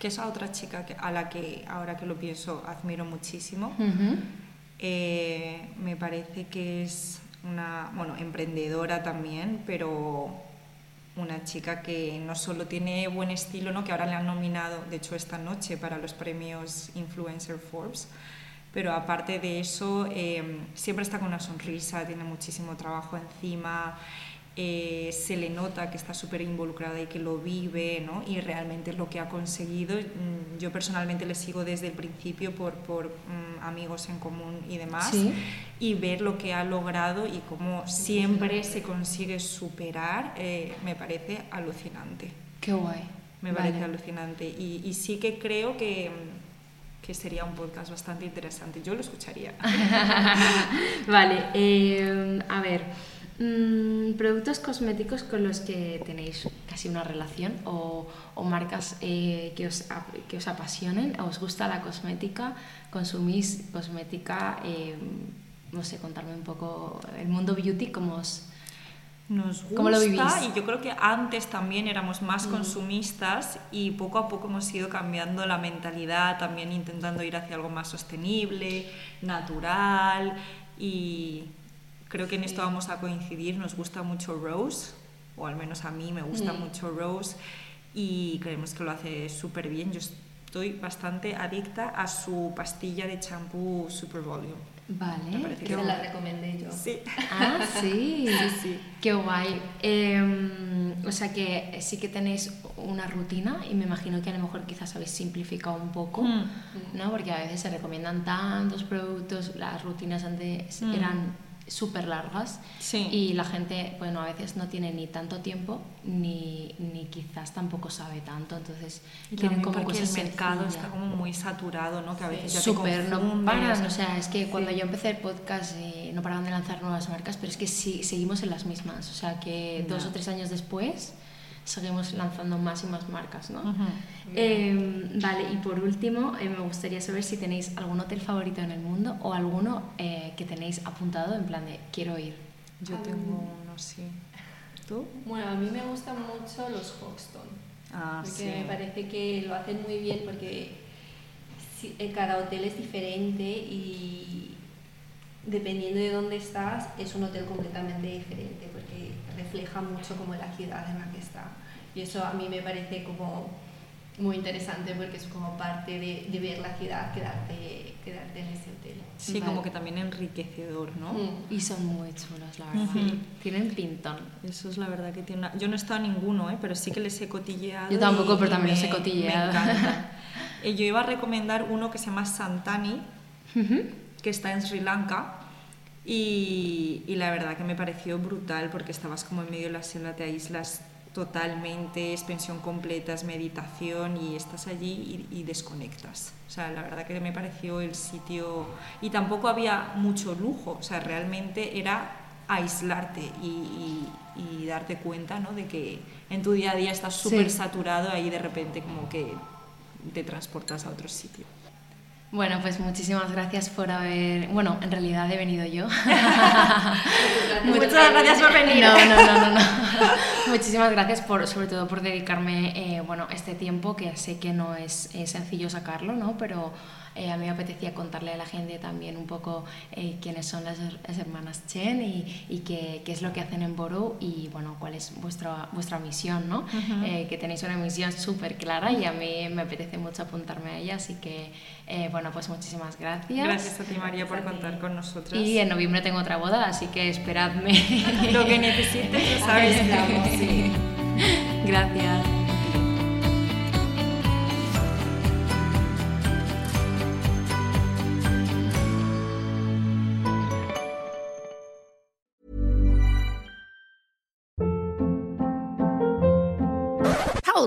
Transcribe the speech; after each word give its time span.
que 0.00 0.08
es 0.08 0.18
a 0.18 0.26
otra 0.26 0.50
chica 0.52 0.84
que, 0.86 0.94
a 0.94 1.10
la 1.12 1.28
que 1.28 1.64
ahora 1.68 1.96
que 1.96 2.06
lo 2.06 2.16
pienso 2.16 2.64
admiro 2.66 3.04
muchísimo. 3.04 3.72
Eh, 4.78 5.68
me 5.82 5.96
parece 5.96 6.46
que 6.46 6.82
es 6.82 7.20
una, 7.44 7.90
bueno, 7.94 8.16
emprendedora 8.16 9.02
también, 9.02 9.62
pero 9.66 10.34
una 11.16 11.42
chica 11.44 11.82
que 11.82 12.20
no 12.24 12.34
solo 12.36 12.66
tiene 12.66 13.08
buen 13.08 13.30
estilo, 13.30 13.72
¿no? 13.72 13.84
que 13.84 13.92
ahora 13.92 14.06
le 14.06 14.14
han 14.14 14.26
nominado, 14.26 14.84
de 14.88 14.96
hecho 14.96 15.16
esta 15.16 15.36
noche, 15.36 15.76
para 15.76 15.98
los 15.98 16.14
premios 16.14 16.90
Influencer 16.94 17.58
Forbes, 17.58 18.08
pero 18.72 18.92
aparte 18.92 19.40
de 19.40 19.60
eso, 19.60 20.06
eh, 20.12 20.60
siempre 20.74 21.02
está 21.02 21.18
con 21.18 21.28
una 21.28 21.40
sonrisa, 21.40 22.06
tiene 22.06 22.22
muchísimo 22.22 22.76
trabajo 22.76 23.16
encima, 23.16 23.98
eh, 24.60 25.10
se 25.12 25.36
le 25.36 25.50
nota 25.50 25.88
que 25.88 25.96
está 25.96 26.12
súper 26.14 26.40
involucrada 26.40 27.00
y 27.00 27.06
que 27.06 27.20
lo 27.20 27.38
vive, 27.38 28.02
¿no? 28.04 28.24
y 28.26 28.40
realmente 28.40 28.92
lo 28.92 29.08
que 29.08 29.20
ha 29.20 29.28
conseguido. 29.28 29.96
mm, 29.96 30.58
Yo 30.58 30.72
personalmente 30.72 31.24
le 31.26 31.36
sigo 31.36 31.64
desde 31.64 31.86
el 31.86 31.92
principio 31.92 32.52
por, 32.52 32.72
por 32.74 33.06
mm, 33.06 33.62
amigos 33.62 34.08
en 34.08 34.18
común 34.18 34.58
y 34.68 34.76
demás, 34.76 35.10
Sí. 35.12 35.32
y 35.78 35.94
ver 35.94 36.20
lo 36.22 36.36
que 36.38 36.52
ha 36.54 36.64
logrado 36.64 37.28
y 37.28 37.40
cómo 37.48 37.86
siempre 37.86 38.64
se 38.64 38.82
consigue 38.82 39.38
superar, 39.38 40.34
eh, 40.36 40.74
me 40.84 40.96
parece 40.96 41.38
alucinante. 41.52 42.28
Qué 42.60 42.72
guay. 42.72 43.02
Me 43.42 43.52
Vale. 43.52 43.70
parece 43.70 43.84
alucinante. 43.84 44.44
Y, 44.48 44.82
y 44.84 44.92
sí 44.94 45.18
que 45.18 45.38
creo 45.38 45.76
que, 45.76 46.10
que 47.00 47.14
sería 47.14 47.44
un 47.44 47.54
podcast 47.54 47.90
bastante 47.92 48.24
interesante. 48.24 48.82
Yo 48.82 48.94
lo 48.94 49.00
escucharía. 49.02 49.54
vale, 51.06 51.44
eh, 51.54 52.38
a 52.48 52.60
ver, 52.60 52.82
mm, 53.38 54.12
productos 54.14 54.58
cosméticos 54.58 55.22
con 55.22 55.44
los 55.44 55.60
que 55.60 56.02
tenéis 56.04 56.48
casi 56.68 56.88
una 56.88 57.04
relación 57.04 57.52
o, 57.64 58.06
o 58.34 58.44
marcas 58.44 58.96
eh, 59.00 59.52
que, 59.56 59.66
os, 59.66 59.84
que 60.28 60.36
os 60.36 60.48
apasionen, 60.48 61.18
¿os 61.20 61.40
gusta 61.40 61.68
la 61.68 61.80
cosmética? 61.80 62.54
¿Consumís 62.90 63.64
cosmética? 63.72 64.60
Eh, 64.64 64.96
no 65.72 65.84
sé, 65.84 65.98
contarme 65.98 66.34
un 66.34 66.42
poco 66.42 67.00
el 67.18 67.28
mundo 67.28 67.54
beauty, 67.54 67.88
cómo 67.88 68.16
os... 68.16 68.44
Nos 69.28 69.60
gusta 69.64 69.76
¿Cómo 69.76 69.90
lo 69.90 70.00
vivís? 70.00 70.22
y 70.42 70.56
yo 70.56 70.64
creo 70.64 70.80
que 70.80 70.90
antes 70.90 71.48
también 71.48 71.86
éramos 71.86 72.22
más 72.22 72.46
consumistas 72.46 73.58
y 73.70 73.90
poco 73.90 74.16
a 74.16 74.26
poco 74.26 74.46
hemos 74.46 74.72
ido 74.72 74.88
cambiando 74.88 75.44
la 75.44 75.58
mentalidad, 75.58 76.38
también 76.38 76.72
intentando 76.72 77.22
ir 77.22 77.36
hacia 77.36 77.56
algo 77.56 77.68
más 77.68 77.88
sostenible, 77.88 78.86
natural 79.20 80.34
y 80.78 81.44
creo 82.08 82.28
que 82.28 82.36
en 82.36 82.44
esto 82.44 82.62
vamos 82.62 82.88
a 82.88 83.00
coincidir. 83.00 83.56
Nos 83.58 83.74
gusta 83.74 84.02
mucho 84.02 84.34
Rose, 84.34 84.92
o 85.36 85.46
al 85.46 85.56
menos 85.56 85.84
a 85.84 85.90
mí 85.90 86.12
me 86.12 86.22
gusta 86.22 86.52
mucho 86.52 86.90
Rose 86.90 87.36
y 87.94 88.38
creemos 88.40 88.74
que 88.74 88.84
lo 88.84 88.90
hace 88.90 89.28
súper 89.28 89.68
bien. 89.68 89.92
Yo 89.92 90.00
estoy 90.00 90.72
bastante 90.72 91.34
adicta 91.36 91.88
a 91.90 92.06
su 92.08 92.52
pastilla 92.56 93.06
de 93.06 93.20
champú 93.20 93.86
Super 93.90 94.22
Volume. 94.22 94.78
Vale. 94.90 95.54
Que 95.56 95.66
se 95.66 95.84
la 95.84 96.00
recomendé 96.00 96.58
yo. 96.62 96.72
Sí. 96.72 97.00
Ah, 97.30 97.58
sí. 97.78 98.26
sí. 98.62 98.80
Qué 99.02 99.12
guay. 99.12 99.60
Eh, 99.82 100.94
o 101.06 101.12
sea 101.12 101.30
que 101.34 101.76
sí 101.82 101.98
que 101.98 102.08
tenéis 102.08 102.50
una 102.78 103.06
rutina 103.06 103.60
y 103.70 103.74
me 103.74 103.84
imagino 103.84 104.22
que 104.22 104.30
a 104.30 104.32
lo 104.32 104.38
mejor 104.44 104.64
quizás 104.64 104.94
habéis 104.96 105.10
simplificado 105.10 105.76
un 105.76 105.90
poco, 105.92 106.22
Mm. 106.22 106.44
¿no? 106.94 107.10
Porque 107.10 107.30
a 107.32 107.36
veces 107.38 107.60
se 107.60 107.68
recomiendan 107.70 108.24
tantos 108.24 108.82
productos, 108.82 109.56
las 109.56 109.82
rutinas 109.84 110.24
antes 110.24 110.80
Mm. 110.80 110.94
eran 110.94 111.36
súper 111.70 112.08
largas 112.08 112.60
Sí. 112.78 113.08
y 113.12 113.32
la 113.34 113.44
gente, 113.44 113.94
bueno, 113.98 114.20
a 114.20 114.26
veces 114.26 114.56
no 114.56 114.68
tiene 114.68 114.92
ni 114.92 115.06
tanto 115.06 115.38
tiempo 115.40 115.80
ni, 116.04 116.74
ni 116.78 117.06
quizás 117.06 117.52
tampoco 117.52 117.90
sabe 117.90 118.20
tanto, 118.22 118.56
entonces 118.56 119.02
Y 119.30 119.36
tienen 119.36 119.60
también 119.60 119.62
como 119.62 119.84
porque 119.84 120.00
cosas 120.00 120.16
el 120.16 120.24
mercado 120.24 120.60
sencillas. 120.62 120.84
está 120.84 120.90
como 120.98 121.06
muy 121.16 121.34
saturado, 121.34 122.02
¿no? 122.02 122.16
Que 122.16 122.24
a 122.24 122.28
veces 122.28 122.52
Súper, 122.62 123.08
no 123.08 123.44
paran. 123.44 123.84
O 123.84 123.90
sea, 123.90 124.16
es 124.18 124.28
que 124.28 124.48
cuando 124.48 124.70
yo 124.70 124.82
empecé 124.82 125.10
el 125.10 125.18
podcast 125.18 125.74
eh, 125.78 126.10
no 126.14 126.22
paraban 126.22 126.44
de 126.44 126.50
lanzar 126.50 126.80
nuevas 126.82 127.08
marcas, 127.08 127.36
pero 127.36 127.50
es 127.50 127.56
que 127.56 127.66
sí, 127.66 128.02
seguimos 128.02 128.42
en 128.42 128.50
las 128.50 128.64
mismas. 128.64 129.10
O 129.10 129.14
sea, 129.14 129.38
que 129.40 129.84
dos 129.88 130.04
o 130.06 130.10
tres 130.10 130.28
años 130.28 130.50
después 130.50 131.12
seguimos 131.68 132.14
lanzando 132.14 132.56
más 132.58 132.82
y 132.82 132.86
más 132.86 133.08
marcas, 133.08 133.50
¿no? 133.50 133.60
Ujú. 133.60 133.84
Eh, 134.34 135.10
vale, 135.20 135.52
y 135.52 135.56
por 135.56 135.78
último, 135.80 136.34
eh, 136.40 136.48
me 136.48 136.60
gustaría 136.60 137.00
saber 137.00 137.22
si 137.22 137.36
tenéis 137.36 137.76
algún 137.76 138.00
hotel 138.00 138.20
favorito 138.20 138.60
en 138.60 138.70
el 138.70 138.80
mundo 138.80 139.16
o 139.20 139.34
alguno 139.34 139.82
eh, 139.98 140.32
que 140.36 140.44
tenéis 140.44 140.80
apuntado 140.86 141.34
en 141.34 141.44
plan 141.44 141.64
de 141.66 141.78
quiero 141.92 142.18
ir. 142.18 142.34
Yo 142.80 142.96
tengo 142.98 143.34
uno, 143.62 143.76
sí. 143.76 144.02
¿Tú? 144.86 145.06
Bueno, 145.26 145.48
a 145.48 145.54
mí 145.54 145.68
me 145.70 145.84
gustan 145.84 146.16
mucho 146.22 146.68
los 146.70 146.92
Hoxton. 147.00 147.48
Ah, 147.92 148.22
porque 148.22 148.42
sí. 148.42 148.44
me 148.44 148.64
parece 148.64 149.08
que 149.08 149.44
lo 149.46 149.54
hacen 149.54 149.82
muy 149.82 149.98
bien 149.98 150.20
porque 150.24 150.72
eh, 151.82 152.12
cada 152.14 152.38
hotel 152.38 152.64
es 152.64 152.76
diferente 152.76 153.42
y 153.42 154.54
dependiendo 155.46 155.98
de 155.98 156.12
dónde 156.12 156.36
estás 156.36 156.88
es 156.98 157.14
un 157.14 157.24
hotel 157.24 157.44
completamente 157.46 158.06
diferente 158.06 158.68
porque 158.72 159.07
refleja 159.38 159.80
mucho 159.80 160.16
como 160.16 160.34
la 160.34 160.50
ciudad 160.56 160.88
en 160.90 160.98
la 160.98 161.10
que 161.12 161.18
está 161.18 161.44
y 161.94 162.00
eso 162.02 162.24
a 162.24 162.32
mí 162.32 162.46
me 162.48 162.60
parece 162.62 163.02
como 163.04 163.50
muy 164.18 164.34
interesante 164.36 164.94
porque 164.94 165.16
es 165.16 165.24
como 165.26 165.56
parte 165.56 165.92
de, 165.98 166.26
de 166.30 166.38
ver 166.40 166.58
la 166.58 166.74
ciudad 166.76 167.14
quedarte, 167.14 167.94
quedarte 168.04 168.40
en 168.40 168.46
ese 168.48 168.70
hotel. 168.72 169.00
Sí, 169.16 169.34
Vale. 169.34 169.44
como 169.46 169.62
que 169.62 169.70
también 169.70 169.96
enriquecedor, 169.96 170.96
¿no? 170.96 171.12
Mm. 171.12 171.30
Y 171.50 171.60
son 171.60 171.86
muy 171.86 172.12
chulos, 172.14 172.58
la 172.58 172.66
verdad. 172.66 173.14
Tienen 173.44 173.68
pintón. 173.70 174.16
Eso 174.42 174.68
es 174.70 174.76
la 174.76 174.88
verdad 174.88 175.12
que 175.12 175.22
tiene 175.22 175.42
una... 175.46 175.56
Yo 175.56 175.68
no 175.68 175.74
he 175.74 175.76
estado 175.76 176.04
en 176.04 176.12
ninguno, 176.14 176.50
¿eh? 176.50 176.58
pero 176.60 176.74
sí 176.74 176.90
que 176.90 176.98
les 176.98 177.20
he 177.20 177.28
cotilleado. 177.28 177.92
Yo 177.92 177.98
tampoco, 178.00 178.34
y- 178.34 178.38
pero 178.38 178.50
también 178.50 178.74
los 178.74 178.82
me- 178.82 178.88
he 178.88 178.90
cotilleado. 178.90 179.52
Me. 179.52 180.18
Eh, 180.64 180.74
yo 180.74 180.84
iba 180.84 180.98
a 180.98 181.04
recomendar 181.04 181.68
uno 181.70 181.88
que 181.92 181.98
se 181.98 182.06
llama 182.06 182.26
Santani, 182.26 183.00
que 184.22 184.30
está 184.30 184.52
en 184.52 184.62
Sri 184.62 184.80
Lanka. 184.80 185.37
Y, 186.10 187.02
y 187.06 187.16
la 187.16 187.30
verdad 187.30 187.54
que 187.58 187.64
me 187.64 187.74
pareció 187.76 188.18
brutal 188.18 188.70
porque 188.70 188.92
estabas 188.92 189.24
como 189.24 189.42
en 189.42 189.50
medio 189.50 189.66
de 189.66 189.72
la 189.74 189.82
selva, 189.82 190.16
te 190.16 190.24
aíslas 190.24 190.80
totalmente, 191.12 192.14
es 192.14 192.24
pensión 192.24 192.60
completa, 192.60 193.12
es 193.12 193.24
meditación 193.24 194.16
y 194.16 194.34
estás 194.34 194.68
allí 194.68 195.26
y, 195.30 195.38
y 195.40 195.42
desconectas. 195.42 196.32
O 196.46 196.50
sea, 196.50 196.70
la 196.72 196.80
verdad 196.80 197.06
que 197.06 197.20
me 197.20 197.30
pareció 197.32 197.82
el 197.82 197.94
sitio... 197.94 198.66
Y 199.02 199.10
tampoco 199.10 199.48
había 199.48 199.92
mucho 199.96 200.34
lujo, 200.34 200.78
o 200.80 200.82
sea, 200.82 200.98
realmente 201.00 201.78
era 201.78 202.10
aislarte 202.48 203.20
y, 203.42 203.46
y- 203.46 204.08
y 204.62 204.66
darte 204.66 204.96
cuenta 204.96 205.40
¿no? 205.40 205.52
de 205.52 205.66
que 205.66 205.98
en 206.30 206.40
tu 206.42 206.52
día 206.52 206.70
a 206.70 206.76
día 206.76 206.92
estás 206.92 207.14
súper 207.16 207.50
Sí. 207.50 207.56
saturado, 207.58 208.08
ahí 208.10 208.30
de 208.30 208.38
repente 208.38 208.80
como 208.80 209.08
que 209.10 209.26
te 210.14 210.22
transportas 210.24 210.86
a 210.86 210.90
otro 210.90 211.08
sitio. 211.08 211.44
Bueno, 212.30 212.58
pues 212.60 212.78
muchísimas 212.78 213.32
gracias 213.32 213.70
por 213.70 213.90
haber. 213.90 214.48
Bueno, 214.48 214.76
en 214.82 214.90
realidad 214.90 215.30
he 215.32 215.38
venido 215.38 215.64
yo. 215.64 215.86
Muchas 217.64 218.10
gracias 218.10 218.42
por 218.42 218.52
venir. 218.52 218.84
No, 218.84 218.92
no, 218.92 219.16
no, 219.16 219.40
no, 219.40 219.50
no. 219.52 219.60
Muchísimas 220.48 220.90
gracias 220.90 221.22
por, 221.22 221.46
sobre 221.46 221.68
todo 221.68 221.88
por 221.88 222.02
dedicarme, 222.02 222.72
eh, 222.76 223.00
bueno, 223.00 223.26
este 223.30 223.54
tiempo 223.54 223.96
que 223.96 224.14
sé 224.18 224.38
que 224.38 224.52
no 224.52 224.76
es, 224.76 225.08
es 225.14 225.30
sencillo 225.30 225.70
sacarlo, 225.70 226.12
¿no? 226.12 226.36
Pero 226.36 226.74
eh, 227.18 227.30
a 227.32 227.36
mí 227.36 227.46
me 227.46 227.50
apetecía 227.50 227.94
contarle 227.94 228.32
a 228.32 228.36
la 228.36 228.46
gente 228.46 228.78
también 228.78 229.16
un 229.16 229.26
poco 229.26 229.64
eh, 229.92 230.16
quiénes 230.22 230.46
son 230.46 230.64
las, 230.64 230.78
las, 230.78 231.18
hermanas 231.18 231.66
Chen 231.66 232.00
y, 232.00 232.46
y 232.48 232.60
qué, 232.60 233.02
qué, 233.04 233.10
es 233.10 233.22
lo 233.22 233.32
que 233.32 233.40
hacen 233.40 233.62
en 233.62 233.74
Boro 233.74 234.16
y 234.20 234.48
bueno, 234.52 234.76
cuál 234.78 234.94
es 234.94 235.12
vuestra, 235.20 235.68
vuestra 235.72 235.98
misión, 235.98 236.48
¿no? 236.48 236.60
Uh 236.60 236.62
-huh. 236.62 237.04
eh, 237.04 237.26
que 237.28 237.36
tenéis 237.36 237.62
una 237.64 237.76
misión 237.76 238.12
súper 238.12 238.56
clara 238.56 238.92
y 238.92 239.04
a 239.04 239.12
mí 239.12 239.48
me 239.50 239.62
apetece 239.62 239.98
mucho 239.98 240.22
apuntarme 240.22 240.70
a 240.70 240.78
ella, 240.78 240.96
así 240.96 241.14
que 241.14 241.52
bueno, 242.12 242.30
pues 242.32 242.48
muchísimas 242.50 242.98
gracias. 242.98 243.44
Gracias 243.44 243.80
a 243.80 243.84
ti 243.84 243.94
María 243.98 244.26
por 244.26 244.44
contar 244.44 244.78
con 244.78 244.94
nosotros. 244.94 245.40
Y 245.40 245.58
en 245.58 245.70
noviembre 245.70 246.02
tengo 246.02 246.18
otra 246.18 246.36
boda, 246.36 246.66
así 246.66 246.86
que 246.88 247.08
esperadme. 247.08 247.72
lo 248.30 248.44
que 248.44 248.58
necesites, 248.58 249.40
sabes, 249.46 249.76
estamos, 249.80 250.28
sí. 250.28 250.67